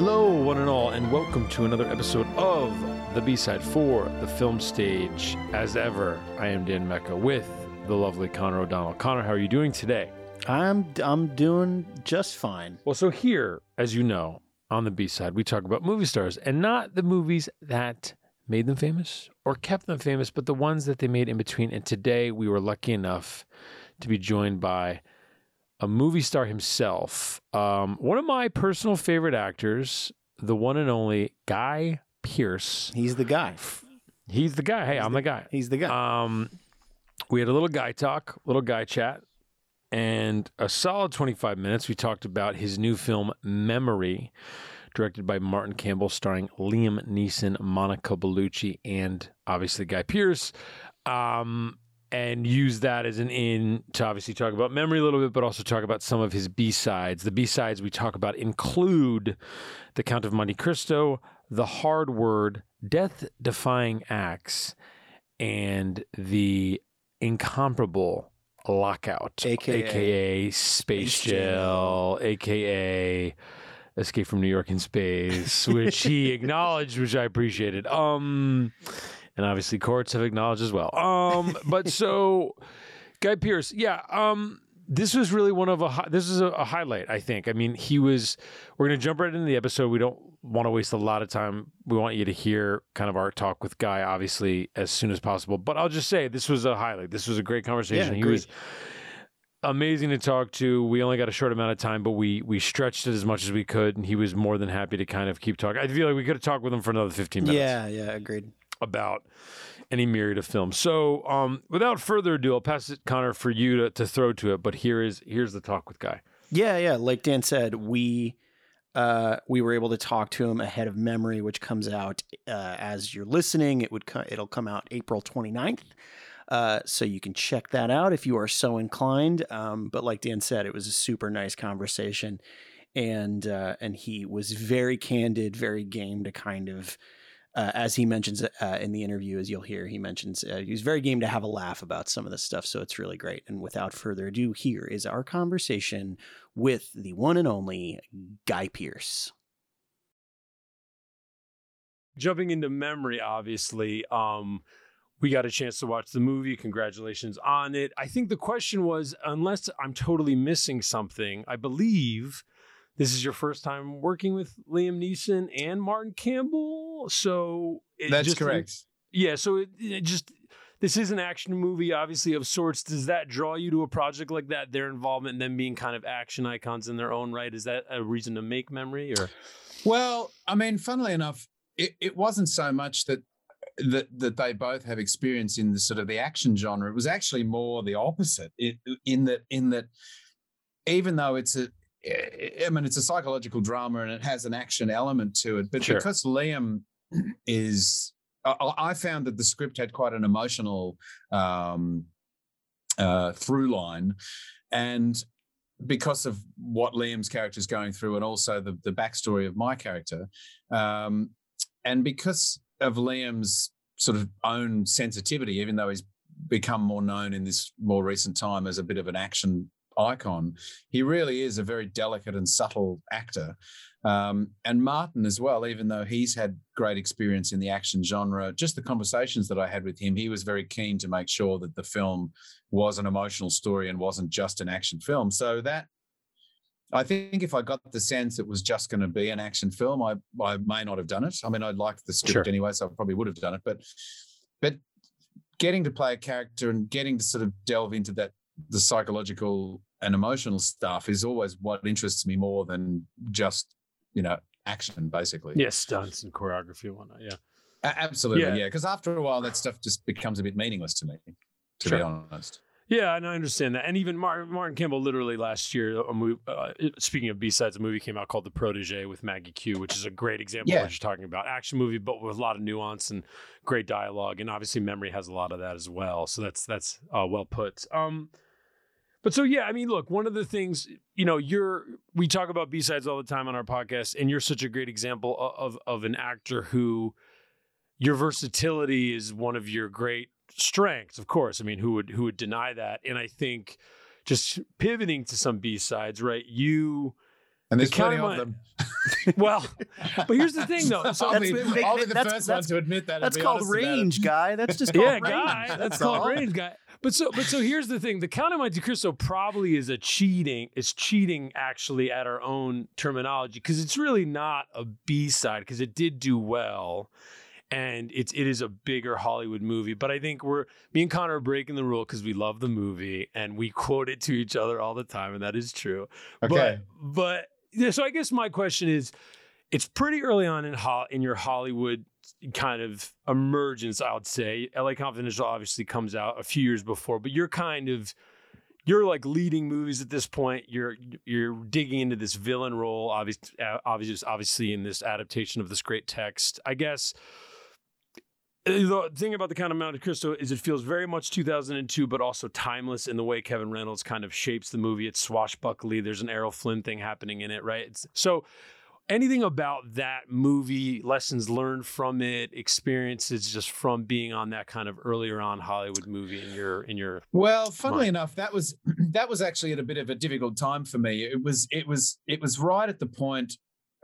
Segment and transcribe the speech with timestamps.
[0.00, 2.72] Hello, one and all, and welcome to another episode of
[3.14, 5.36] the B side for the film stage.
[5.52, 7.50] As ever, I am Dan Mecca with
[7.88, 8.94] the lovely Conor O'Donnell.
[8.94, 10.08] Conor, how are you doing today?
[10.46, 12.78] I'm I'm doing just fine.
[12.84, 14.40] Well, so here, as you know,
[14.70, 18.14] on the B side, we talk about movie stars and not the movies that
[18.46, 21.72] made them famous or kept them famous, but the ones that they made in between.
[21.72, 23.44] And today we were lucky enough
[23.98, 25.00] to be joined by
[25.80, 31.32] a movie star himself, um, one of my personal favorite actors, the one and only
[31.46, 32.92] Guy Pearce.
[32.94, 33.54] He's the guy.
[34.28, 34.84] He's the guy.
[34.84, 35.46] Hey, I'm the, guy.
[35.50, 36.24] He's the guy.
[36.24, 36.50] Um,
[37.30, 39.22] we had a little guy talk, little guy chat,
[39.90, 41.88] and a solid 25 minutes.
[41.88, 44.32] We talked about his new film, Memory,
[44.94, 50.52] directed by Martin Campbell, starring Liam Neeson, Monica Bellucci, and obviously Guy Pearce.
[51.06, 51.78] Um,
[52.10, 55.44] and use that as an in to obviously talk about memory a little bit, but
[55.44, 57.22] also talk about some of his B sides.
[57.22, 59.36] The B sides we talk about include
[59.94, 64.74] The Count of Monte Cristo, The Hard Word, Death Defying Acts,
[65.38, 66.80] and the
[67.20, 68.30] incomparable
[68.66, 73.34] Lockout, AKA aka Space, Space Jail, aka
[73.96, 77.86] Escape from New York in Space, which he acknowledged, which I appreciated.
[77.86, 78.72] Um,
[79.38, 80.90] and obviously courts have acknowledged as well.
[80.94, 82.54] Um, but so
[83.20, 84.02] Guy Pearce, yeah.
[84.10, 87.08] Um, this was really one of a hi- this is a, a highlight.
[87.08, 87.48] I think.
[87.48, 88.36] I mean, he was.
[88.76, 89.88] We're going to jump right into the episode.
[89.88, 91.70] We don't want to waste a lot of time.
[91.86, 95.20] We want you to hear kind of our talk with Guy, obviously, as soon as
[95.20, 95.58] possible.
[95.58, 97.10] But I'll just say this was a highlight.
[97.10, 98.14] This was a great conversation.
[98.14, 98.46] Yeah, he was
[99.62, 100.84] amazing to talk to.
[100.84, 103.44] We only got a short amount of time, but we we stretched it as much
[103.44, 105.80] as we could, and he was more than happy to kind of keep talking.
[105.80, 108.12] I feel like we could have talked with him for another fifteen minutes Yeah, yeah,
[108.12, 108.52] agreed.
[108.80, 109.24] About
[109.90, 110.76] any myriad of films.
[110.76, 114.54] So, um, without further ado, I'll pass it, Conor, for you to, to throw to
[114.54, 114.62] it.
[114.62, 116.20] But here is here's the talk with Guy.
[116.50, 116.96] Yeah, yeah.
[116.96, 118.36] Like Dan said, we
[118.94, 122.76] uh, we were able to talk to him ahead of Memory, which comes out uh,
[122.78, 123.82] as you're listening.
[123.82, 125.80] It would co- it'll come out April 29th.
[126.48, 129.44] Uh, so you can check that out if you are so inclined.
[129.50, 132.40] Um, but like Dan said, it was a super nice conversation,
[132.94, 136.96] and uh, and he was very candid, very game to kind of,
[137.58, 140.70] uh, as he mentions uh, in the interview, as you'll hear, he mentions uh, he
[140.70, 142.64] was very game to have a laugh about some of this stuff.
[142.64, 143.42] So it's really great.
[143.48, 146.18] And without further ado, here is our conversation
[146.54, 147.98] with the one and only
[148.46, 149.32] Guy Pearce.
[152.16, 154.60] Jumping into memory, obviously, um,
[155.20, 156.56] we got a chance to watch the movie.
[156.56, 157.92] Congratulations on it.
[157.98, 162.44] I think the question was, unless I'm totally missing something, I believe
[162.98, 167.06] this is your first time working with Liam Neeson and Martin Campbell.
[167.08, 168.72] So That's just- correct.
[169.10, 170.30] Yeah, so it, it just
[170.80, 172.82] this is an action movie, obviously of sorts.
[172.82, 174.70] Does that draw you to a project like that?
[174.70, 177.52] Their involvement and them being kind of action icons in their own right.
[177.52, 179.30] Is that a reason to make memory or
[179.84, 181.48] Well, I mean, funnily enough,
[181.78, 183.22] it, it wasn't so much that
[183.78, 186.90] that that they both have experience in the sort of the action genre.
[186.90, 188.52] It was actually more the opposite.
[188.58, 188.76] It,
[189.06, 189.86] in that in that
[190.86, 191.68] even though it's a
[192.66, 195.82] I mean, it's a psychological drama and it has an action element to it, but
[195.82, 195.96] Sure.
[195.96, 196.82] because Liam
[197.46, 198.12] is,
[198.44, 200.96] I, I found that the script had quite an emotional
[201.32, 202.04] um,
[202.98, 204.14] uh, through line,
[204.72, 205.16] and
[205.86, 209.74] because of what Liam's character is going through, and also the the backstory of my
[209.76, 210.28] character,
[210.70, 211.30] um,
[211.84, 216.02] and because of Liam's sort of own sensitivity, even though he's
[216.48, 220.54] become more known in this more recent time as a bit of an action icon,
[220.90, 223.56] he really is a very delicate and subtle actor.
[224.04, 228.52] Um, and Martin as well, even though he's had great experience in the action genre,
[228.52, 231.58] just the conversations that I had with him, he was very keen to make sure
[231.58, 232.32] that the film
[232.70, 235.30] was an emotional story and wasn't just an action film.
[235.30, 235.86] So that
[236.92, 239.70] I think if I got the sense it was just going to be an action
[239.70, 241.36] film, I I may not have done it.
[241.44, 242.44] I mean, I liked the script Sure.
[242.48, 243.60] anyway, so I probably would have done it.
[243.64, 243.82] But
[244.62, 244.76] but
[245.58, 248.30] getting to play a character and getting to sort of delve into that
[248.70, 253.74] the psychological and emotional stuff is always what interests me more than just
[254.14, 254.36] you know
[254.66, 257.20] action basically yeah, stunts and choreography and whatnot.
[257.20, 257.34] Yeah.
[257.84, 258.54] A- absolutely Yeah.
[258.54, 261.14] yeah because after a while that stuff just becomes a bit meaningless to me
[261.80, 261.98] to Sure.
[261.98, 262.60] be honest
[262.90, 263.84] Yeah, and I understand that.
[263.86, 267.76] And even Martin, Martin Campbell, literally last year, a movie, uh, speaking of B sides,
[267.76, 270.72] a movie came out called The Protege with Maggie Q, which is a great example
[270.72, 270.78] Yeah.
[270.78, 271.46] of what you're talking about.
[271.46, 273.24] Action movie, but with a lot of nuance and
[273.66, 274.40] great dialogue.
[274.40, 276.26] And obviously, Memory has a lot of that as well.
[276.26, 277.84] So that's that's uh, well put.
[277.92, 278.30] Um,
[279.28, 281.84] but so yeah, I mean, look, one of the things you know, you're
[282.14, 284.68] we talk about B sides all the time on our podcast, and you're such a
[284.70, 287.14] great example of of an actor who
[287.98, 291.18] your versatility is one of your great strengths.
[291.18, 293.00] Of course, I mean, who would who would deny that?
[293.04, 293.76] And I think
[294.24, 296.44] just pivoting to some B sides, right?
[296.46, 297.14] You
[297.70, 298.56] and there's The Count plenty of of them
[299.36, 299.64] well,
[300.16, 301.12] but here's the thing, though.
[301.12, 303.20] So I'll be, that's- I'll be the that's- first that's- one to admit that.
[303.20, 304.56] That's called honest about range, guy.
[304.56, 305.24] That's just called yeah, range.
[305.24, 305.76] guy.
[305.76, 306.28] That's, called all.
[306.28, 306.74] range, guy.
[307.00, 309.96] But so, but so here's the thing: the Count of Monte Cristo probably is a
[309.96, 310.70] cheating.
[310.74, 315.80] It's cheating actually at our own terminology because it's really not a B side because
[315.80, 317.10] it did do well,
[317.70, 319.94] and it's it is a bigger Hollywood movie.
[319.94, 322.68] But I think we're me and Connor are breaking the rule because we love the
[322.68, 326.08] movie and we quote it to each other all the time, and that is true.
[326.42, 326.80] Okay.
[327.00, 329.12] But but yeah, so I guess my question is,
[329.70, 332.04] it's pretty early on in ho- in your Hollywood
[332.54, 334.68] kind of emergence, I would say.
[334.76, 338.14] LA Confidential obviously comes out a few years before, but you're kind of
[338.88, 340.64] you're like leading movies at this point.
[340.68, 340.96] You're
[341.26, 345.82] you're digging into this villain role, obviously, uh, obviously, obviously in this adaptation of this
[345.82, 346.58] great text.
[346.64, 347.12] I guess
[348.64, 352.06] eh, the thing about the Count of Monte Cristo is it feels very much 2002,
[352.06, 355.06] but also timeless in the way Kevin Reynolds kind of shapes the movie.
[355.06, 356.00] It's swashbuckly.
[356.00, 357.88] There's an Errol Flynn thing happening in it, right?
[357.88, 358.44] It's, so
[359.08, 364.88] anything about that movie, lessons learned from it, experiences just from being on that kind
[364.88, 368.08] of earlier on Hollywood movie in your in your Well, funnily Right.
[368.08, 368.76] enough, that was
[369.10, 371.24] that was actually at a bit of a difficult time for me.
[371.24, 373.54] It was it was it was right at the point,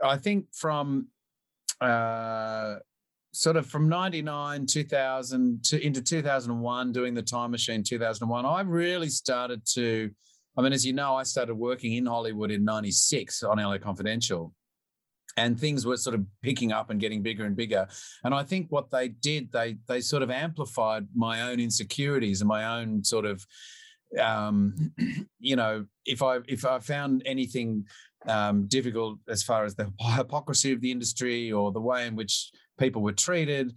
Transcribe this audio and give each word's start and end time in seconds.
I 0.03 0.17
think 0.17 0.47
from 0.53 1.07
uh 1.81 2.75
sort 3.33 3.57
of 3.57 3.65
from 3.67 3.89
99 3.89 4.65
2000 4.65 5.61
to 5.65 5.85
into 5.85 6.01
2001 6.01 6.93
doing 6.93 7.13
the 7.13 7.21
time 7.21 7.51
machine 7.51 7.83
2001 7.83 8.45
i 8.45 8.61
really 8.61 9.09
started 9.09 9.61
to 9.65 10.09
i 10.57 10.61
mean 10.61 10.71
as 10.71 10.85
you 10.85 10.93
know 10.93 11.15
i 11.15 11.23
started 11.23 11.53
working 11.55 11.95
in 11.95 12.05
hollywood 12.05 12.49
in 12.49 12.63
96 12.63 13.43
on 13.43 13.57
la 13.57 13.77
confidential 13.77 14.53
and 15.37 15.59
things 15.59 15.85
were 15.85 15.97
sort 15.97 16.15
of 16.15 16.25
picking 16.41 16.71
up 16.71 16.89
and 16.89 16.99
getting 16.99 17.21
bigger 17.21 17.45
and 17.45 17.55
bigger. 17.55 17.87
And 18.23 18.33
i 18.33 18.43
think 18.43 18.71
what 18.71 18.91
they 18.91 19.09
did 19.09 19.51
they 19.51 19.77
they 19.87 20.01
sort 20.01 20.23
of 20.23 20.31
amplified 20.31 21.07
my 21.15 21.41
own 21.41 21.59
insecurities 21.59 22.41
and 22.41 22.47
my 22.47 22.79
own 22.79 23.03
sort 23.03 23.25
of 23.25 23.45
um 24.19 24.93
you 25.39 25.55
know 25.55 25.85
if 26.05 26.21
i 26.21 26.39
if 26.47 26.65
i 26.65 26.79
found 26.79 27.23
anything 27.25 27.85
um 28.27 28.67
difficult 28.67 29.19
as 29.27 29.43
far 29.43 29.65
as 29.65 29.75
the 29.75 29.91
hypocrisy 29.99 30.71
of 30.71 30.81
the 30.81 30.91
industry 30.91 31.51
or 31.51 31.71
the 31.71 31.81
way 31.81 32.07
in 32.07 32.15
which 32.15 32.51
people 32.77 33.01
were 33.01 33.11
treated 33.11 33.73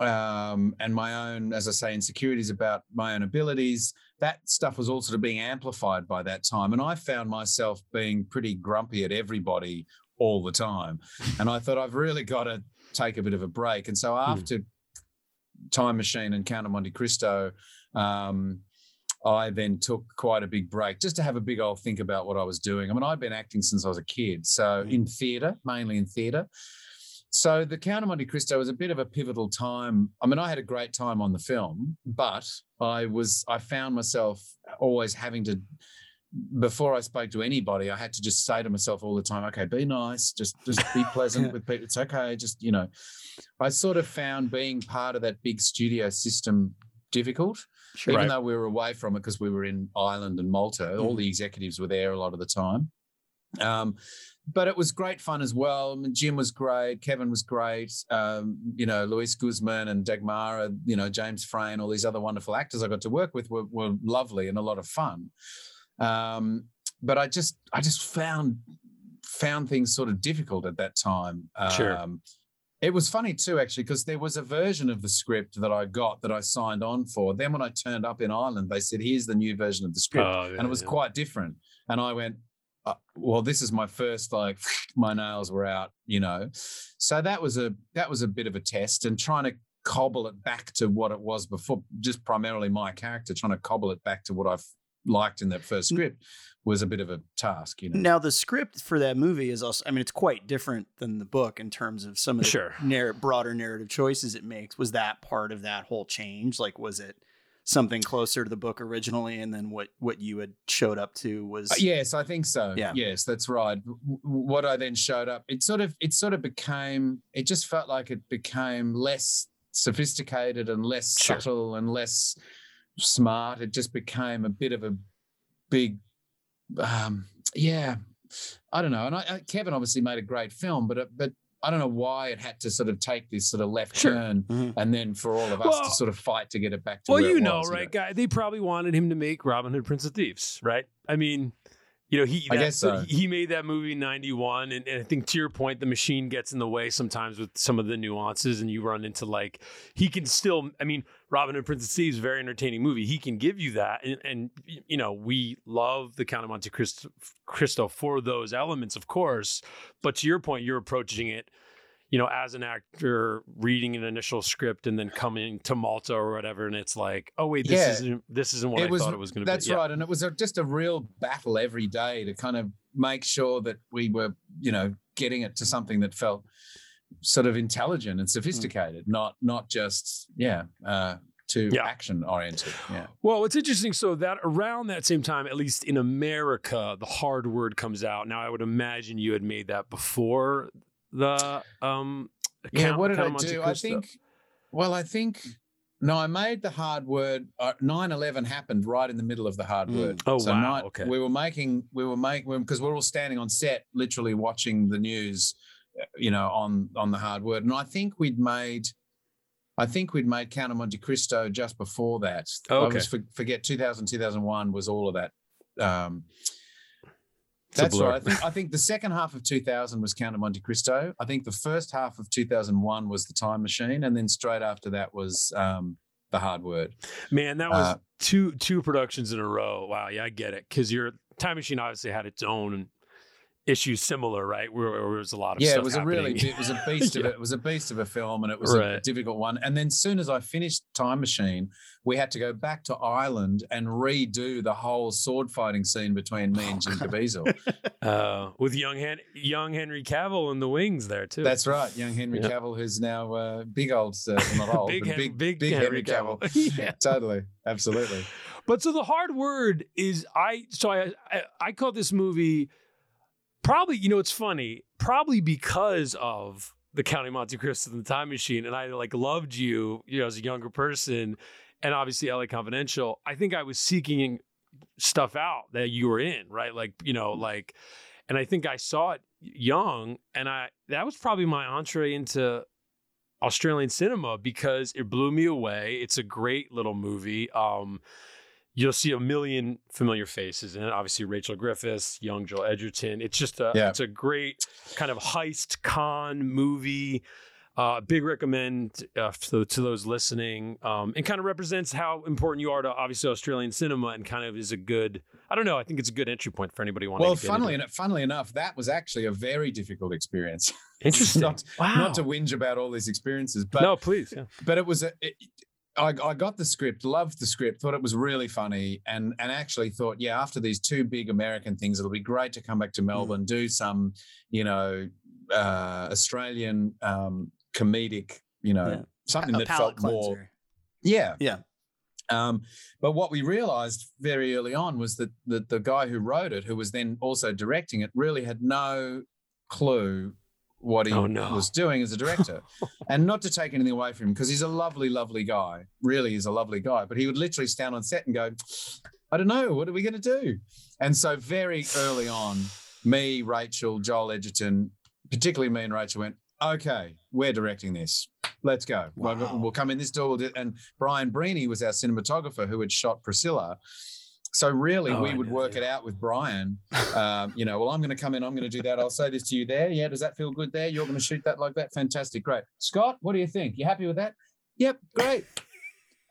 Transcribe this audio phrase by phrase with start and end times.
[0.00, 4.88] um and my own as i say insecurities about my own abilities that stuff was
[4.88, 6.72] all sort of being amplified by that time.
[6.72, 9.86] And i found myself being pretty grumpy at everybody
[10.18, 10.98] all the time
[11.38, 12.62] and i thought i've really got to
[12.92, 14.18] take a bit of a break and so hmm.
[14.18, 14.58] after
[15.70, 17.50] time machine and count of monte cristo
[17.94, 18.60] um
[19.24, 22.26] I then took quite a big break just to have a big old think about
[22.26, 22.90] what I was doing.
[22.90, 24.90] I mean, I'd been acting since I was a kid, so hmm.
[24.90, 26.46] in theatre, mainly in theatre.
[27.30, 30.10] So the Count of Monte Cristo was a bit of a pivotal time.
[30.22, 32.12] I mean, I had a great time on the film, hmm.
[32.12, 32.48] but
[32.80, 34.40] I was I found myself
[34.78, 35.60] always having to
[36.60, 39.44] before I spoke to anybody, I had to just say to myself all the time,
[39.44, 41.84] okay, be nice, just just be pleasant with people.
[41.84, 42.36] It's okay.
[42.36, 42.88] Just, you know,
[43.60, 46.74] I sort of found being part of that big studio system
[47.10, 47.58] difficult
[47.96, 48.12] Sure.
[48.12, 48.28] even Right.
[48.28, 50.98] though we were away from it because we were in Ireland and Malta.
[50.98, 51.18] All Mhm.
[51.18, 52.90] the executives were there a lot of the time.
[53.60, 53.96] Um,
[54.52, 55.92] but it was great fun as well.
[55.92, 57.92] I mean, Jim was great, Kevin was great.
[58.10, 62.54] Um, you know, Luis Guzman and Dagmara, you know, James Frain, all these other wonderful
[62.54, 65.30] actors I got to work with were, were lovely and a lot of fun.
[65.98, 66.64] Um,
[67.02, 68.56] but I just, I just found
[69.24, 71.48] found things sort of difficult at that time.
[71.76, 71.96] Sure.
[71.96, 72.20] Um,
[72.80, 75.84] it was funny too, actually, because there was a version of the script that I
[75.84, 77.34] got that I signed on for.
[77.34, 80.00] Then when I turned up in Ireland, they said, "Here's the new version of the
[80.00, 80.88] script," Oh, and it was yeah.
[80.88, 81.56] quite different.
[81.88, 82.36] And I went,
[82.86, 84.58] uh, "Well, this is my first like
[84.96, 86.48] my nails were out," you know.
[86.52, 90.28] So that was a that was a bit of a test, and trying to cobble
[90.28, 94.02] it back to what it was before, just primarily my character, trying to cobble it
[94.04, 94.64] back to what I've
[95.06, 96.22] liked in that first script
[96.64, 97.98] was a bit of a task, you know.
[97.98, 101.24] Now the script for that movie is also I mean it's quite different than the
[101.24, 102.74] book in terms of some of the Sure.
[102.82, 104.76] narr- broader narrative choices it makes.
[104.76, 106.58] Was that part of that whole change?
[106.58, 107.16] Like was it
[107.64, 111.46] something closer to the book originally and then what what you had showed up to
[111.46, 112.74] was Uh, yes, I think so.
[112.76, 112.92] Yeah.
[112.94, 113.78] Yes, that's right.
[113.84, 117.66] W- What I then showed up, it sort of it sort of became it just
[117.66, 121.40] felt like it became less sophisticated and less Sure.
[121.40, 122.36] subtle and less
[122.98, 123.60] smart.
[123.60, 124.94] It just became a bit of a
[125.70, 125.98] big
[126.78, 127.96] um yeah,
[128.72, 129.06] I don't know.
[129.06, 131.86] And I, I, Kevin obviously made a great film, but it, but I don't know
[131.88, 134.12] why it had to sort of take this sort of left Sure.
[134.12, 134.74] turn Mhm.
[134.76, 137.02] and then for all of us Well- to sort of fight to get it back
[137.04, 138.12] to Well, where you it know, was, right, guy?
[138.12, 140.84] They probably wanted him to make Robin Hood, Prince of Thieves, right?
[141.08, 141.52] I mean,
[142.10, 142.90] you know, he I that- guess so.
[142.90, 145.86] Uh, he made that movie in '91, and, and I think to your point, the
[145.86, 149.26] machine gets in the way sometimes with some of the nuances, and you run into
[149.26, 149.60] like
[149.94, 150.70] he can still.
[150.80, 153.04] I mean, Robin Hood, Prince of Thieves, is a very entertaining movie.
[153.04, 154.50] He can give you that, and, and
[154.86, 157.10] you know, we love the Count of Monte Cristo,
[157.44, 159.60] Cristo for those elements, of course.
[160.02, 161.50] But to your point, you're approaching it
[162.10, 166.32] you know, as an actor reading an initial script and then coming to Malta or
[166.32, 167.90] whatever, and it's like, oh wait, this Yeah.
[167.92, 169.52] isn't this isn't what I thought it was going to be.
[169.52, 169.74] That's Yeah.
[169.76, 173.24] right, and it was a, just a real battle every day to kind of make
[173.24, 176.44] sure that we were, you know, getting it to something that felt
[177.20, 181.84] sort of intelligent and sophisticated, not not just yeah, uh, too Yeah.
[181.86, 182.72] action oriented.
[182.90, 183.06] Yeah.
[183.22, 183.92] Well, it's interesting.
[183.94, 188.28] So that around that same time, at least in America, the hard word comes out.
[188.28, 190.70] Now, I would imagine you had made that before
[191.12, 192.30] the um.
[192.72, 193.62] Yeah, Count- what did I of Monte do?
[193.62, 194.08] I think,
[194.72, 195.40] well, I think,
[196.00, 197.46] no, I made the hard word.
[197.58, 199.96] Uh, 9-11 happened right in the middle of the hard Mm.
[199.98, 200.20] word.
[200.26, 201.04] Oh, so wow, nine- okay.
[201.04, 204.98] We were making, we were making, because we're all standing on set, literally watching the
[204.98, 205.54] news,
[206.00, 207.62] uh, you know, on on the hard word.
[207.64, 208.88] And I think we'd made,
[209.78, 212.48] I think we'd made Count of Monte Cristo just before that.
[212.70, 212.94] Oh, I okay.
[212.96, 215.30] was for, forget 2000, 2001 was all of that.
[215.82, 216.24] Um,
[217.70, 218.14] It's that's right.
[218.14, 221.12] I think I think the second half of 2000 was Count of Monte Cristo.
[221.20, 224.90] I think the first half of 2001 was The Time Machine, and then straight after
[224.90, 225.96] that was um,
[226.30, 226.94] The Hard Word.
[227.30, 229.86] Man, that was Uh, two two productions in a row.
[229.86, 230.64] Wow, yeah, I get it.
[230.68, 232.88] Because your Time Machine obviously had its own
[233.68, 234.72] issues, similar, right?
[234.72, 236.82] Where, where there was a lot of Yeah, it was a really it was a
[236.86, 237.30] beast of Yeah.
[237.30, 237.34] it.
[237.34, 239.58] It was a beast of a film, and it was a difficult one.
[239.62, 241.70] And then, soon as I finished Time Machine,
[242.04, 246.52] we had to go back to Ireland and redo the whole sword fighting scene between
[246.52, 247.54] me and Jim Caviezel.
[248.02, 251.42] uh, with young Hen- young Henry Cavill in the wings there too.
[251.44, 252.48] That's right, young Henry Yeah.
[252.50, 255.84] Cavill, who's now uh, big old, uh, not old, big, Hen- big, big, big, Henry
[255.84, 256.78] Henry Cavill.
[256.78, 256.92] yeah.
[257.02, 258.24] totally, absolutely.
[258.66, 260.64] But so the hard word is I.
[260.70, 262.68] So I I, I call this movie
[263.68, 263.96] probably.
[263.96, 264.84] You know, it's funny.
[264.98, 269.14] Probably because of the Count of Monte Cristo and the Time Machine, and I like
[269.14, 270.02] loved you.
[270.06, 271.36] You know, as a younger person,
[271.82, 273.20] and obviously LA Confidential.
[273.26, 274.38] I think I was seeking
[274.98, 276.74] stuff out that you were in, right?
[276.74, 277.74] Like you know, like,
[278.28, 282.62] and I think I saw it young, and I that was probably my entree into
[283.42, 285.98] Australian cinema because it blew me away.
[286.02, 287.50] It's a great little movie.
[287.50, 288.00] Um,
[288.78, 290.88] you'll see a million familiar faces and.
[290.88, 293.20] Obviously, Rachel Griffiths, young Joel Edgerton.
[293.20, 293.88] It's just a Yeah.
[293.90, 297.22] it's a great kind of heist con movie.
[297.76, 302.60] Uh, big recommend uh, to, to those listening, um, and kind of represents how important
[302.60, 305.22] you are to obviously Australian cinema, and kind of is a good.
[305.48, 305.78] I don't know.
[305.78, 307.26] I think it's a good entry point for anybody wanting.
[307.26, 310.72] Well, to get funnily enough, funnily enough, that was actually a very difficult experience.
[311.00, 311.42] interesting.
[311.42, 311.94] not, wow.
[311.94, 314.34] not to whinge about all these experiences, but no, please.
[314.36, 314.44] Yeah.
[314.64, 315.12] but it was a.
[315.20, 315.34] It,
[315.98, 319.50] I, I got the script, loved the script, thought it was really funny, and and
[319.50, 322.92] actually thought, yeah, after these two big American things, it'll be great to come back
[322.92, 324.12] to Melbourne, do some,
[324.50, 325.08] you know,
[325.52, 329.02] uh, Australian um, comedic, you know, Yeah.
[329.26, 330.50] something a that felt more,
[331.02, 331.58] yeah, Yeah.
[332.30, 332.62] Um,
[333.00, 336.64] but what we realized very early on was that the, the guy who wrote it,
[336.64, 339.22] who was then also directing it, really had no
[339.70, 340.34] clue
[340.80, 341.52] what he Oh, no.
[341.54, 342.62] was doing as a director.
[343.08, 345.84] and not to take anything away from him, because he's a lovely, lovely guy.
[346.02, 347.04] Really is a lovely guy.
[347.04, 348.50] But he would literally stand on set and go,
[349.32, 350.58] I don't know, what are we going to do?
[351.00, 352.58] And so very early on,
[353.04, 354.90] me, Rachel, Joel Edgerton,
[355.30, 358.28] particularly me and Rachel went, okay, we're directing this.
[358.62, 359.10] Let's go.
[359.14, 359.56] We'll- Wow.
[359.58, 360.28] We'll come in this door.
[360.30, 363.78] We'll do, and Brian Breheny was our cinematographer who had shot Priscilla.
[364.52, 365.82] So really, Oh, we would know, work yeah.
[365.82, 366.78] it out with Brian.
[367.14, 368.42] Um, you know, well, I'm going to come in.
[368.42, 368.98] I'm going to do that.
[368.98, 369.88] I'll say this to you there.
[369.90, 370.88] Yeah, does that feel good there?
[370.88, 371.92] You're going to shoot that like that.
[371.92, 372.64] Fantastic, great.
[372.78, 373.74] Scott, what do you think?
[373.76, 374.34] You happy with that?
[374.78, 375.44] Yep, great.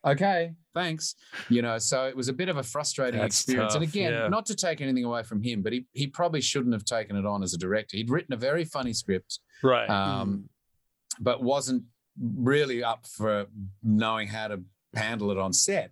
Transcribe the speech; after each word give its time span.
okay, 0.06 0.54
thanks. 0.74 1.16
You 1.50 1.62
know, 1.62 1.78
so 1.78 2.06
it 2.06 2.16
was 2.16 2.28
a 2.28 2.34
bit 2.34 2.50
of 2.50 2.58
a 2.58 2.64
frustrating 2.64 3.20
That's 3.20 3.42
experience. 3.42 3.76
and 3.76 3.84
again, 3.84 4.14
yeah. 4.14 4.28
not 4.30 4.46
to 4.48 4.56
take 4.56 4.82
anything 4.82 5.04
away 5.04 5.24
from 5.24 5.42
him, 5.42 5.62
but 5.62 5.74
he 5.74 5.86
he 5.94 6.08
probably 6.08 6.42
shouldn't 6.42 6.74
have 6.74 6.86
taken 6.86 7.16
it 7.16 7.26
on 7.26 7.44
as 7.44 7.54
a 7.54 7.58
director. 7.58 7.98
He'd 7.98 8.10
written 8.10 8.34
a 8.34 8.38
very 8.38 8.64
funny 8.66 8.94
script 8.94 9.40
Right. 9.64 9.90
um, 9.90 10.50
but 11.20 11.44
wasn't 11.44 11.84
really 12.20 12.84
up 12.84 13.06
for 13.08 13.46
knowing 13.84 14.28
how 14.28 14.48
to 14.48 14.62
handle 14.96 15.32
it 15.32 15.38
on 15.38 15.52
set. 15.54 15.92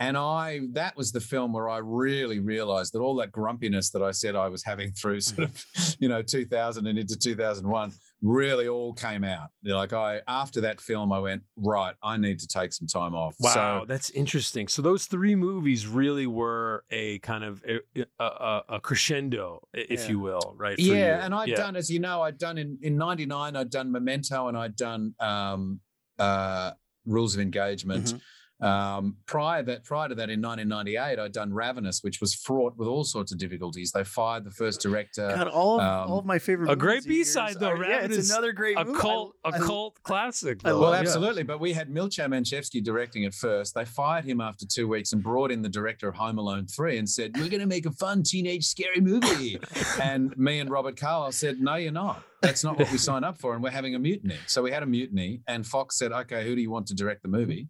And 0.00 0.16
I, 0.16 0.60
that 0.72 0.96
was 0.96 1.10
the 1.10 1.20
film 1.20 1.52
where 1.52 1.68
I 1.68 1.78
really 1.78 2.38
realized 2.38 2.94
that 2.94 3.00
all 3.00 3.16
that 3.16 3.32
grumpiness 3.32 3.90
that 3.90 4.02
I 4.02 4.12
said 4.12 4.36
I 4.36 4.48
was 4.48 4.62
having 4.64 4.92
through 4.92 5.20
sort 5.22 5.48
of, 5.48 5.64
you 5.98 6.08
know, 6.08 6.22
2000 6.22 6.86
and 6.86 6.96
into 6.98 7.16
2001 7.18 7.92
really 8.22 8.68
all 8.68 8.92
came 8.92 9.24
out. 9.24 9.48
Like 9.64 9.92
I, 9.92 10.20
after 10.28 10.60
that 10.60 10.80
film, 10.80 11.12
I 11.12 11.18
went, 11.18 11.42
right, 11.56 11.94
I 12.02 12.16
need 12.16 12.38
to 12.40 12.46
take 12.46 12.72
some 12.72 12.86
time 12.86 13.14
off. 13.16 13.34
Wow, 13.40 13.80
So, 13.80 13.84
that's 13.88 14.10
interesting. 14.10 14.68
So 14.68 14.82
those 14.82 15.06
three 15.06 15.34
movies 15.34 15.86
really 15.88 16.28
were 16.28 16.84
a 16.90 17.18
kind 17.20 17.42
of 17.42 17.64
a, 17.68 18.04
a, 18.20 18.62
a 18.68 18.80
crescendo, 18.80 19.66
if 19.74 20.02
Yeah. 20.02 20.08
you 20.10 20.18
will, 20.20 20.54
right? 20.56 20.78
yeah, 20.78 20.94
you. 20.94 21.22
and 21.24 21.34
I'd 21.34 21.48
Yeah. 21.48 21.56
done, 21.56 21.74
as 21.76 21.90
you 21.90 21.98
know, 21.98 22.22
I'd 22.22 22.38
done 22.38 22.56
in 22.58 22.78
in 22.82 22.96
'99, 22.96 23.56
I'd 23.56 23.70
done 23.70 23.90
Memento, 23.90 24.46
and 24.48 24.56
I'd 24.56 24.76
done 24.76 25.14
um, 25.18 25.80
uh, 26.20 26.72
Rules 27.04 27.34
of 27.34 27.40
Engagement. 27.40 28.04
Mhm. 28.06 28.20
Um, 28.60 29.16
prior 29.26 29.62
that 29.62 29.84
prior 29.84 30.08
to 30.08 30.14
that, 30.16 30.30
in 30.30 30.42
1998, 30.42 31.18
I'd 31.20 31.32
done 31.32 31.52
Ravenous, 31.54 32.02
which 32.02 32.20
was 32.20 32.34
fraught 32.34 32.76
with 32.76 32.88
all 32.88 33.04
sorts 33.04 33.30
of 33.30 33.38
difficulties. 33.38 33.92
They 33.92 34.02
fired 34.02 34.42
the 34.44 34.50
first 34.50 34.80
director. 34.80 35.28
God, 35.28 35.46
all 35.46 35.80
of, 35.80 35.86
um, 35.86 36.10
all 36.10 36.18
of 36.18 36.24
my 36.26 36.40
favorite 36.40 36.68
a 36.70 36.74
great 36.74 37.06
movies 37.06 37.36
of 37.36 37.42
yours 37.42 37.54
B-side, 37.54 37.60
though, 37.60 37.68
are- 37.70 37.84
Yeah, 37.84 37.96
Ravenous, 37.98 38.18
it's 38.18 38.30
another 38.30 38.50
great 38.52 38.76
a 38.76 38.84
movie. 38.84 38.98
cult, 38.98 39.34
a 39.44 39.48
I- 39.48 39.50
I- 39.56 39.58
cult 39.58 40.02
classic. 40.02 40.60
I 40.64 40.70
though. 40.70 40.80
well, 40.80 40.90
love- 40.90 40.94
Yeah. 41.02 41.08
absolutely. 41.08 41.44
But 41.44 41.60
we 41.60 41.72
had 41.72 41.88
Milcho 41.88 42.26
Manchevski 42.26 42.82
directing 42.82 43.22
it 43.22 43.32
first. 43.34 43.74
They 43.76 43.84
fired 43.84 44.24
him 44.24 44.40
after 44.40 44.66
two 44.66 44.88
weeks 44.88 45.12
and 45.12 45.22
brought 45.22 45.52
in 45.52 45.62
the 45.62 45.68
director 45.68 46.08
of 46.08 46.16
Home 46.16 46.38
Alone 46.38 46.66
3 46.66 46.98
and 46.98 47.08
said, 47.08 47.36
We're 47.36 47.48
going 47.48 47.60
to 47.60 47.66
make 47.66 47.86
a 47.86 47.92
fun 47.92 48.24
teenage 48.24 48.64
scary 48.66 49.00
movie. 49.00 49.60
and 50.02 50.36
me 50.36 50.58
and 50.58 50.68
Robert 50.68 50.96
Carlyle 50.96 51.30
said, 51.30 51.60
No, 51.60 51.76
you're 51.76 51.92
not. 51.92 52.24
That's 52.42 52.64
not 52.64 52.76
what 52.76 52.90
we 52.90 52.98
signed 53.08 53.24
up 53.24 53.38
for. 53.38 53.54
And 53.54 53.62
we're 53.62 53.70
having 53.70 53.94
a 53.94 53.98
mutiny. 54.00 54.36
So 54.46 54.62
we 54.62 54.72
had 54.72 54.82
a 54.82 54.86
mutiny. 54.86 55.42
And 55.46 55.64
Fox 55.64 55.96
said, 55.96 56.10
Okay, 56.10 56.44
who 56.44 56.56
do 56.56 56.60
you 56.60 56.70
want 56.72 56.88
to 56.88 56.94
direct 56.94 57.22
the 57.22 57.28
movie? 57.28 57.68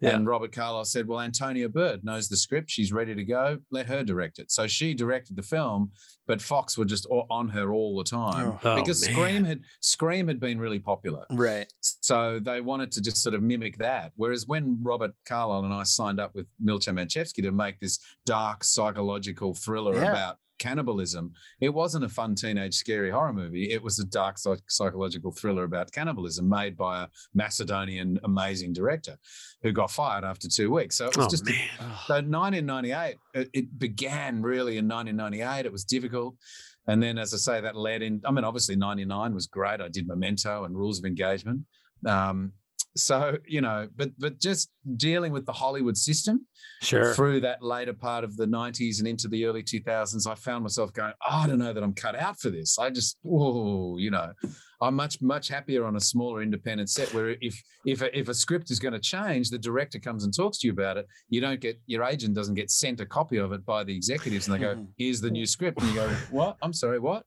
Yeah. 0.00 0.16
And 0.16 0.26
Robert 0.26 0.52
Carlyle 0.52 0.84
said, 0.84 1.08
Well, 1.08 1.20
Antonia 1.20 1.68
Bird 1.68 2.04
knows 2.04 2.28
the 2.28 2.36
script. 2.36 2.70
She's 2.70 2.92
ready 2.92 3.14
to 3.14 3.24
go. 3.24 3.58
Let 3.70 3.86
her 3.86 4.04
direct 4.04 4.38
it. 4.38 4.50
So 4.50 4.66
she 4.66 4.94
directed 4.94 5.36
the 5.36 5.42
film, 5.42 5.90
but 6.26 6.40
Fox 6.40 6.78
were 6.78 6.84
just 6.84 7.06
on 7.10 7.48
her 7.48 7.72
all 7.72 7.96
the 7.98 8.04
time 8.04 8.48
oh, 8.50 8.60
oh, 8.62 8.76
because 8.76 9.04
man. 9.06 9.14
Scream 9.14 9.44
had 9.44 9.60
Scream 9.80 10.28
had 10.28 10.40
been 10.40 10.60
really 10.60 10.78
popular. 10.78 11.24
Right. 11.30 11.72
So 11.80 12.38
they 12.38 12.60
wanted 12.60 12.92
to 12.92 13.00
just 13.00 13.22
sort 13.22 13.34
of 13.34 13.42
mimic 13.42 13.78
that. 13.78 14.12
Whereas 14.16 14.46
when 14.46 14.78
Robert 14.82 15.12
Carlyle 15.26 15.64
and 15.64 15.74
I 15.74 15.82
signed 15.82 16.20
up 16.20 16.34
with 16.34 16.46
Milcho 16.64 16.92
Manchevski 16.94 17.42
to 17.42 17.50
make 17.52 17.80
this 17.80 17.98
dark 18.24 18.64
psychological 18.64 19.54
thriller 19.54 19.94
Yeah. 19.94 20.10
about 20.10 20.36
cannibalism, 20.58 21.32
it 21.60 21.70
wasn't 21.70 22.04
a 22.04 22.08
fun 22.08 22.34
teenage 22.34 22.74
scary 22.74 23.10
horror 23.10 23.32
movie. 23.32 23.70
It 23.72 23.82
was 23.82 23.98
a 23.98 24.04
dark 24.04 24.38
psych- 24.38 24.68
psychological 24.68 25.32
thriller 25.32 25.64
about 25.64 25.92
cannibalism 25.92 26.48
made 26.48 26.76
by 26.76 27.04
a 27.04 27.08
Macedonian 27.34 28.18
amazing 28.24 28.72
director 28.72 29.16
who 29.62 29.72
got 29.72 29.90
fired 29.90 30.24
after 30.24 30.48
two 30.48 30.70
weeks. 30.70 30.96
So 30.96 31.06
it 31.08 31.16
was 31.16 31.26
Oh, 31.26 31.30
just 31.30 31.48
a- 31.48 31.52
man. 31.52 31.68
so 32.06 32.14
1998, 32.14 33.16
it, 33.34 33.50
it 33.52 33.78
began 33.78 34.42
really 34.42 34.78
in 34.78 34.86
1998. 34.88 35.66
It 35.66 35.72
was 35.72 35.84
difficult. 35.84 36.34
And 36.86 37.02
then, 37.02 37.18
as 37.18 37.34
I 37.34 37.36
say, 37.36 37.60
that 37.60 37.76
led 37.76 38.00
in. 38.02 38.22
I 38.24 38.30
mean, 38.30 38.44
obviously, 38.44 38.74
99 38.76 39.34
was 39.34 39.46
great. 39.46 39.80
I 39.80 39.88
did 39.88 40.06
Memento 40.08 40.64
and 40.64 40.74
Rules 40.74 40.98
of 40.98 41.04
Engagement. 41.04 41.60
Um, 42.06 42.52
so, 42.98 43.38
you 43.46 43.60
know, 43.60 43.88
but 43.96 44.10
but 44.18 44.38
just 44.40 44.70
dealing 44.96 45.32
with 45.32 45.46
the 45.46 45.52
Hollywood 45.52 45.96
system 45.96 46.46
Sure. 46.82 47.14
through 47.14 47.40
that 47.40 47.62
later 47.62 47.92
part 47.92 48.22
of 48.24 48.36
the 48.36 48.46
90s 48.46 48.98
and 48.98 49.08
into 49.08 49.26
the 49.28 49.44
early 49.46 49.62
2000s, 49.62 50.30
I 50.30 50.34
found 50.34 50.62
myself 50.62 50.92
going, 50.92 51.12
oh, 51.28 51.34
I 51.42 51.46
don't 51.46 51.58
know 51.58 51.72
that 51.72 51.82
I'm 51.82 51.92
cut 51.92 52.14
out 52.14 52.38
for 52.38 52.50
this. 52.50 52.78
I 52.78 52.90
just, 52.90 53.18
oh, 53.26 53.96
you 53.98 54.10
know, 54.10 54.32
I'm 54.80 54.94
much, 54.94 55.20
much 55.20 55.48
happier 55.48 55.84
on 55.84 55.96
a 55.96 56.00
smaller 56.00 56.40
independent 56.40 56.88
set 56.90 57.12
where 57.12 57.36
if 57.40 57.60
if 57.84 58.02
a, 58.02 58.16
if 58.16 58.28
a 58.28 58.34
script 58.34 58.70
is 58.70 58.78
going 58.78 58.94
to 58.94 59.00
change, 59.00 59.50
the 59.50 59.58
director 59.58 59.98
comes 59.98 60.24
and 60.24 60.34
talks 60.34 60.58
to 60.58 60.66
you 60.68 60.72
about 60.72 60.96
it. 60.96 61.06
You 61.28 61.40
don't 61.40 61.60
get, 61.60 61.80
your 61.86 62.04
agent 62.04 62.34
doesn't 62.34 62.54
get 62.54 62.70
sent 62.70 63.00
a 63.00 63.06
copy 63.06 63.38
of 63.38 63.52
it 63.52 63.64
by 63.66 63.82
the 63.82 63.94
executives 63.96 64.46
and 64.46 64.54
they 64.54 64.60
go, 64.60 64.86
here's 64.98 65.20
the 65.20 65.30
new 65.30 65.46
script. 65.46 65.80
And 65.80 65.90
you 65.90 65.96
go, 65.96 66.08
what? 66.30 66.56
I'm 66.62 66.72
sorry, 66.72 66.98
what? 66.98 67.24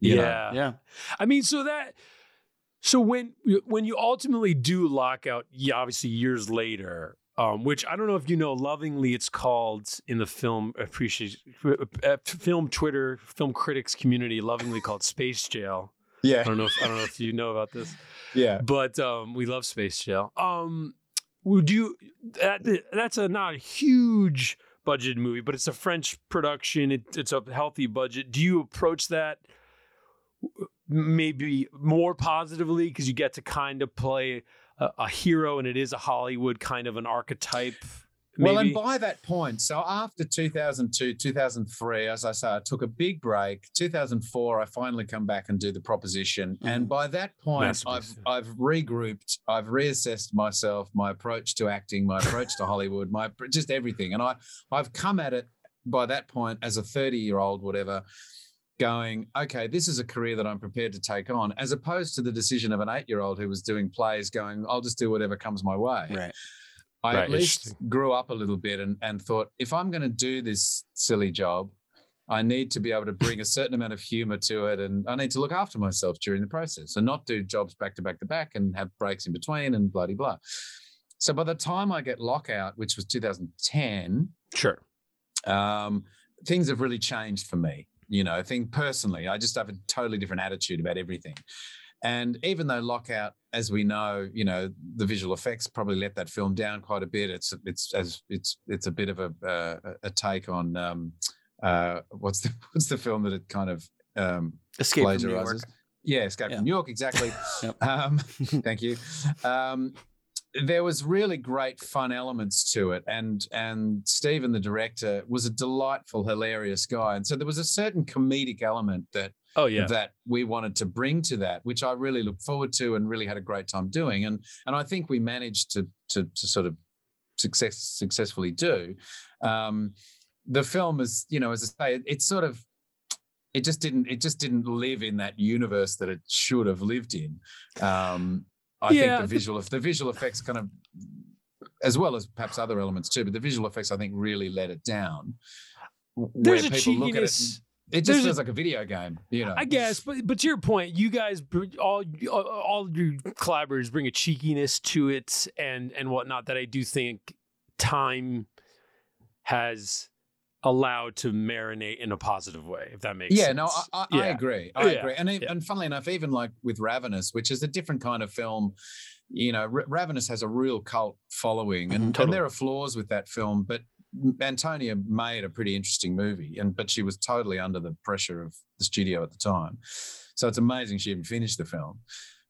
You 0.00 0.16
know, 0.16 0.22
yeah. 0.22 0.52
Yeah. 0.52 0.72
I 1.18 1.26
mean, 1.26 1.42
so 1.42 1.64
that 1.64 1.94
so 2.80 3.00
when 3.00 3.34
when 3.66 3.84
you 3.84 3.96
ultimately 3.98 4.54
do 4.54 4.88
lockout, 4.88 5.46
yeah, 5.50 5.74
obviously 5.74 6.10
years 6.10 6.48
later, 6.50 7.16
um, 7.38 7.64
which 7.64 7.84
I 7.86 7.96
don't 7.96 8.06
know 8.06 8.16
if 8.16 8.28
you 8.30 8.36
know, 8.36 8.52
lovingly 8.52 9.14
it's 9.14 9.28
called 9.28 9.88
in 10.06 10.18
the 10.18 10.26
film 10.26 10.72
appreciate 10.78 11.36
uh, 12.04 12.16
film 12.24 12.68
Twitter 12.68 13.18
film 13.24 13.52
critics 13.52 13.94
community, 13.94 14.40
lovingly 14.40 14.80
called 14.80 15.02
Space 15.02 15.46
Jail. 15.48 15.92
Yeah, 16.22 16.40
I 16.40 16.44
don't 16.44 16.58
know 16.58 16.66
if 16.66 16.72
I 16.82 16.88
don't 16.88 16.96
know 16.98 17.04
if 17.04 17.18
you 17.18 17.32
know 17.32 17.50
about 17.50 17.70
this, 17.72 17.94
Yeah. 18.34 18.60
but 18.60 18.98
um, 18.98 19.32
we 19.34 19.46
love 19.46 19.64
Space 19.64 20.02
Jail. 20.04 20.32
Um, 20.36 20.94
would 21.44 21.70
you? 21.70 21.96
That, 22.40 22.82
that's 22.92 23.16
a 23.16 23.26
not 23.28 23.54
a 23.54 23.56
huge 23.58 24.58
budget 24.84 25.16
movie, 25.16 25.40
but 25.40 25.54
it's 25.54 25.66
a 25.66 25.72
French 25.72 26.18
production. 26.28 26.92
It, 26.92 27.16
it's 27.16 27.32
a 27.32 27.42
healthy 27.50 27.86
budget. 27.86 28.30
Do 28.30 28.40
you 28.42 28.60
approach 28.60 29.08
that 29.08 29.38
maybe 30.90 31.68
more 31.72 32.14
positively 32.14 32.88
because 32.88 33.08
you 33.08 33.14
get 33.14 33.34
to 33.34 33.42
kind 33.42 33.82
of 33.82 33.94
play 33.94 34.42
a, 34.78 34.90
a 34.98 35.08
hero, 35.08 35.58
and 35.58 35.66
it 35.66 35.76
is 35.76 35.92
a 35.92 35.98
Hollywood 35.98 36.60
kind 36.60 36.86
of 36.86 36.96
an 36.96 37.06
archetype? 37.06 37.76
Maybe? 38.36 38.54
Well, 38.54 38.58
and 38.58 38.74
by 38.74 38.98
that 38.98 39.22
point, 39.22 39.60
so 39.60 39.82
after 39.86 40.24
2002, 40.24 41.14
2003, 41.14 42.08
as 42.08 42.24
I 42.24 42.32
say, 42.32 42.56
I 42.56 42.60
took 42.64 42.80
a 42.82 42.86
big 42.86 43.20
break. 43.20 43.68
2004, 43.74 44.60
I 44.60 44.64
finally 44.64 45.04
come 45.04 45.26
back 45.26 45.48
and 45.48 45.58
do 45.58 45.72
the 45.72 45.80
proposition. 45.80 46.54
Mm-hmm. 46.56 46.68
And 46.68 46.88
by 46.88 47.06
that 47.08 47.36
point, 47.38 47.82
I've 47.86 48.08
I've 48.26 48.46
regrouped, 48.56 49.38
I've 49.48 49.66
reassessed 49.66 50.32
myself, 50.32 50.88
my 50.94 51.10
approach 51.10 51.54
to 51.56 51.68
acting, 51.68 52.06
my 52.06 52.18
approach 52.18 52.56
to 52.58 52.66
Hollywood, 52.66 53.10
my 53.10 53.30
just 53.50 53.70
everything. 53.70 54.14
And 54.14 54.22
I 54.22 54.36
I've 54.70 54.92
come 54.92 55.20
at 55.20 55.34
it 55.34 55.48
by 55.84 56.06
that 56.06 56.28
point 56.28 56.60
as 56.62 56.76
a 56.76 56.82
30 56.82 57.18
year 57.18 57.38
old, 57.38 57.62
whatever, 57.62 58.04
going, 58.80 59.26
okay, 59.36 59.68
this 59.68 59.86
is 59.86 59.98
a 59.98 60.04
career 60.04 60.34
that 60.36 60.46
I'm 60.46 60.58
prepared 60.58 60.92
to 60.94 61.00
take 61.00 61.30
on, 61.30 61.52
as 61.58 61.70
opposed 61.70 62.14
to 62.14 62.22
the 62.22 62.32
decision 62.32 62.72
of 62.72 62.80
an 62.80 62.88
eight 62.88 63.04
year 63.08 63.20
old 63.20 63.38
who 63.38 63.48
was 63.48 63.62
doing 63.62 63.90
plays, 63.90 64.30
going, 64.30 64.64
I'll 64.68 64.80
just 64.80 64.98
do 64.98 65.10
whatever 65.10 65.36
comes 65.36 65.62
my 65.62 65.76
way. 65.76 66.06
Right. 66.10 66.32
I 67.04 67.14
Right, 67.14 67.24
at 67.24 67.30
least 67.30 67.74
grew 67.88 68.12
up 68.12 68.30
a 68.30 68.34
little 68.34 68.56
bit 68.56 68.80
and, 68.80 68.96
and 69.00 69.22
thought 69.22 69.50
if 69.58 69.72
I'm 69.72 69.90
going 69.90 70.02
to 70.02 70.08
do 70.08 70.42
this 70.42 70.84
silly 70.94 71.30
job, 71.30 71.70
I 72.28 72.42
need 72.42 72.70
to 72.72 72.80
be 72.80 72.92
able 72.92 73.06
to 73.06 73.12
bring 73.12 73.40
a 73.40 73.44
certain 73.44 73.74
amount 73.74 73.92
of 73.92 74.00
humor 74.00 74.36
to 74.36 74.66
it 74.66 74.80
and 74.80 75.06
I 75.08 75.16
need 75.16 75.30
to 75.32 75.40
look 75.40 75.52
after 75.52 75.78
myself 75.78 76.18
during 76.20 76.40
the 76.40 76.46
process 76.46 76.96
and 76.96 77.06
not 77.06 77.26
do 77.26 77.42
jobs 77.42 77.74
back 77.74 77.94
to 77.96 78.02
back 78.02 78.18
to 78.20 78.26
back 78.26 78.52
and 78.54 78.76
have 78.76 78.90
breaks 78.98 79.26
in 79.26 79.32
between 79.32 79.74
and 79.74 79.92
bloody 79.92 80.14
blah. 80.14 80.36
So 81.18 81.32
by 81.32 81.44
the 81.44 81.54
time 81.54 81.90
I 81.90 82.00
get 82.02 82.20
lockout, 82.20 82.74
which 82.76 82.96
was 82.96 83.04
2010, 83.06 84.28
sure. 84.54 84.82
um, 85.46 86.04
things 86.46 86.68
have 86.68 86.80
really 86.80 86.98
changed 86.98 87.46
for 87.46 87.56
me. 87.56 87.86
You 88.10 88.24
know, 88.24 88.34
I 88.34 88.42
think 88.42 88.72
personally, 88.72 89.26
I 89.28 89.38
just 89.38 89.54
have 89.56 89.68
a 89.70 89.74
totally 89.86 90.18
different 90.18 90.42
attitude 90.42 90.80
about 90.80 90.98
everything. 90.98 91.34
And 92.02 92.38
even 92.42 92.66
though 92.66 92.80
Lockout, 92.80 93.32
as 93.52 93.70
we 93.70 93.84
know, 93.84 94.28
you 94.32 94.44
know, 94.44 94.70
the 94.96 95.06
visual 95.06 95.32
effects 95.34 95.66
probably 95.66 95.96
let 95.96 96.14
that 96.16 96.28
film 96.28 96.54
down 96.54 96.80
quite 96.80 97.02
a 97.02 97.06
bit. 97.06 97.30
It's 97.30 97.54
it's 97.64 97.94
as 97.94 98.22
it's 98.28 98.58
it's 98.66 98.86
a 98.86 98.90
bit 98.90 99.08
of 99.10 99.18
a 99.20 99.30
uh, 99.46 99.76
a 100.02 100.10
take 100.10 100.48
on 100.48 100.76
um, 100.76 101.12
uh, 101.62 102.00
what's 102.10 102.40
the 102.40 102.50
what's 102.72 102.88
the 102.88 102.98
film 102.98 103.22
that 103.24 103.32
it 103.32 103.48
kind 103.48 103.70
of 103.70 103.88
um, 104.16 104.54
Escape 104.78 105.04
from 105.04 105.12
New 105.12 105.18
plagiarizes? 105.28 105.44
York. 105.46 105.62
Yeah, 106.02 106.20
Escape 106.24 106.50
Yeah. 106.50 106.56
from 106.56 106.64
New 106.64 106.70
York, 106.70 106.88
exactly. 106.88 107.30
Yep. 107.62 107.82
um, 107.82 108.18
thank 108.64 108.80
you. 108.82 108.96
Um, 109.44 109.92
there 110.54 110.82
was 110.82 111.04
really 111.04 111.36
great 111.36 111.80
fun 111.80 112.12
elements 112.12 112.72
to 112.72 112.92
it, 112.92 113.04
and 113.06 113.46
and 113.52 114.02
Stephen, 114.06 114.52
the 114.52 114.60
director, 114.60 115.22
was 115.28 115.46
a 115.46 115.50
delightful, 115.50 116.26
hilarious 116.26 116.86
guy, 116.86 117.16
and 117.16 117.26
so 117.26 117.36
there 117.36 117.46
was 117.46 117.58
a 117.58 117.64
certain 117.64 118.04
comedic 118.04 118.62
element 118.62 119.04
that 119.12 119.32
Oh 119.56 119.66
yeah. 119.66 119.86
that 119.86 120.12
we 120.28 120.44
wanted 120.44 120.76
to 120.76 120.86
bring 120.86 121.22
to 121.22 121.36
that, 121.38 121.64
which 121.64 121.82
I 121.82 121.92
really 121.92 122.22
look 122.22 122.40
forward 122.40 122.72
to 122.74 122.94
and 122.94 123.08
really 123.08 123.26
had 123.26 123.36
a 123.36 123.40
great 123.40 123.68
time 123.68 123.88
doing, 123.88 124.24
and 124.24 124.44
and 124.66 124.76
I 124.76 124.82
think 124.82 125.08
we 125.08 125.18
managed 125.18 125.72
to 125.72 125.88
to, 126.10 126.28
to 126.34 126.46
sort 126.46 126.66
of 126.66 126.76
success 127.36 127.78
successfully 127.78 128.50
do. 128.50 128.94
Um, 129.42 129.94
the 130.46 130.62
film 130.62 131.00
is, 131.00 131.26
you 131.28 131.40
know, 131.40 131.52
as 131.52 131.74
I 131.78 131.84
say, 131.84 131.94
it, 131.96 132.02
it's 132.06 132.26
sort 132.26 132.44
of 132.44 132.64
it 133.54 133.64
just 133.64 133.80
didn't 133.80 134.08
it 134.08 134.20
just 134.20 134.38
didn't 134.38 134.66
live 134.66 135.02
in 135.02 135.16
that 135.16 135.38
universe 135.38 135.96
that 135.96 136.08
it 136.08 136.20
should 136.28 136.66
have 136.66 136.82
lived 136.82 137.14
in. 137.14 137.40
Um, 137.80 138.44
I 138.82 138.92
Yeah, 138.92 139.18
think 139.18 139.28
the 139.28 139.34
visual 139.34 139.60
the 139.60 139.80
visual 139.80 140.10
effects 140.10 140.40
kind 140.40 140.58
of 140.58 140.68
as 141.82 141.96
well 141.96 142.14
as 142.16 142.26
perhaps 142.26 142.58
other 142.58 142.78
elements 142.80 143.08
too, 143.08 143.24
but 143.24 143.32
the 143.32 143.40
visual 143.40 143.66
effects 143.66 143.90
I 143.90 143.96
think 143.96 144.12
really 144.14 144.48
let 144.48 144.70
it 144.70 144.82
down. 144.84 145.34
There's 146.34 146.62
where 146.62 146.70
a 146.70 146.74
people 146.74 146.94
look 146.94 147.16
at 147.16 147.22
it, 147.22 147.26
cheekiness. 147.28 147.60
it 147.92 148.04
there's 148.04 148.06
just 148.06 148.20
a- 148.20 148.22
feels 148.24 148.38
like 148.38 148.48
a 148.48 148.52
video 148.52 148.84
game, 148.84 149.18
you 149.30 149.46
know. 149.46 149.54
I 149.56 149.64
guess, 149.64 150.00
but 150.00 150.26
but 150.26 150.38
to 150.40 150.46
your 150.46 150.58
point, 150.58 150.94
you 150.94 151.08
guys, 151.10 151.42
all 151.78 152.04
all 152.30 152.42
all 152.42 152.90
your 152.90 153.14
collaborators 153.36 153.88
bring 153.90 154.06
a 154.06 154.10
cheekiness 154.10 154.78
to 154.80 155.08
it 155.08 155.48
and 155.56 155.92
and 155.92 156.10
whatnot 156.10 156.46
that 156.46 156.58
I 156.58 156.66
do 156.66 156.84
think 156.84 157.34
time 157.78 158.46
has 159.44 160.09
allowed 160.62 161.16
to 161.16 161.32
marinate 161.32 161.98
in 161.98 162.12
a 162.12 162.16
positive 162.16 162.66
way, 162.66 162.90
if 162.92 163.00
that 163.00 163.16
makes 163.16 163.34
sense. 163.34 163.40
yeah, 163.40 163.46
sense. 163.46 163.56
no, 163.56 163.98
I, 163.98 164.06
I, 164.12 164.20
I 164.22 164.26
agree. 164.26 164.70
I 164.74 164.84
Yeah, 164.84 164.98
agree. 165.00 165.14
And, 165.16 165.30
yeah. 165.30 165.50
and 165.50 165.64
funnily 165.64 165.86
enough, 165.86 166.06
even 166.08 166.30
like 166.30 166.50
with 166.62 166.78
Ravenous, 166.80 167.32
which 167.32 167.50
is 167.50 167.62
a 167.62 167.66
different 167.66 168.02
kind 168.02 168.22
of 168.22 168.30
film, 168.32 168.74
you 169.30 169.52
know, 169.52 169.62
R- 169.62 169.84
Ravenous 169.88 170.28
has 170.28 170.42
a 170.42 170.48
real 170.48 170.80
cult 170.80 171.16
following, 171.30 171.94
and, 171.94 172.04
Mhm, 172.04 172.06
totally. 172.14 172.24
and 172.24 172.32
there 172.32 172.44
are 172.44 172.50
flaws 172.50 172.94
with 172.96 173.08
that 173.08 173.28
film, 173.28 173.62
but 173.62 173.82
Antonia 174.40 174.96
made 175.06 175.44
a 175.44 175.48
pretty 175.48 175.76
interesting 175.76 176.16
movie, 176.16 176.58
and 176.58 176.74
but 176.74 176.90
she 176.90 177.02
was 177.02 177.16
totally 177.16 177.58
under 177.60 177.78
the 177.78 177.96
pressure 178.04 178.42
of 178.42 178.54
the 178.78 178.84
studio 178.84 179.22
at 179.22 179.30
the 179.30 179.38
time, 179.38 179.78
so 180.34 180.48
it's 180.48 180.58
amazing 180.58 180.98
she 180.98 181.12
even 181.12 181.22
finished 181.22 181.58
the 181.58 181.64
film. 181.64 182.00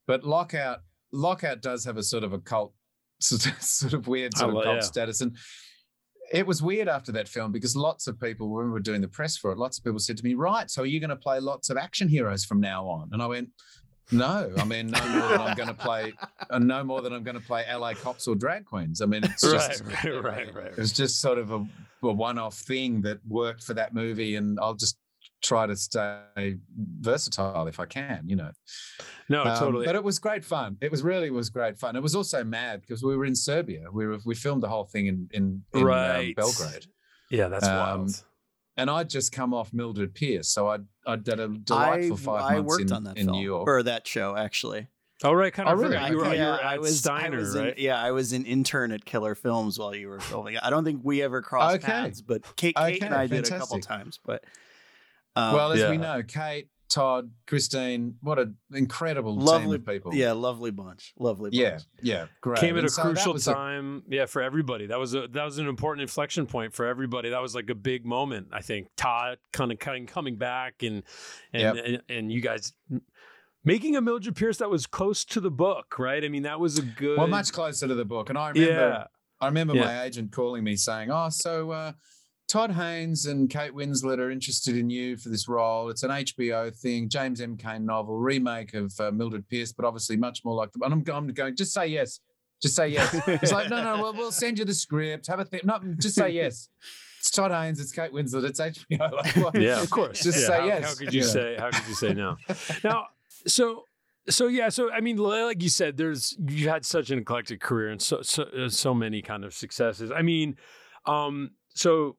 But 0.06 0.24
Lockout, 0.24 0.78
Lockout 1.12 1.60
does 1.60 1.84
have 1.84 1.98
a 1.98 2.02
sort 2.02 2.24
of 2.24 2.32
a 2.32 2.38
cult, 2.38 2.74
sort 3.20 3.92
of, 3.92 4.08
weird 4.08 4.34
sort 4.36 4.56
of 4.56 4.64
cult 4.64 4.76
yeah. 4.76 4.80
status, 4.80 5.20
and 5.20 5.36
it 6.30 6.46
was 6.46 6.62
weird 6.62 6.88
after 6.88 7.10
that 7.12 7.28
film 7.28 7.50
because 7.50 7.74
lots 7.74 8.06
of 8.06 8.18
people, 8.20 8.48
when 8.48 8.66
we 8.66 8.70
were 8.70 8.80
doing 8.80 9.00
the 9.00 9.08
press 9.08 9.36
for 9.36 9.50
it, 9.50 9.58
lots 9.58 9.78
of 9.78 9.84
people 9.84 9.98
said 9.98 10.16
to 10.16 10.24
me, 10.24 10.34
"Right, 10.34 10.70
so 10.70 10.82
are 10.82 10.86
you 10.86 11.00
going 11.00 11.10
to 11.10 11.16
play 11.16 11.40
lots 11.40 11.70
of 11.70 11.76
action 11.76 12.08
heroes 12.08 12.44
from 12.44 12.60
now 12.60 12.86
on?" 12.86 13.08
And 13.12 13.20
I 13.20 13.26
went, 13.26 13.48
"No, 14.12 14.52
I 14.56 14.64
mean, 14.64 14.90
no 14.90 15.08
more 15.08 15.28
than 15.28 15.40
I'm 15.40 15.56
going 15.56 15.68
to 15.68 15.74
play, 15.74 16.12
uh, 16.48 16.58
no 16.58 16.84
more 16.84 17.00
than 17.00 17.12
I'm 17.12 17.24
going 17.24 17.38
to 17.38 17.44
play 17.44 17.64
LA 17.72 17.94
cops 17.94 18.28
or 18.28 18.36
drag 18.36 18.64
queens. 18.64 19.00
I 19.00 19.06
mean, 19.06 19.24
it's 19.24 19.42
just, 19.50 19.82
right, 19.84 20.04
right, 20.04 20.22
right, 20.22 20.54
right. 20.54 20.66
it 20.66 20.76
was 20.76 20.92
just 20.92 21.20
sort 21.20 21.38
of 21.38 21.50
a, 21.50 21.66
a 22.04 22.12
one-off 22.12 22.54
thing 22.54 23.02
that 23.02 23.18
worked 23.26 23.64
for 23.64 23.74
that 23.74 23.92
movie, 23.92 24.36
and 24.36 24.58
I'll 24.60 24.74
just 24.74 24.98
try 25.42 25.66
to 25.66 25.76
stay 25.76 26.56
versatile 27.00 27.66
if 27.66 27.80
I 27.80 27.86
can, 27.86 28.24
you 28.26 28.36
know. 28.36 28.50
No, 29.28 29.44
Um, 29.44 29.58
totally. 29.58 29.86
But 29.86 29.94
it 29.94 30.04
was 30.04 30.18
great 30.18 30.44
fun. 30.44 30.76
It 30.80 30.90
was 30.90 31.02
really 31.02 31.30
was 31.30 31.50
great 31.50 31.78
fun. 31.78 31.96
It 31.96 32.02
was 32.02 32.14
also 32.14 32.44
mad 32.44 32.80
because 32.82 33.02
we 33.02 33.16
were 33.16 33.24
in 33.24 33.34
Serbia. 33.36 33.86
We 33.92 34.06
were 34.06 34.18
we 34.24 34.34
filmed 34.34 34.62
the 34.62 34.68
whole 34.68 34.84
thing 34.84 35.06
in 35.06 35.28
in, 35.32 35.62
in 35.74 35.80
um, 35.88 36.32
Belgrade, 36.36 36.86
yeah, 37.30 37.48
that's 37.48 37.66
um, 37.66 37.76
wild. 37.76 38.24
and 38.76 38.90
I'd 38.90 39.08
just 39.10 39.32
come 39.32 39.54
off 39.54 39.72
Mildred 39.72 40.14
Pierce, 40.14 40.48
so 40.48 40.68
I 40.68 40.78
I 41.06 41.16
did 41.16 41.40
a 41.40 41.48
delightful 41.48 42.16
I, 42.16 42.20
five 42.20 42.42
I 42.44 42.54
months 42.56 42.68
worked 42.68 42.82
in, 42.82 42.92
on 42.92 43.04
that 43.04 43.16
in 43.16 43.26
film 43.26 43.36
New 43.38 43.44
York. 43.44 43.68
or 43.68 43.82
that 43.82 44.06
show 44.06 44.36
actually. 44.36 44.88
Oh, 45.22 45.34
right, 45.34 45.52
kind 45.52 45.68
of. 45.68 45.74
oh, 45.78 45.82
really? 45.82 45.96
forgot. 45.96 46.10
You 46.10 46.16
were, 46.16 46.24
I, 46.24 46.32
you 46.32 46.40
yeah, 46.40 46.50
were 46.52 46.64
I 46.64 46.78
was, 46.78 46.98
Steiner, 46.98 47.36
I 47.36 47.40
was 47.40 47.54
in- 47.54 47.64
right? 47.64 47.78
yeah, 47.78 48.02
I 48.02 48.10
was 48.10 48.32
an 48.32 48.46
intern 48.46 48.90
at 48.90 49.04
Killer 49.04 49.34
Films 49.34 49.78
while 49.78 49.94
you 49.94 50.08
were 50.08 50.18
filming. 50.18 50.56
I 50.56 50.70
don't 50.70 50.82
think 50.82 51.02
we 51.04 51.20
ever 51.20 51.42
crossed 51.42 51.76
Okay. 51.76 51.86
paths, 51.86 52.22
but 52.22 52.40
Kate, 52.56 52.74
Kate 52.74 53.02
and 53.02 53.12
Okay, 53.12 53.22
I 53.22 53.26
did 53.26 53.46
a 53.46 53.58
couple 53.58 53.78
times. 53.80 54.18
But 54.24 54.44
um, 55.36 55.54
well, 55.54 55.72
as 55.72 55.80
yeah. 55.80 55.90
we 55.90 55.96
know, 55.96 56.22
Kate 56.26 56.68
Todd, 56.88 57.30
Christine. 57.46 58.16
What 58.20 58.38
an 58.40 58.56
incredible 58.72 59.36
Lovely 59.36 59.66
team 59.66 59.74
of 59.76 59.86
people. 59.86 60.14
Yeah, 60.14 60.32
lovely 60.32 60.72
bunch. 60.72 61.12
Lovely 61.18 61.50
bunch. 61.50 61.54
Yeah, 61.60 61.78
yeah, 62.02 62.26
great. 62.40 62.58
Came 62.60 62.74
at 62.74 62.80
And 62.80 62.86
a 62.88 62.90
so 62.90 63.02
crucial 63.02 63.32
was 63.34 63.46
a- 63.46 63.54
time, 63.54 64.02
yeah, 64.08 64.26
for 64.26 64.42
everybody. 64.42 64.86
That 64.86 64.98
was 64.98 65.14
a 65.14 65.28
that 65.28 65.44
was 65.44 65.58
an 65.58 65.68
important 65.68 66.02
inflection 66.02 66.46
point 66.46 66.74
for 66.74 66.86
everybody. 66.86 67.30
That 67.30 67.42
was 67.42 67.54
like 67.54 67.70
a 67.70 67.74
big 67.76 68.04
moment. 68.04 68.48
I 68.52 68.60
think 68.60 68.88
Todd 68.96 69.38
kind 69.52 69.70
of 69.70 69.78
kind 69.78 70.08
coming 70.08 70.36
back 70.36 70.82
and 70.82 71.04
and, 71.52 71.76
Yep. 71.76 71.84
and 71.86 72.02
and 72.08 72.32
you 72.32 72.40
guys 72.40 72.72
making 73.64 73.94
a 73.94 74.00
Mildred 74.00 74.34
Pierce 74.34 74.56
that 74.58 74.70
was 74.70 74.86
close 74.86 75.24
to 75.26 75.40
the 75.40 75.50
book, 75.50 75.98
right? 75.98 76.24
I 76.24 76.28
mean, 76.28 76.42
that 76.42 76.58
was 76.58 76.78
a 76.78 76.82
good. 76.82 77.18
well, 77.18 77.26
much 77.28 77.52
closer 77.52 77.86
to 77.86 77.94
the 77.94 78.04
book. 78.04 78.30
And 78.30 78.38
I 78.38 78.48
remember, 78.50 78.72
yeah, 78.72 79.04
I 79.40 79.46
remember 79.46 79.74
Yeah. 79.76 79.84
my 79.84 80.02
agent 80.02 80.32
calling 80.32 80.64
me 80.64 80.74
saying, 80.76 81.10
"Oh, 81.12 81.28
so 81.28 81.70
uh, 81.70 81.92
Todd 82.50 82.72
Haynes 82.72 83.26
and 83.26 83.48
Kate 83.48 83.72
Winslet 83.72 84.18
are 84.18 84.28
interested 84.28 84.76
in 84.76 84.90
you 84.90 85.16
for 85.16 85.28
this 85.28 85.46
role. 85.46 85.88
It's 85.88 86.02
an 86.02 86.10
HBO 86.10 86.74
thing, 86.76 87.08
James 87.08 87.40
M. 87.40 87.56
Cain 87.56 87.86
novel, 87.86 88.18
remake 88.18 88.74
of 88.74 88.92
uh, 88.98 89.12
Mildred 89.12 89.48
Pierce, 89.48 89.72
but 89.72 89.84
obviously 89.84 90.16
much 90.16 90.44
more 90.44 90.56
like 90.56 90.72
the." 90.72 90.84
And 90.84 90.92
I'm, 90.92 91.04
I'm 91.14 91.28
going, 91.28 91.54
just 91.54 91.72
say 91.72 91.86
yes, 91.86 92.18
just 92.60 92.74
say 92.74 92.88
yes. 92.88 93.14
It's 93.28 93.52
like, 93.52 93.70
no, 93.70 93.84
no, 93.84 94.02
well, 94.02 94.12
we'll 94.12 94.32
send 94.32 94.58
you 94.58 94.64
the 94.64 94.74
script. 94.74 95.28
Have 95.28 95.38
a 95.38 95.44
think. 95.44 95.64
No, 95.64 95.78
just 96.00 96.16
say 96.16 96.30
yes. 96.30 96.68
It's 97.20 97.30
Todd 97.30 97.52
Haynes. 97.52 97.78
It's 97.78 97.92
Kate 97.92 98.12
Winslet. 98.12 98.42
It's 98.44 98.58
HBO. 98.60 99.12
Like, 99.12 99.36
what? 99.36 99.54
yeah, 99.60 99.80
of 99.80 99.88
course. 99.90 100.20
Just 100.20 100.40
Yeah, 100.40 100.46
say 100.48 100.58
how, 100.60 100.66
yes. 100.66 100.84
How 100.88 100.94
could 101.04 101.14
you 101.14 101.20
Yeah. 101.20 101.26
say? 101.28 101.56
How 101.56 101.70
could 101.70 101.86
you 101.86 101.94
say 101.94 102.14
no? 102.14 102.36
now, 102.84 103.06
so 103.46 103.84
so 104.28 104.48
yeah, 104.48 104.70
so 104.70 104.90
I 104.90 105.00
mean, 105.00 105.18
like 105.18 105.62
you 105.62 105.68
said, 105.68 105.96
there's 105.96 106.36
you 106.48 106.68
had 106.68 106.84
such 106.84 107.10
an 107.10 107.20
eclectic 107.20 107.60
career 107.60 107.90
and 107.90 108.02
so 108.02 108.22
so 108.22 108.42
uh, 108.42 108.68
so 108.68 108.92
many 108.92 109.22
kind 109.22 109.44
of 109.44 109.54
successes. 109.54 110.10
I 110.10 110.22
mean, 110.22 110.56
um, 111.06 111.50
so 111.74 112.16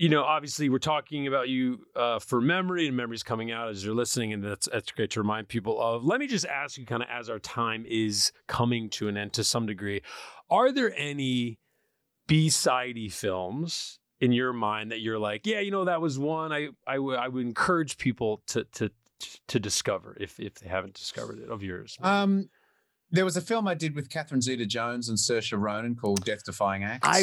you 0.00 0.08
know, 0.08 0.24
obviously, 0.24 0.70
we're 0.70 0.78
talking 0.78 1.26
about 1.26 1.50
you 1.50 1.84
uh, 1.94 2.18
for 2.18 2.40
memory, 2.40 2.88
and 2.88 2.96
memory's 2.96 3.22
coming 3.22 3.52
out 3.52 3.68
as 3.68 3.84
you're 3.84 3.94
listening, 3.94 4.32
and 4.32 4.42
that's 4.42 4.66
that's 4.72 4.90
great 4.92 5.10
to 5.10 5.20
remind 5.20 5.48
people 5.48 5.78
of. 5.78 6.06
Let 6.06 6.20
me 6.20 6.26
just 6.26 6.46
ask 6.46 6.78
you, 6.78 6.86
kind 6.86 7.02
of, 7.02 7.08
as 7.12 7.28
our 7.28 7.38
time 7.38 7.84
is 7.86 8.32
coming 8.46 8.88
to 8.90 9.08
an 9.08 9.18
end 9.18 9.34
to 9.34 9.44
some 9.44 9.66
degree, 9.66 10.00
are 10.48 10.72
there 10.72 10.94
any 10.96 11.58
B-sidey 12.28 13.10
films 13.10 13.98
in 14.22 14.32
your 14.32 14.54
mind 14.54 14.90
that 14.90 15.00
you're 15.00 15.18
like, 15.18 15.46
yeah, 15.46 15.60
you 15.60 15.70
know, 15.70 15.84
that 15.84 16.00
was 16.00 16.18
one 16.18 16.50
I 16.50 16.70
I 16.86 16.98
would 16.98 17.34
would 17.34 17.44
encourage 17.44 17.98
people 17.98 18.42
to 18.46 18.64
to 18.72 18.90
to 19.48 19.60
discover 19.60 20.16
if 20.18 20.40
if 20.40 20.54
they 20.54 20.68
haven't 20.70 20.94
discovered 20.94 21.40
it 21.40 21.50
of 21.50 21.62
yours. 21.62 21.98
Um, 22.00 22.48
there 23.12 23.24
was 23.24 23.36
a 23.36 23.40
film 23.40 23.66
I 23.66 23.74
did 23.74 23.94
with 23.94 24.08
Catherine 24.08 24.40
Zeta-Jones 24.40 25.08
and 25.08 25.18
Saoirse 25.18 25.58
Ronan 25.58 25.96
called 25.96 26.24
Death 26.24 26.44
Defying 26.44 26.84
Acts. 26.84 27.06
I 27.08 27.22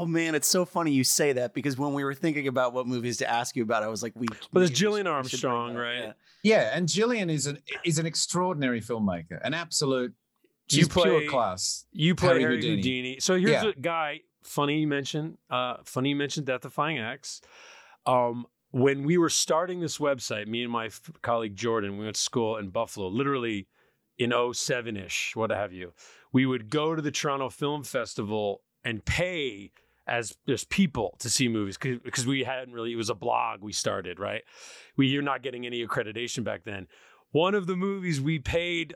oh 0.00 0.04
man, 0.06 0.34
it's 0.34 0.48
so 0.48 0.64
funny 0.64 0.92
you 0.92 1.04
say 1.04 1.32
that 1.34 1.54
because 1.54 1.78
when 1.78 1.92
we 1.94 2.02
were 2.04 2.14
thinking 2.14 2.48
about 2.48 2.72
what 2.72 2.86
movies 2.86 3.18
to 3.18 3.30
ask 3.30 3.54
you 3.56 3.62
about, 3.62 3.82
I 3.82 3.88
was 3.88 4.02
like, 4.02 4.12
we. 4.16 4.26
But 4.26 4.60
there's 4.60 4.70
we 4.70 4.76
Gillian 4.76 5.06
should- 5.06 5.22
we 5.22 5.28
should 5.28 5.40
bring 5.42 5.52
Armstrong, 5.52 5.74
right? 5.76 5.98
yeah. 5.98 6.12
Yeah, 6.44 6.70
and 6.76 6.88
Gillian 6.88 7.30
is 7.30 7.46
an 7.46 7.58
is 7.84 7.98
an 7.98 8.06
extraordinary 8.06 8.80
filmmaker, 8.80 9.38
an 9.44 9.54
absolute 9.54 10.12
You 10.70 10.86
play- 10.88 11.04
pure 11.04 11.28
class. 11.30 11.86
You 11.92 12.14
play 12.16 12.28
Harry 12.30 12.42
Harry, 12.42 12.54
Houdini. 12.56 12.76
Houdini. 12.76 13.20
So 13.20 13.34
here's 13.36 13.62
Yeah. 13.62 13.70
a 13.70 13.74
guy. 13.80 14.20
Funny 14.42 14.80
you 14.80 14.88
mentioned. 14.88 15.38
Uh, 15.48 15.76
funny 15.84 16.08
you 16.08 16.16
mentioned 16.16 16.46
Death 16.46 16.62
Defying 16.62 16.98
Acts. 16.98 17.42
Um, 18.06 18.46
when 18.72 19.04
we 19.04 19.18
were 19.18 19.28
starting 19.28 19.78
this 19.80 19.98
website, 19.98 20.48
me 20.48 20.62
and 20.64 20.72
my 20.72 20.86
f- 20.86 21.12
colleague 21.22 21.54
Jordan, 21.54 21.96
we 21.98 22.04
went 22.04 22.16
to 22.16 22.20
school 22.20 22.56
in 22.56 22.70
Buffalo. 22.70 23.06
Literally 23.06 23.68
in 24.18 24.32
07 24.52 24.96
ish, 24.96 25.32
what 25.34 25.50
have 25.50 25.72
you. 25.72 25.92
We 26.32 26.46
would 26.46 26.70
go 26.70 26.94
to 26.94 27.02
the 27.02 27.10
Toronto 27.10 27.48
Film 27.48 27.82
Festival 27.82 28.62
and 28.84 29.04
pay 29.04 29.72
as 30.06 30.36
just 30.48 30.68
people 30.68 31.16
to 31.20 31.30
see 31.30 31.48
movies 31.48 31.78
because 31.78 32.26
we 32.26 32.44
hadn't 32.44 32.74
really. 32.74 32.92
It 32.92 32.96
was 32.96 33.10
a 33.10 33.14
blog 33.14 33.62
we 33.62 33.72
started, 33.72 34.18
right? 34.18 34.42
We 34.96 35.06
you're 35.06 35.22
not 35.22 35.42
getting 35.42 35.66
any 35.66 35.86
accreditation 35.86 36.44
back 36.44 36.64
then. 36.64 36.88
One 37.30 37.54
of 37.54 37.66
the 37.66 37.76
movies 37.76 38.20
we 38.20 38.38
paid 38.38 38.94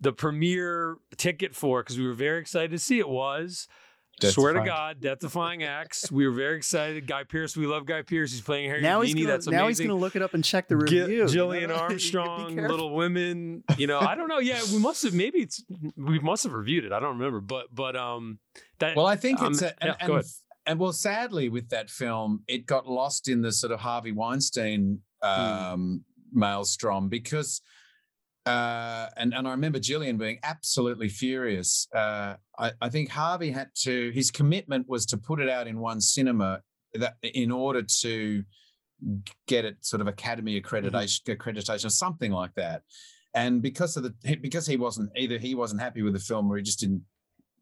the 0.00 0.12
premiere 0.12 0.98
ticket 1.16 1.54
for 1.54 1.82
because 1.82 1.98
we 1.98 2.06
were 2.06 2.12
very 2.12 2.40
excited 2.40 2.70
to 2.72 2.78
see 2.78 2.98
it 2.98 3.08
was 3.08 3.68
Death 4.22 4.32
swear 4.32 4.52
to 4.54 4.64
God, 4.64 5.00
Death 5.00 5.18
Defying 5.20 5.62
Acts. 5.62 6.10
We 6.10 6.26
were 6.26 6.32
very 6.32 6.56
excited. 6.56 7.06
Guy 7.06 7.24
Pearce, 7.24 7.56
we 7.56 7.66
love 7.66 7.84
Guy 7.86 8.02
Pearce. 8.02 8.32
He's 8.32 8.40
playing 8.40 8.68
Harry 8.70 8.80
Now 8.80 9.00
he's 9.02 9.10
Houdini. 9.10 9.26
gonna, 9.26 9.36
That's 9.36 9.46
now 9.48 9.68
he's 9.68 9.78
gonna 9.80 9.94
look 9.94 10.16
it 10.16 10.22
up 10.22 10.34
and 10.34 10.42
check 10.44 10.68
the 10.68 10.76
Gi- 10.86 11.00
review. 11.00 11.22
you 11.22 11.28
Gillian 11.28 11.68
know? 11.68 11.74
You 11.74 11.80
gotta 11.80 11.92
Armstrong. 11.92 12.56
Little 12.56 12.94
Women. 12.94 13.64
You 13.76 13.86
know, 13.86 13.98
I 14.00 14.14
don't 14.14 14.28
know. 14.28 14.38
Yeah, 14.38 14.60
we 14.72 14.78
must 14.78 15.02
have. 15.02 15.12
Maybe 15.14 15.40
it's 15.40 15.62
we 15.96 16.18
must 16.18 16.44
have 16.44 16.52
reviewed 16.52 16.84
it. 16.84 16.92
I 16.92 17.00
don't 17.00 17.18
remember. 17.18 17.40
But 17.40 17.66
but 17.74 17.96
um, 17.96 18.38
that 18.78 18.96
Well, 18.96 19.06
I 19.06 19.16
think 19.16 19.40
Um, 19.40 19.52
it's 19.52 19.62
a, 19.62 19.68
and, 19.82 19.94
yeah, 20.00 20.06
go 20.06 20.14
and, 20.14 20.22
ahead. 20.22 20.30
and 20.66 20.78
well, 20.78 20.92
sadly, 20.92 21.48
with 21.48 21.68
that 21.70 21.90
film, 21.90 22.42
it 22.48 22.66
got 22.66 22.86
lost 22.88 23.28
in 23.28 23.42
the 23.42 23.52
sort 23.52 23.72
of 23.72 23.80
Harvey 23.80 24.12
Weinstein 24.12 25.00
um, 25.22 26.04
maelstrom 26.32 27.08
because. 27.08 27.60
Uh, 28.44 29.06
and 29.16 29.32
and 29.34 29.46
I 29.46 29.52
remember 29.52 29.78
Gillian 29.78 30.16
being 30.16 30.38
absolutely 30.42 31.08
furious. 31.08 31.86
Uh, 31.94 32.34
I, 32.58 32.72
I 32.80 32.88
think 32.88 33.08
Harvey 33.08 33.50
had 33.50 33.68
to. 33.82 34.10
His 34.10 34.30
commitment 34.30 34.88
was 34.88 35.06
to 35.06 35.16
put 35.16 35.40
it 35.40 35.48
out 35.48 35.68
in 35.68 35.78
one 35.78 36.00
cinema 36.00 36.60
that 36.94 37.14
in 37.22 37.50
order 37.50 37.82
to 37.82 38.42
get 39.46 39.64
it 39.64 39.76
sort 39.84 40.00
of 40.00 40.06
Academy 40.06 40.60
accreditation, 40.60 41.22
accreditation, 41.24 41.84
or 41.84 41.90
something 41.90 42.32
like 42.32 42.54
that. 42.54 42.82
And 43.34 43.62
because 43.62 43.96
of 43.96 44.02
the 44.02 44.36
because 44.40 44.66
he 44.66 44.76
wasn't 44.76 45.10
either 45.16 45.38
he 45.38 45.54
wasn't 45.54 45.80
happy 45.80 46.02
with 46.02 46.12
the 46.12 46.18
film 46.18 46.50
or 46.50 46.56
he 46.56 46.62
just 46.62 46.80
didn't 46.80 47.02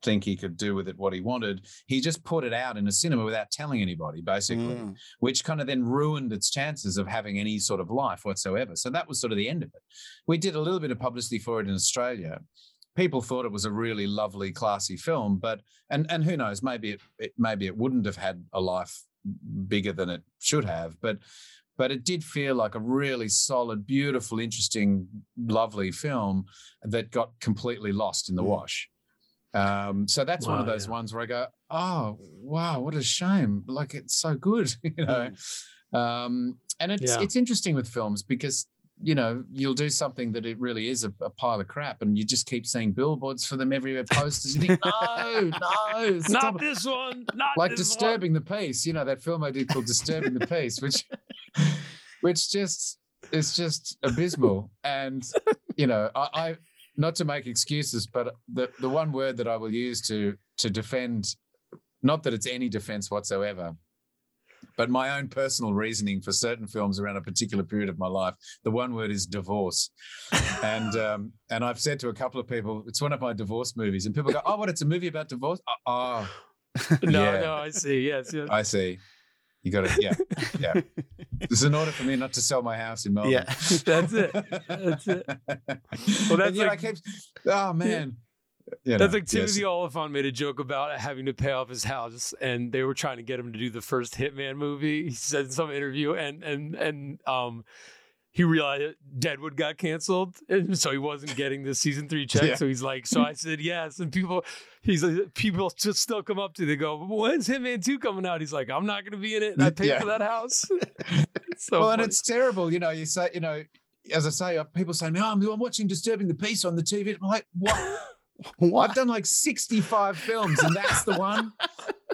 think 0.03 0.25
he 0.25 0.37
could 0.37 0.57
do 0.57 0.75
with 0.75 0.89
it 0.89 0.97
what 0.99 1.13
he 1.13 1.21
wanted, 1.21 1.67
he 1.87 2.01
just 2.01 2.25
put 2.25 2.45
it 2.45 2.53
out 2.53 2.77
in 2.77 2.87
a 2.89 2.93
cinema 2.93 3.25
without 3.25 3.51
telling 3.51 3.83
anybody, 3.83 4.21
basically, 4.23 4.65
Mm. 4.77 4.97
which 5.19 5.45
kind 5.45 5.61
of 5.61 5.67
then 5.67 5.85
ruined 5.85 6.33
its 6.33 6.51
chances 6.51 6.97
of 6.97 7.07
having 7.07 7.39
any 7.39 7.59
sort 7.59 7.81
of 7.81 7.91
life 7.91 8.25
whatsoever. 8.25 8.77
So 8.77 8.91
that 8.91 9.09
was 9.09 9.21
sort 9.21 9.33
of 9.33 9.39
the 9.39 9.49
end 9.49 9.63
of 9.63 9.69
it. 9.75 9.83
We 10.27 10.39
did 10.39 10.55
a 10.55 10.61
little 10.61 10.81
bit 10.81 10.91
of 10.91 10.99
publicity 10.99 11.39
for 11.39 11.61
it 11.61 11.69
in 11.69 11.75
Australia. 11.75 12.41
People 12.97 13.23
thought 13.23 13.45
it 13.45 13.53
was 13.53 13.65
a 13.67 13.71
really 13.73 14.07
lovely, 14.07 14.53
classy 14.53 14.97
film, 14.97 15.39
but 15.39 15.61
and 15.91 16.11
and 16.11 16.25
who 16.25 16.37
knows, 16.37 16.63
maybe 16.63 16.91
it, 16.93 17.01
it 17.19 17.33
maybe 17.39 17.67
it 17.67 17.77
wouldn't 17.77 18.07
have 18.07 18.17
had 18.17 18.45
a 18.53 18.61
life 18.61 19.05
bigger 19.69 19.93
than 19.93 20.09
it 20.09 20.23
should 20.39 20.65
have, 20.65 21.01
but 21.01 21.19
but 21.77 21.91
it 21.91 22.05
did 22.05 22.23
feel 22.23 22.55
like 22.55 22.75
a 22.75 22.81
really 22.81 23.29
solid, 23.29 23.87
beautiful, 23.87 24.39
interesting, 24.39 25.09
lovely 25.39 25.91
film 25.91 26.45
that 26.83 27.11
got 27.11 27.33
completely 27.41 27.91
lost 27.93 28.29
in 28.29 28.35
the 28.37 28.43
Mm. 28.43 28.47
wash. 28.49 28.91
Um, 29.53 30.07
so 30.07 30.25
that's 30.25 30.47
one 30.47 30.61
of 30.61 30.67
those 30.67 30.87
yeah. 30.87 30.93
ones 30.93 31.13
where 31.13 31.23
I 31.23 31.27
go, 31.27 31.47
oh 31.71 32.19
wow, 32.41 32.81
what 32.81 32.95
a 32.95 33.03
shame! 33.03 33.65
Like 33.67 33.95
it's 33.95 34.15
so 34.17 34.35
good, 34.35 34.73
you 34.83 35.05
know. 35.05 35.31
Um, 35.93 36.59
and 36.79 36.93
it's 36.93 37.03
Yeah. 37.03 37.21
it's 37.21 37.37
interesting 37.37 37.75
with 37.75 37.89
films 37.89 38.23
because 38.23 38.67
you 39.03 39.15
know 39.15 39.43
you'll 39.51 39.75
do 39.75 39.89
something 39.89 40.31
that 40.33 40.45
it 40.45 40.59
really 40.61 40.89
is 40.89 41.05
a, 41.05 41.13
a 41.21 41.31
pile 41.31 41.61
of 41.61 41.67
crap, 41.67 42.03
and 42.03 42.17
you 42.17 42.25
just 42.25 42.47
keep 42.47 42.65
seeing 42.67 42.93
billboards 42.93 43.45
for 43.47 43.57
them 43.57 43.73
everywhere, 43.73 44.05
posters. 44.05 44.55
You 44.55 44.61
think, 44.63 44.81
no, 44.85 45.41
no, 45.41 46.21
not 46.29 46.55
it." 46.55 46.61
this 46.61 46.85
one. 46.85 47.27
Not 47.35 47.49
like 47.57 47.75
disturbing 47.75 48.33
the 48.33 48.41
peace 48.41 48.87
you 48.87 48.93
know 48.93 49.05
that 49.05 49.23
film 49.23 49.43
i 49.43 49.51
did 49.51 49.69
called 49.69 49.87
disturbing 49.87 50.35
the 50.35 50.47
peace 50.47 50.81
which 50.81 51.05
which 52.21 52.51
just 52.51 52.99
is 53.33 53.55
just 53.57 53.97
abysmal 54.03 54.71
and 54.85 55.25
you 55.77 55.87
know 55.87 56.11
I, 56.15 56.29
I 56.35 56.57
not 56.97 57.15
to 57.15 57.25
make 57.25 57.47
excuses 57.47 58.07
but 58.07 58.35
the 58.53 58.69
the 58.81 58.89
one 58.89 59.13
word 59.13 59.37
that 59.37 59.49
i 59.49 59.57
will 59.57 59.73
use 59.73 60.01
to 60.01 60.35
to 60.59 60.71
defend 60.71 61.37
not 62.03 62.23
that 62.23 62.35
it's 62.35 62.47
any 62.47 62.69
defense 62.69 63.11
whatsoever 63.11 63.75
but 64.77 64.91
my 64.91 65.17
own 65.17 65.29
personal 65.29 65.73
reasoning 65.73 66.21
for 66.21 66.33
certain 66.33 66.67
films 66.67 66.99
around 67.01 67.17
a 67.17 67.21
particular 67.23 67.65
period 67.65 67.89
of 67.89 67.99
my 67.99 68.09
life 68.09 68.35
the 68.65 68.71
one 68.71 68.95
word 68.95 69.11
is 69.11 69.27
divorce 69.27 69.91
and 70.63 70.97
um 71.07 71.33
and 71.51 71.65
i've 71.65 71.81
said 71.81 71.99
to 72.01 72.09
a 72.09 72.15
couple 72.15 72.41
of 72.41 72.47
people 72.47 72.85
it's 72.87 73.01
one 73.01 73.13
of 73.13 73.21
my 73.21 73.33
divorce 73.33 73.77
movies 73.77 74.07
and 74.07 74.15
people 74.15 74.33
go 74.33 74.41
oh 74.45 74.57
what 74.57 74.69
it's 74.69 74.83
a 74.83 74.87
movie 74.87 75.09
about 75.09 75.29
divorce 75.29 75.61
oh, 75.69 75.73
oh 75.87 76.17
one. 76.21 76.29
No, 77.03 77.23
Yeah. 77.23 77.41
no, 77.41 77.55
I 77.55 77.71
see. 77.71 78.01
Yes, 78.07 78.33
yes. 78.33 78.49
I 78.51 78.63
see. 78.63 78.99
You 79.63 79.71
got 79.71 79.85
it. 79.85 79.93
Yeah, 80.01 80.15
yeah. 80.59 80.81
This 81.41 81.59
is 81.59 81.63
an 81.65 81.75
order 81.75 81.91
for 81.91 82.05
me 82.05 82.17
not 82.17 82.33
to 82.35 82.41
sell 82.41 82.63
my 82.63 82.77
house 82.77 83.07
in 83.07 83.15
Melbourne. 83.15 83.33
Yeah. 83.33 83.45
That's 83.85 84.13
it. 84.13 84.33
That's 84.69 85.07
it. 85.07 85.27
Well, 86.29 86.39
that's 86.39 86.59
I 86.59 86.77
kept. 86.77 87.03
Oh 87.47 87.73
man. 87.73 88.17
You 88.85 88.99
That's 88.99 89.13
know, 89.13 89.19
like 89.19 89.27
Timothy 89.27 89.61
yes. 89.61 89.67
Olyphant 89.67 90.13
made 90.13 90.27
a 90.27 90.33
joke 90.33 90.61
about 90.61 90.99
having 90.99 91.27
to 91.27 91.33
pay 91.33 91.51
off 91.51 91.69
his 91.69 91.85
house, 91.85 92.33
and 92.41 92.71
they 92.73 92.85
were 92.85 92.95
trying 92.95 93.17
to 93.17 93.23
get 93.23 93.41
him 93.41 93.53
to 93.53 93.59
do 93.59 93.69
the 93.69 93.81
first 93.81 94.17
Hitman 94.17 94.57
movie. 94.57 95.09
He 95.09 95.11
said 95.11 95.47
in 95.47 95.51
some 95.51 95.71
interview, 95.71 96.15
and 96.15 96.45
and 96.45 96.75
and 96.77 97.21
um, 97.27 97.65
he 98.41 98.45
realized 98.45 98.95
Deadwood 99.19 99.55
got 99.55 99.77
canceled, 99.77 100.35
and 100.49 100.79
so 100.79 100.91
he 100.91 100.97
wasn't 100.97 101.37
getting 101.37 101.63
the 101.63 101.75
season 101.75 102.09
three 102.09 102.25
check. 102.25 102.43
Yeah. 102.43 102.55
So 102.55 102.67
he's 102.67 102.83
like, 102.83 103.07
so 103.07 103.23
I 103.23 103.35
said 103.35 103.61
yes, 103.61 103.99
and 103.99 104.11
people, 104.11 104.47
he's 104.81 105.05
like, 105.05 105.35
people 105.35 105.69
just 105.77 106.01
still 106.01 106.23
come 106.23 106.39
up 106.39 106.55
to, 106.55 106.65
they 106.65 106.75
go, 106.77 106.97
when's 106.97 107.47
Hitman 107.47 107.85
two 107.85 107.99
coming 107.99 108.25
out? 108.25 108.41
He's 108.41 108.53
like, 108.53 108.71
I'm 108.71 108.87
not 108.87 109.03
going 109.03 109.13
to 109.13 109.19
be 109.19 109.37
in 109.37 109.43
it. 109.43 109.53
and 109.53 109.63
I 109.63 109.69
paid 109.69 109.89
Yeah. 109.89 110.01
for 110.01 110.07
that 110.07 110.23
house. 110.23 110.65
so 111.59 111.81
well, 111.81 111.91
and 111.91 112.01
it's 112.01 112.23
terrible. 112.23 112.73
You 112.73 112.79
know, 112.79 112.89
you 112.89 113.05
say, 113.05 113.29
you 113.35 113.41
know, 113.41 113.63
as 114.15 114.27
I 114.27 114.31
say, 114.31 114.57
uh, 114.57 114.65
people 114.65 114.95
say, 114.95 115.11
"No, 115.11 115.27
I'm, 115.31 115.43
I'm 115.47 115.61
watching 115.61 115.87
Disturbing 115.87 116.27
the 116.27 116.35
Peace 116.35 116.65
on 116.65 116.77
the 116.77 116.83
TV." 116.83 117.15
I'm 117.21 117.29
like, 117.29 117.47
what? 117.59 117.79
What? 118.57 118.89
I've 118.89 118.97
done 118.97 119.09
like 119.09 119.27
65 119.27 120.17
films, 120.17 120.61
and 120.61 120.75
that's 120.75 121.03
the 121.03 121.13
one. 121.19 121.53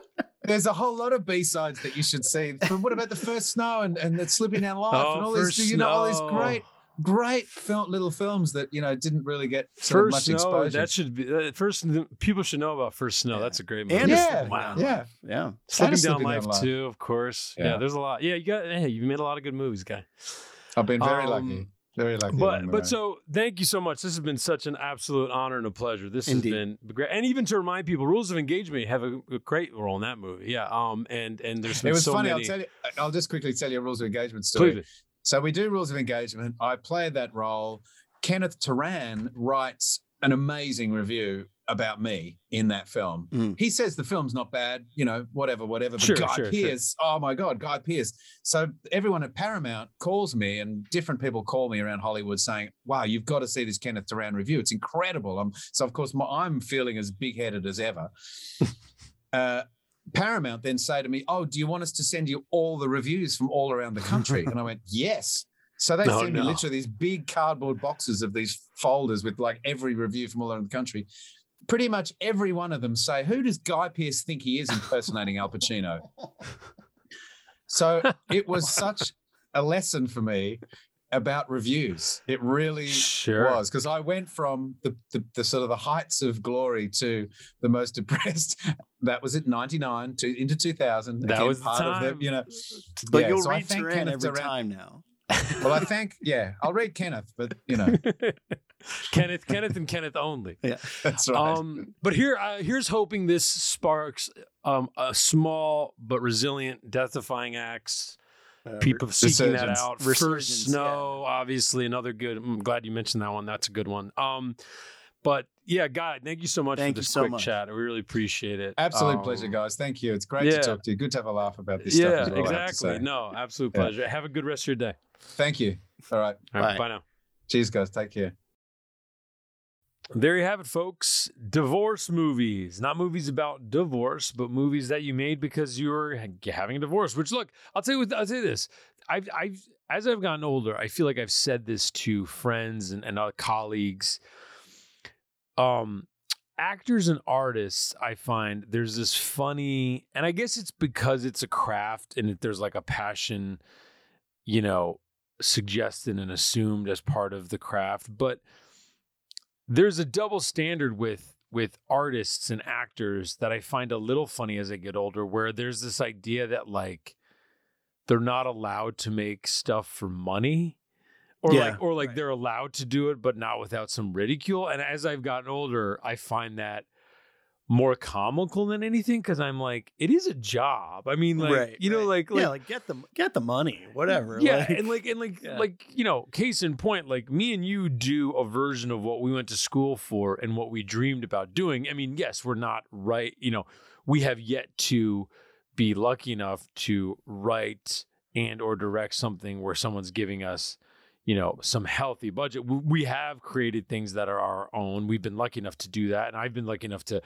There's 0.47 0.67
a 0.67 0.73
whole 0.73 0.97
lot 0.97 1.13
of 1.13 1.27
B 1.27 1.43
sides 1.45 1.81
that 1.83 1.97
you 1.97 2.03
should 2.03 2.25
see. 2.25 2.53
But 2.53 2.81
what 2.81 2.93
about 2.93 3.09
the 3.09 3.17
first 3.17 3.51
snow 3.53 3.81
and 3.83 3.97
and 3.99 4.19
the 4.19 4.29
slipping 4.29 4.63
down 4.63 4.77
life 4.79 4.95
Oh, 5.07 5.15
and 5.15 5.23
all 5.25 5.33
these, 5.33 5.71
you 5.71 5.77
know, 5.77 5.89
all 5.89 6.07
these 6.07 6.21
great, 6.31 6.63
great 7.03 7.47
film, 7.49 7.91
little 7.91 8.11
films 8.11 8.53
that 8.53 8.73
you 8.73 8.81
know 8.81 8.95
didn't 8.95 9.25
really 9.25 9.49
get 9.49 9.69
First 9.79 10.13
much 10.13 10.23
snow. 10.25 10.35
exposure. 10.35 10.79
That 10.79 10.91
should 10.91 11.15
be 11.15 11.33
uh, 11.35 11.53
first. 11.53 11.85
People 12.19 12.43
should 12.43 12.61
know 12.61 12.75
about 12.79 12.95
First 12.95 13.19
Snow. 13.21 13.35
Yeah. 13.37 13.41
That's 13.43 13.61
a 13.61 13.65
great 13.65 13.87
movie. 13.87 14.01
And 14.01 14.11
Yeah, 14.11 14.27
Slipping 14.31 14.49
wow. 14.51 14.75
Down 14.75 14.79
yeah. 14.85 14.97
Life. 14.97 15.09
yeah. 15.29 15.51
Slipping 15.69 15.97
Slipping 15.97 16.23
Down 16.23 16.23
Down 16.33 16.37
Life 16.43 16.47
Life. 16.47 16.61
too, 16.63 16.85
of 16.87 16.99
course. 16.99 17.55
Yeah. 17.59 17.65
Yeah. 17.65 17.77
there's 17.79 17.93
a 17.95 18.01
lot. 18.01 18.23
Yeah, 18.23 18.35
you 18.35 18.45
got. 18.45 18.65
Hey, 18.65 18.89
you 18.89 19.03
made 19.05 19.19
a 19.19 19.23
lot 19.25 19.37
of 19.39 19.45
good 19.45 19.55
movies, 19.55 19.85
guy. 19.85 20.05
I've 20.77 20.87
been 20.87 21.01
very 21.03 21.25
Um, 21.25 21.31
lucky. 21.31 21.67
Very 21.97 22.17
lucky. 22.19 22.37
But 22.37 22.71
but 22.71 22.87
so 22.87 23.19
thank 23.33 23.59
you 23.59 23.65
so 23.65 23.81
much. 23.81 24.03
This 24.03 24.15
has 24.15 24.21
been 24.21 24.37
such 24.37 24.67
an 24.67 24.77
absolute 24.79 25.31
honor 25.31 25.57
and 25.57 25.67
a 25.67 25.71
pleasure. 25.71 26.11
This 26.11 26.29
Indeed. 26.29 26.53
has 26.53 26.61
been 26.61 26.79
great, 26.95 27.09
and 27.11 27.25
even 27.25 27.47
to 27.47 27.57
remind 27.57 27.87
people, 27.87 28.07
rules 28.07 28.31
of 28.31 28.37
engagement 28.37 28.87
have 28.87 29.03
a, 29.03 29.21
a 29.33 29.39
great 29.39 29.75
role 29.75 29.97
in 29.97 30.03
that 30.03 30.19
movie. 30.19 30.53
Yeah. 30.53 30.69
Um. 30.71 31.07
And 31.09 31.41
and 31.41 31.65
there's 31.65 31.81
been 31.81 31.91
it 31.91 31.95
was 31.95 32.05
so 32.05 32.13
funny. 32.13 32.29
many. 32.29 32.43
I'll 32.43 32.47
tell 32.47 32.61
you. 32.61 32.67
I'll 32.99 33.11
just 33.11 33.31
quickly 33.31 33.55
tell 33.55 33.73
you 33.73 33.79
a 33.79 33.81
rules 33.81 34.01
of 34.03 34.07
engagement 34.07 34.45
story. 34.45 34.73
Please. 34.73 35.03
So 35.23 35.41
we 35.41 35.53
do 35.53 35.71
rules 35.71 35.91
of 35.91 35.97
engagement. 35.97 36.55
I 36.61 36.77
play 36.77 37.09
that 37.09 37.35
role. 37.35 37.83
Kenneth 38.23 38.59
Turan 38.61 39.31
writes 39.35 40.01
an 40.27 40.33
amazing 40.33 40.93
review 40.93 41.47
about 41.69 42.03
me 42.03 42.37
in 42.51 42.67
that 42.69 42.89
film. 42.89 43.29
Mm. 43.33 43.55
He 43.59 43.71
says 43.71 43.95
the 43.95 44.03
film's 44.03 44.35
not 44.35 44.51
bad, 44.51 44.85
you 44.95 45.05
know, 45.05 45.25
whatever, 45.33 45.65
whatever. 45.65 45.93
But 45.93 46.03
Sure, 46.03 46.17
Guy 46.17 46.35
sure, 46.35 46.53
sure. 46.53 46.69
Pearce, 46.69 46.97
oh 47.01 47.21
my 47.21 47.33
God, 47.35 47.61
Guy 47.61 47.79
Pearce. 47.79 48.12
So 48.43 48.69
everyone 48.91 49.23
at 49.23 49.37
Paramount 49.37 49.89
calls 50.01 50.35
me 50.35 50.59
and 50.59 50.85
different 50.91 51.21
people 51.21 51.45
call 51.45 51.69
me 51.69 51.79
around 51.79 52.01
Hollywood 52.01 52.41
saying, 52.41 52.71
wow, 52.85 53.05
you've 53.05 53.25
got 53.25 53.39
to 53.39 53.47
see 53.47 53.65
this 53.65 53.79
Kenneth 53.79 54.07
Turan 54.07 54.35
review. 54.35 54.59
It's 54.59 54.73
incredible. 54.73 55.39
I'm, 55.39 55.53
so 55.73 55.85
of 55.85 55.93
course 55.93 56.12
my, 56.12 56.25
I'm 56.25 56.61
feeling 56.61 56.99
as 56.99 57.12
big 57.12 57.37
headed 57.37 57.65
as 57.65 57.79
ever. 57.79 58.11
uh, 59.33 59.62
Paramount 60.12 60.65
then 60.65 60.79
say 60.79 61.03
to 61.03 61.09
me, 61.09 61.25
"Oh, 61.27 61.45
do 61.45 61.59
you 61.59 61.67
want 61.67 61.83
us 61.83 61.91
to 61.93 62.05
send 62.05 62.29
you 62.29 62.47
all 62.53 62.79
the 62.79 62.89
reviews 62.89 63.37
from 63.37 63.51
all 63.51 63.73
around 63.73 63.95
the 63.95 64.01
country?" 64.03 64.45
and 64.47 64.59
I 64.59 64.62
went, 64.62 64.81
"Yes." 64.87 65.47
So 65.79 65.97
they 65.97 66.05
No, 66.07 66.21
send 66.21 66.33
me 66.33 66.41
no. 66.41 66.47
literally 66.47 66.77
these 66.77 66.87
big 66.87 67.27
cardboard 67.27 67.81
boxes 67.81 68.23
of 68.23 68.33
these 68.33 68.61
folders 68.77 69.23
with 69.25 69.39
like 69.39 69.61
every 69.65 69.95
review 69.95 70.27
from 70.29 70.43
all 70.43 70.53
around 70.53 70.65
the 70.71 70.75
country. 70.77 71.07
Pretty 71.69 71.89
much 71.89 72.12
every 72.21 72.53
one 72.53 72.73
of 72.73 72.81
them 72.81 72.95
say, 72.97 73.25
"Who 73.25 73.43
does 73.43 73.59
Guy 73.59 73.89
Pearce 73.89 74.23
think 74.23 74.43
he 74.43 74.59
is 74.61 74.71
impersonating 74.71 75.37
Al 75.39 75.51
Pacino?" 75.51 76.01
So 77.67 78.01
it 78.31 78.47
was 78.49 78.71
such 78.73 79.12
a 79.55 79.62
lesson 79.62 80.07
for 80.07 80.23
me 80.23 80.61
about 81.12 81.49
reviews. 81.51 82.21
It 82.27 82.43
really 82.43 82.87
Sure. 82.89 83.51
was 83.51 83.71
because 83.71 83.87
I 83.87 84.01
went 84.01 84.29
from 84.29 84.75
the, 84.83 84.97
the 85.12 85.25
the 85.35 85.45
sort 85.45 85.62
of 85.62 85.69
the 85.69 85.77
heights 85.77 86.21
of 86.23 86.43
glory 86.43 86.89
to 87.01 87.29
the 87.62 87.69
most 87.69 87.95
depressed. 87.95 88.61
That 89.03 89.23
was 89.23 89.35
at 89.37 89.47
ninety 89.47 89.79
nine 89.79 90.17
to 90.17 90.41
into 90.41 90.57
two 90.57 90.73
thousand. 90.73 91.21
That 91.29 91.45
was 91.47 91.59
the 91.59 91.65
part 91.65 91.83
of 91.85 91.95
time. 92.03 92.19
the 92.19 92.25
you 92.25 92.31
know. 92.31 92.45
But 93.11 93.23
Yeah, 93.23 93.29
you'll 93.29 93.43
so 93.43 93.51
I 93.51 93.55
read 93.57 93.67
thank 93.67 93.83
Turan 93.83 94.09
every 94.09 94.21
Turan. 94.21 94.37
time 94.43 94.69
now. 94.69 95.03
Well, 95.62 95.73
I 95.73 95.81
think 95.81 96.15
yeah, 96.23 96.53
I'll 96.62 96.73
read 96.73 96.95
Kenneth, 96.95 97.33
but 97.37 97.55
you 97.67 97.77
know 97.77 97.95
Kenneth, 99.11 99.47
Kenneth, 99.47 99.77
and 99.77 99.89
Kenneth 99.89 100.17
only. 100.17 100.59
Yeah, 100.62 100.77
that's 101.03 101.29
right. 101.29 101.37
Um, 101.59 101.95
but 102.03 102.15
here, 102.15 102.37
uh, 102.37 102.59
here's 102.59 102.89
hoping 102.89 103.27
this 103.27 103.45
sparks 103.45 104.31
um, 104.65 104.89
a 104.97 105.15
small 105.15 105.95
but 105.99 106.21
resilient, 106.23 106.89
death-defying 106.91 107.57
acts. 107.57 108.17
Uh, 108.65 108.79
People 108.79 109.09
seeking 109.11 109.53
that 109.53 109.69
out. 109.69 110.05
Resurgence, 110.05 110.19
First 110.49 110.65
Snow, 110.67 111.25
obviously 111.27 111.87
another 111.87 112.12
good. 112.12 112.37
I'm 112.37 112.59
glad 112.59 112.85
you 112.85 112.93
mentioned 112.93 113.23
that 113.23 113.33
one. 113.33 113.47
That's 113.47 113.69
a 113.69 113.73
good 113.73 113.87
one. 113.89 114.11
Um, 114.17 114.57
but 115.23 115.47
yeah, 115.65 115.89
Guy, 115.89 116.21
thank 116.25 116.41
you 116.41 116.47
so 116.47 116.62
much 116.62 116.79
Thank 116.79 116.95
for 116.97 116.99
you 116.99 117.03
this 117.03 117.09
so 117.09 117.23
quick 117.23 117.31
much. 117.33 117.45
chat. 117.45 117.67
We 117.69 117.75
really 117.75 117.99
appreciate 118.01 118.61
it. 118.61 118.75
Absolute 118.79 119.17
Um, 119.19 119.23
pleasure, 119.23 119.49
guys. 119.49 119.75
Thank 119.75 120.03
you. 120.03 120.15
It's 120.15 120.25
great 120.25 120.45
yeah. 120.45 120.53
to 120.53 120.62
talk 120.62 120.83
to 120.85 120.91
you. 120.93 120.97
Good 120.97 121.11
to 121.12 121.19
have 121.19 121.27
a 121.27 121.33
laugh 121.33 121.59
about 121.59 121.83
this 121.85 121.97
Yeah, 121.99 122.25
stuff 122.25 122.29
as 122.29 122.35
well. 122.35 122.47
I 122.49 122.53
have 122.53 122.67
to 122.67 122.71
exactly. 122.71 122.99
No, 123.01 123.33
absolute 123.37 123.73
Yeah. 123.75 123.81
pleasure. 123.81 124.09
Have 124.09 124.25
a 124.25 124.29
good 124.29 124.45
rest 124.45 124.65
of 124.65 124.67
your 124.69 124.77
day. 124.77 124.95
Thank 125.21 125.61
you. 125.61 125.77
All 126.11 126.19
right. 126.19 126.37
All 126.55 126.61
right, 126.61 126.73
Bye. 126.73 126.79
bye 126.79 126.89
now. 126.89 127.03
Cheers, 127.49 127.71
guys. 127.71 127.91
Take 127.91 128.11
care. 128.11 128.35
There 130.15 130.37
you 130.37 130.45
have 130.45 130.61
it, 130.61 130.67
folks. 130.67 131.29
Divorce 131.51 132.09
movies. 132.11 132.81
Not 132.81 132.97
movies 132.97 133.29
about 133.29 133.71
divorce, 133.71 134.31
but 134.31 134.51
movies 134.51 134.89
that 134.89 135.03
you 135.03 135.13
made 135.15 135.41
because 135.41 135.81
you 135.81 135.89
were 135.89 136.21
having 136.49 136.77
a 136.77 136.81
divorce. 136.81 137.17
Which, 137.17 137.33
look, 137.33 137.51
I'll 137.75 137.83
tell 137.83 137.95
you 137.95 138.01
what, 138.01 138.13
I'll 138.13 138.27
tell 138.27 138.37
you 138.37 138.43
this. 138.43 138.69
I've, 139.09 139.29
I've, 139.37 139.61
as 139.91 140.07
I've 140.07 140.23
gotten 140.23 140.45
older, 140.45 140.77
I 140.77 140.89
feel 140.89 141.07
like 141.07 141.19
I've 141.19 141.33
said 141.33 141.67
this 141.67 141.91
to 141.93 142.25
friends 142.27 142.93
and, 142.93 143.05
and 143.05 143.19
other 143.19 143.33
colleagues. 143.37 144.21
Um, 145.59 146.07
actors 146.59 147.09
and 147.09 147.21
artists, 147.27 147.95
I 148.01 148.15
find 148.15 148.65
there's 148.69 148.97
this 148.97 149.15
funny, 149.15 150.07
and 150.15 150.25
I 150.25 150.31
guess 150.31 150.57
it's 150.57 150.71
because 150.71 151.25
it's 151.25 151.43
a 151.43 151.49
craft 151.49 152.17
and 152.17 152.39
there's 152.41 152.61
like 152.61 152.75
a 152.77 152.83
passion, 152.83 153.61
you 154.45 154.63
know, 154.63 155.01
suggested 155.40 156.18
and 156.18 156.31
assumed 156.31 156.88
as 156.88 157.01
part 157.01 157.33
of 157.33 157.49
the 157.49 157.59
craft, 157.59 158.16
but 158.16 158.40
there's 159.68 159.99
a 159.99 160.05
double 160.05 160.40
standard 160.40 160.96
with 160.99 161.35
with 161.51 161.79
artists 161.88 162.51
and 162.51 162.61
actors 162.66 163.37
that 163.37 163.53
I 163.53 163.61
find 163.61 163.92
a 163.92 163.99
little 163.99 164.27
funny 164.27 164.59
as 164.59 164.70
I 164.70 164.77
get 164.77 164.96
older 164.96 165.25
where 165.25 165.53
there's 165.53 165.81
this 165.81 166.01
idea 166.01 166.46
that 166.49 166.68
like 166.68 167.14
they're 168.09 168.20
not 168.20 168.46
allowed 168.46 168.99
to 168.99 169.11
make 169.11 169.46
stuff 169.46 169.87
for 169.87 170.09
money 170.09 170.77
or 171.42 171.55
Yeah, 171.55 171.70
like 171.70 171.83
or 171.83 171.94
like 171.94 172.09
right. 172.09 172.16
they're 172.16 172.29
allowed 172.31 172.72
to 172.75 172.85
do 172.85 173.11
it 173.11 173.22
but 173.22 173.37
not 173.37 173.61
without 173.61 173.90
some 173.90 174.12
ridicule 174.12 174.68
and 174.68 174.83
as 174.83 175.07
I've 175.07 175.22
gotten 175.22 175.49
older 175.49 176.01
I 176.03 176.16
find 176.16 176.59
that 176.59 176.85
more 177.69 177.97
comical 177.97 178.67
than 178.67 178.83
anything 178.85 179.21
cuz 179.23 179.41
I'm 179.41 179.59
like 179.59 179.93
it 179.99 180.11
is 180.11 180.27
a 180.27 180.35
job. 180.35 181.09
I 181.09 181.17
mean 181.17 181.39
like 181.39 181.53
right, 181.53 181.77
you 181.81 181.91
know 181.91 181.99
right. 181.99 182.07
like 182.07 182.31
yeah, 182.31 182.37
like 182.49 182.61
like 182.61 182.67
get 182.69 182.87
the 182.87 182.97
get 183.15 183.35
the 183.35 183.41
money, 183.41 183.85
whatever. 183.93 184.39
yeah, 184.41 184.59
like- 184.59 184.71
and 184.71 184.89
like 184.89 185.07
and 185.07 185.19
like 185.21 185.43
Yeah. 185.43 185.59
like 185.59 185.85
you 185.91 186.05
know, 186.05 186.29
case 186.33 186.63
in 186.63 186.77
point, 186.77 187.09
like 187.09 187.31
me 187.31 187.53
and 187.55 187.65
you 187.65 187.89
do 187.89 188.31
a 188.33 188.45
version 188.45 188.91
of 188.91 189.03
what 189.03 189.21
we 189.21 189.33
went 189.33 189.49
to 189.49 189.57
school 189.57 189.97
for 189.97 190.37
and 190.37 190.57
what 190.57 190.71
we 190.71 190.83
dreamed 190.83 191.25
about 191.25 191.55
doing. 191.55 191.89
I 191.89 191.93
mean, 191.93 192.17
yes, 192.17 192.45
we're 192.45 192.55
not 192.55 192.85
right. 192.93 193.35
You 193.41 193.51
know, 193.51 193.67
we 194.07 194.21
have 194.21 194.39
yet 194.39 194.67
to 194.79 195.29
be 195.75 195.93
lucky 195.93 196.33
enough 196.33 196.69
to 196.75 197.19
write 197.27 198.05
and 198.35 198.63
or 198.63 198.77
direct 198.77 199.15
something 199.15 199.61
where 199.61 199.75
someone's 199.75 200.11
giving 200.11 200.43
us 200.45 200.79
you 201.27 201.35
know 201.35 201.59
some 201.61 201.85
healthy 201.85 202.31
budget 202.31 202.65
we 202.65 203.05
have 203.05 203.41
created 203.41 203.87
things 203.89 204.15
that 204.15 204.29
are 204.29 204.41
our 204.41 204.71
own 204.75 205.07
we've 205.07 205.23
been 205.23 205.37
lucky 205.37 205.61
enough 205.61 205.77
to 205.77 205.89
do 205.89 206.09
that 206.09 206.29
and 206.29 206.37
i've 206.37 206.55
been 206.55 206.65
lucky 206.67 206.87
enough 206.87 207.05
to 207.05 207.21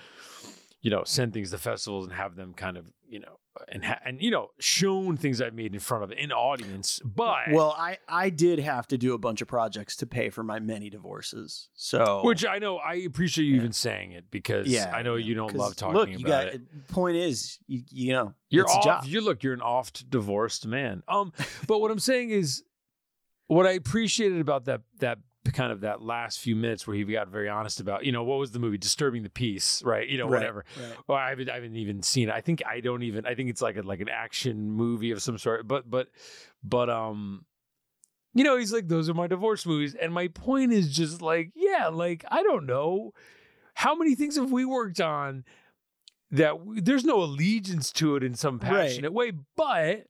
you 0.80 0.90
know 0.90 1.02
send 1.04 1.32
things 1.32 1.50
to 1.50 1.58
festivals 1.58 2.06
and 2.06 2.14
have 2.14 2.34
them 2.34 2.54
kind 2.54 2.76
of 2.76 2.86
you 3.08 3.20
know 3.20 3.38
and 3.68 3.84
ha- 3.84 3.98
and 4.06 4.22
you 4.22 4.30
know 4.30 4.48
shown 4.60 5.16
things 5.16 5.42
I've 5.42 5.52
made 5.54 5.74
in 5.74 5.80
front 5.80 6.04
of 6.04 6.12
an 6.12 6.30
audience. 6.32 7.00
But 7.04 7.50
well, 7.50 7.74
I 7.76 7.98
I 8.08 8.30
did 8.30 8.60
have 8.60 8.86
to 8.88 8.96
do 8.96 9.12
a 9.12 9.18
bunch 9.18 9.42
of 9.42 9.48
projects 9.48 9.96
to 9.96 10.06
pay 10.06 10.30
for 10.30 10.42
my 10.44 10.60
many 10.60 10.88
divorces. 10.88 11.68
So 11.74 12.22
which 12.24 12.46
I 12.46 12.58
know 12.58 12.76
I 12.78 12.94
appreciate 12.94 13.44
you 13.46 13.54
Yeah. 13.54 13.60
even 13.60 13.72
saying 13.72 14.12
it 14.12 14.30
because 14.30 14.68
yeah, 14.68 14.92
I 14.94 15.02
know 15.02 15.16
you 15.16 15.34
don't 15.34 15.54
love 15.54 15.74
talking 15.76 15.96
look, 15.96 16.08
about 16.08 16.18
you 16.20 16.26
got, 16.26 16.46
it. 16.46 16.86
Point 16.88 17.16
is, 17.16 17.58
you, 17.66 17.82
you 17.90 18.12
know, 18.12 18.34
You're 18.48 18.68
off. 18.70 18.84
job. 18.84 19.04
You 19.04 19.20
look. 19.20 19.42
You're 19.42 19.54
an 19.54 19.62
oft 19.62 20.08
divorced 20.08 20.66
man. 20.66 21.02
Um, 21.08 21.32
but 21.66 21.80
what 21.80 21.90
I'm 21.90 21.98
saying 21.98 22.30
is, 22.30 22.62
what 23.50 23.66
I 23.66 23.72
appreciated 23.72 24.40
about 24.40 24.66
that 24.66 24.82
that 25.00 25.18
kind 25.54 25.72
of 25.72 25.80
that 25.80 26.00
last 26.02 26.38
few 26.38 26.54
minutes 26.54 26.86
where 26.86 26.94
he 26.96 27.02
got 27.04 27.28
very 27.28 27.48
honest 27.48 27.80
about, 27.80 28.04
you 28.04 28.12
know, 28.12 28.22
what 28.22 28.38
was 28.38 28.52
the 28.52 28.58
movie? 28.58 28.78
Disturbing 28.78 29.22
the 29.22 29.30
Peace, 29.30 29.82
right? 29.84 30.06
You 30.08 30.18
know, 30.18 30.26
Right, 30.26 30.40
whatever. 30.40 30.64
right. 30.78 30.96
Well, 31.08 31.18
I 31.18 31.30
haven't, 31.30 31.50
I 31.50 31.54
haven't 31.54 31.76
even 31.76 32.02
seen 32.02 32.28
it. 32.28 32.34
I 32.34 32.40
think 32.42 32.62
I 32.64 32.80
don't 32.80 33.02
even. 33.02 33.26
I 33.26 33.34
think 33.34 33.50
it's 33.50 33.60
like 33.62 33.76
a 33.76 33.82
like 33.82 34.00
an 34.00 34.08
action 34.08 34.70
movie 34.70 35.10
of 35.10 35.20
some 35.22 35.38
sort. 35.38 35.66
But 35.66 35.90
but 35.90 36.08
but 36.62 36.88
um, 36.90 37.44
you 38.34 38.44
know, 38.44 38.56
he's 38.56 38.72
like, 38.72 38.86
those 38.88 39.08
are 39.08 39.14
my 39.14 39.26
divorce 39.26 39.66
movies, 39.66 39.96
and 40.00 40.12
my 40.12 40.28
point 40.28 40.72
is 40.72 40.94
just 40.94 41.20
like, 41.20 41.50
yeah, 41.56 41.88
like 41.88 42.24
I 42.30 42.42
don't 42.44 42.66
know, 42.66 43.12
how 43.74 43.94
many 43.96 44.14
things 44.14 44.36
have 44.36 44.52
we 44.52 44.64
worked 44.64 45.00
on 45.00 45.44
that 46.30 46.50
w- 46.58 46.80
there's 46.80 47.04
no 47.04 47.20
allegiance 47.22 47.90
to 47.92 48.14
it 48.14 48.22
in 48.22 48.34
some 48.34 48.58
Right. 48.60 48.70
passionate 48.86 49.12
way, 49.12 49.32
but 49.56 50.06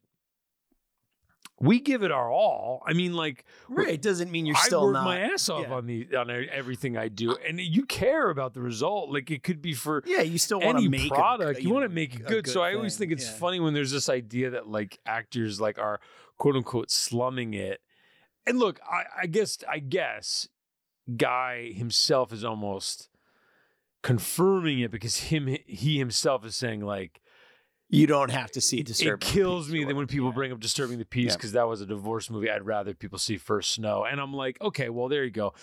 we 1.63 1.79
give 1.79 2.03
it 2.03 2.11
our 2.11 2.31
all. 2.33 2.83
I 2.87 2.95
mean, 2.95 3.13
like 3.13 3.45
Right. 3.69 3.89
It 3.95 4.03
doesn't 4.03 4.31
mean 4.31 4.47
you're 4.47 4.57
I 4.57 4.61
still 4.63 4.85
work 4.87 4.95
not. 4.95 5.05
my 5.05 5.21
ass 5.21 5.49
off 5.51 5.67
yeah. 5.69 5.75
on 5.75 5.87
the 5.87 6.17
on 6.17 6.31
everything 6.31 6.97
I 6.97 7.09
do, 7.09 7.37
and 7.47 7.61
you 7.61 7.85
care 7.85 8.31
about 8.31 8.55
the 8.55 8.63
result. 8.63 9.11
Like 9.11 9.31
it 9.31 9.43
could 9.43 9.61
be 9.61 9.75
for 9.75 10.03
yeah, 10.07 10.23
you 10.23 10.39
still 10.39 10.61
want 10.61 10.79
to 10.79 10.89
make 10.89 11.11
a- 11.11 11.15
product. 11.15 11.61
you 11.61 11.71
want 11.71 11.85
to 11.85 11.95
make 11.95 12.15
it 12.15 12.21
a 12.23 12.25
good. 12.25 12.47
So 12.49 12.63
I 12.63 12.75
always 12.75 12.97
thing. 12.97 13.11
think 13.11 13.21
it's 13.21 13.31
Yeah. 13.31 13.37
funny 13.37 13.61
when 13.61 13.75
there's 13.75 13.91
this 13.93 14.09
idea 14.09 14.51
that 14.51 14.69
like 14.69 14.99
actors 15.05 15.61
like 15.61 15.79
are 15.79 16.01
quote 16.39 16.57
unquote 16.57 16.91
slumming 16.91 17.53
it. 17.55 17.81
And 18.47 18.59
look, 18.59 18.81
I, 18.91 19.23
I 19.23 19.27
guess 19.27 19.59
I 19.69 19.81
guess 19.81 20.49
Guy 21.17 21.73
himself 21.73 22.33
is 22.33 22.43
almost 22.45 23.09
confirming 24.03 24.81
it 24.81 24.91
because 24.91 25.17
him 25.17 25.57
he 25.67 25.99
himself 25.99 26.45
is 26.45 26.57
saying 26.57 26.81
like 26.81 27.21
You 27.93 28.07
don't 28.07 28.31
have 28.31 28.53
to 28.53 28.61
see 28.61 28.79
it 28.79 28.87
Disturbing. 28.87 29.27
the 29.29 29.33
kills 29.35 29.69
me 29.69 29.85
that 29.85 29.95
when 29.97 30.07
people 30.07 30.27
whatever. 30.27 30.41
bring 30.41 30.53
up 30.53 30.61
Disturbing 30.61 30.99
the 30.99 31.05
Peace 31.05 31.31
Yeah. 31.33 31.37
because 31.37 31.53
that 31.53 31.67
was 31.69 31.81
a 31.81 31.87
divorce 31.87 32.31
movie. 32.31 32.49
I'd 32.51 32.65
rather 32.65 32.95
people 32.95 33.19
see 33.19 33.37
First 33.37 33.73
Snow, 33.73 34.05
and 34.05 34.21
I'm 34.21 34.33
like, 34.33 34.61
okay, 34.61 34.89
well, 34.89 35.09
there 35.09 35.25
you 35.25 35.31
go. 35.31 35.55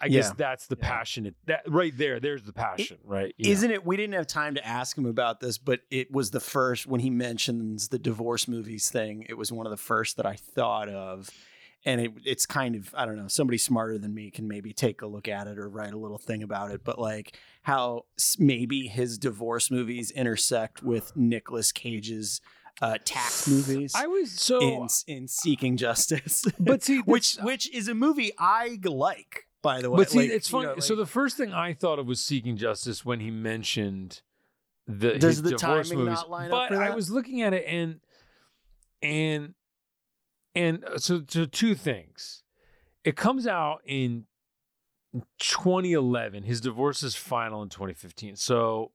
I 0.00 0.08
guess 0.08 0.26
Yeah. 0.28 0.32
that's 0.36 0.66
the 0.66 0.76
Yeah. 0.80 0.88
passionate 0.88 1.34
that 1.46 1.62
right 1.70 1.96
there. 1.96 2.18
There's 2.20 2.42
the 2.42 2.52
passion, 2.52 2.98
right? 3.04 3.34
You? 3.38 3.52
Isn't 3.52 3.70
it? 3.70 3.84
We 3.86 3.96
didn't 3.96 4.14
have 4.14 4.26
time 4.26 4.54
to 4.56 4.66
ask 4.66 4.98
him 4.98 5.06
about 5.06 5.40
this, 5.40 5.56
but 5.58 5.80
it 5.90 6.10
was 6.10 6.30
the 6.32 6.40
first 6.40 6.86
when 6.86 7.00
he 7.00 7.10
mentions 7.10 7.88
the 7.88 7.98
divorce 7.98 8.48
movies 8.48 8.90
thing. 8.90 9.24
It 9.28 9.34
was 9.34 9.52
one 9.52 9.66
of 9.66 9.70
the 9.70 9.76
first 9.76 10.16
that 10.16 10.26
I 10.26 10.34
thought 10.36 10.88
of, 10.88 11.30
and 11.84 12.00
it, 12.00 12.12
it's 12.24 12.46
kind 12.46 12.74
of 12.74 12.94
I 12.96 13.04
don't 13.06 13.16
know. 13.16 13.28
Somebody 13.28 13.58
smarter 13.58 13.98
than 13.98 14.14
me 14.14 14.30
can 14.30 14.48
maybe 14.48 14.72
take 14.72 15.02
a 15.02 15.06
look 15.06 15.28
at 15.28 15.46
it 15.46 15.58
or 15.58 15.68
write 15.68 15.92
a 15.92 15.98
little 15.98 16.18
thing 16.18 16.42
about 16.42 16.70
it. 16.70 16.82
But 16.84 16.98
like 16.98 17.38
how 17.62 18.06
maybe 18.38 18.86
his 18.88 19.18
divorce 19.18 19.70
movies 19.70 20.10
intersect 20.10 20.82
with 20.82 21.16
Nicolas 21.16 21.72
Cage's 21.72 22.40
uh, 22.82 22.98
tax 23.04 23.46
movies. 23.48 23.92
I 23.94 24.06
was 24.06 24.32
so, 24.32 24.60
in, 24.60 24.88
in 25.06 25.28
Seeking 25.28 25.76
Justice, 25.76 26.44
but 26.58 26.82
see, 26.82 26.98
which 27.00 27.36
which 27.36 27.70
is 27.72 27.88
a 27.88 27.94
movie 27.94 28.32
I 28.38 28.78
like, 28.82 29.46
by 29.62 29.80
the 29.80 29.90
way. 29.90 29.98
But 29.98 30.10
see, 30.10 30.18
Like, 30.18 30.30
it's 30.30 30.50
you 30.50 30.58
funny. 30.58 30.74
know, 30.74 30.80
so 30.80 30.96
the 30.96 31.06
first 31.06 31.36
thing 31.36 31.52
I 31.52 31.72
thought 31.72 31.98
of 31.98 32.06
was 32.06 32.20
Seeking 32.20 32.56
Justice 32.56 33.04
when 33.04 33.20
he 33.20 33.30
mentioned 33.30 34.22
the 34.86 35.18
Does 35.18 35.42
the 35.42 35.50
divorce 35.50 35.88
timing 35.90 36.04
movies. 36.04 36.18
not 36.18 36.30
line 36.30 36.52
up 36.52 36.68
but 36.68 36.78
I 36.78 36.94
was 36.94 37.10
looking 37.10 37.42
at 37.42 37.54
it 37.54 37.64
and 37.66 38.00
and 39.02 39.54
and 40.54 40.84
uh, 40.84 40.98
so 40.98 41.22
so 41.28 41.44
two 41.44 41.74
things. 41.74 42.42
It 43.04 43.16
comes 43.16 43.46
out 43.46 43.80
in 43.84 44.24
2011. 45.38 46.44
His 46.44 46.60
divorce 46.60 47.02
is 47.02 47.14
final 47.14 47.62
in 47.62 47.68
2015. 47.68 48.36
So 48.36 48.92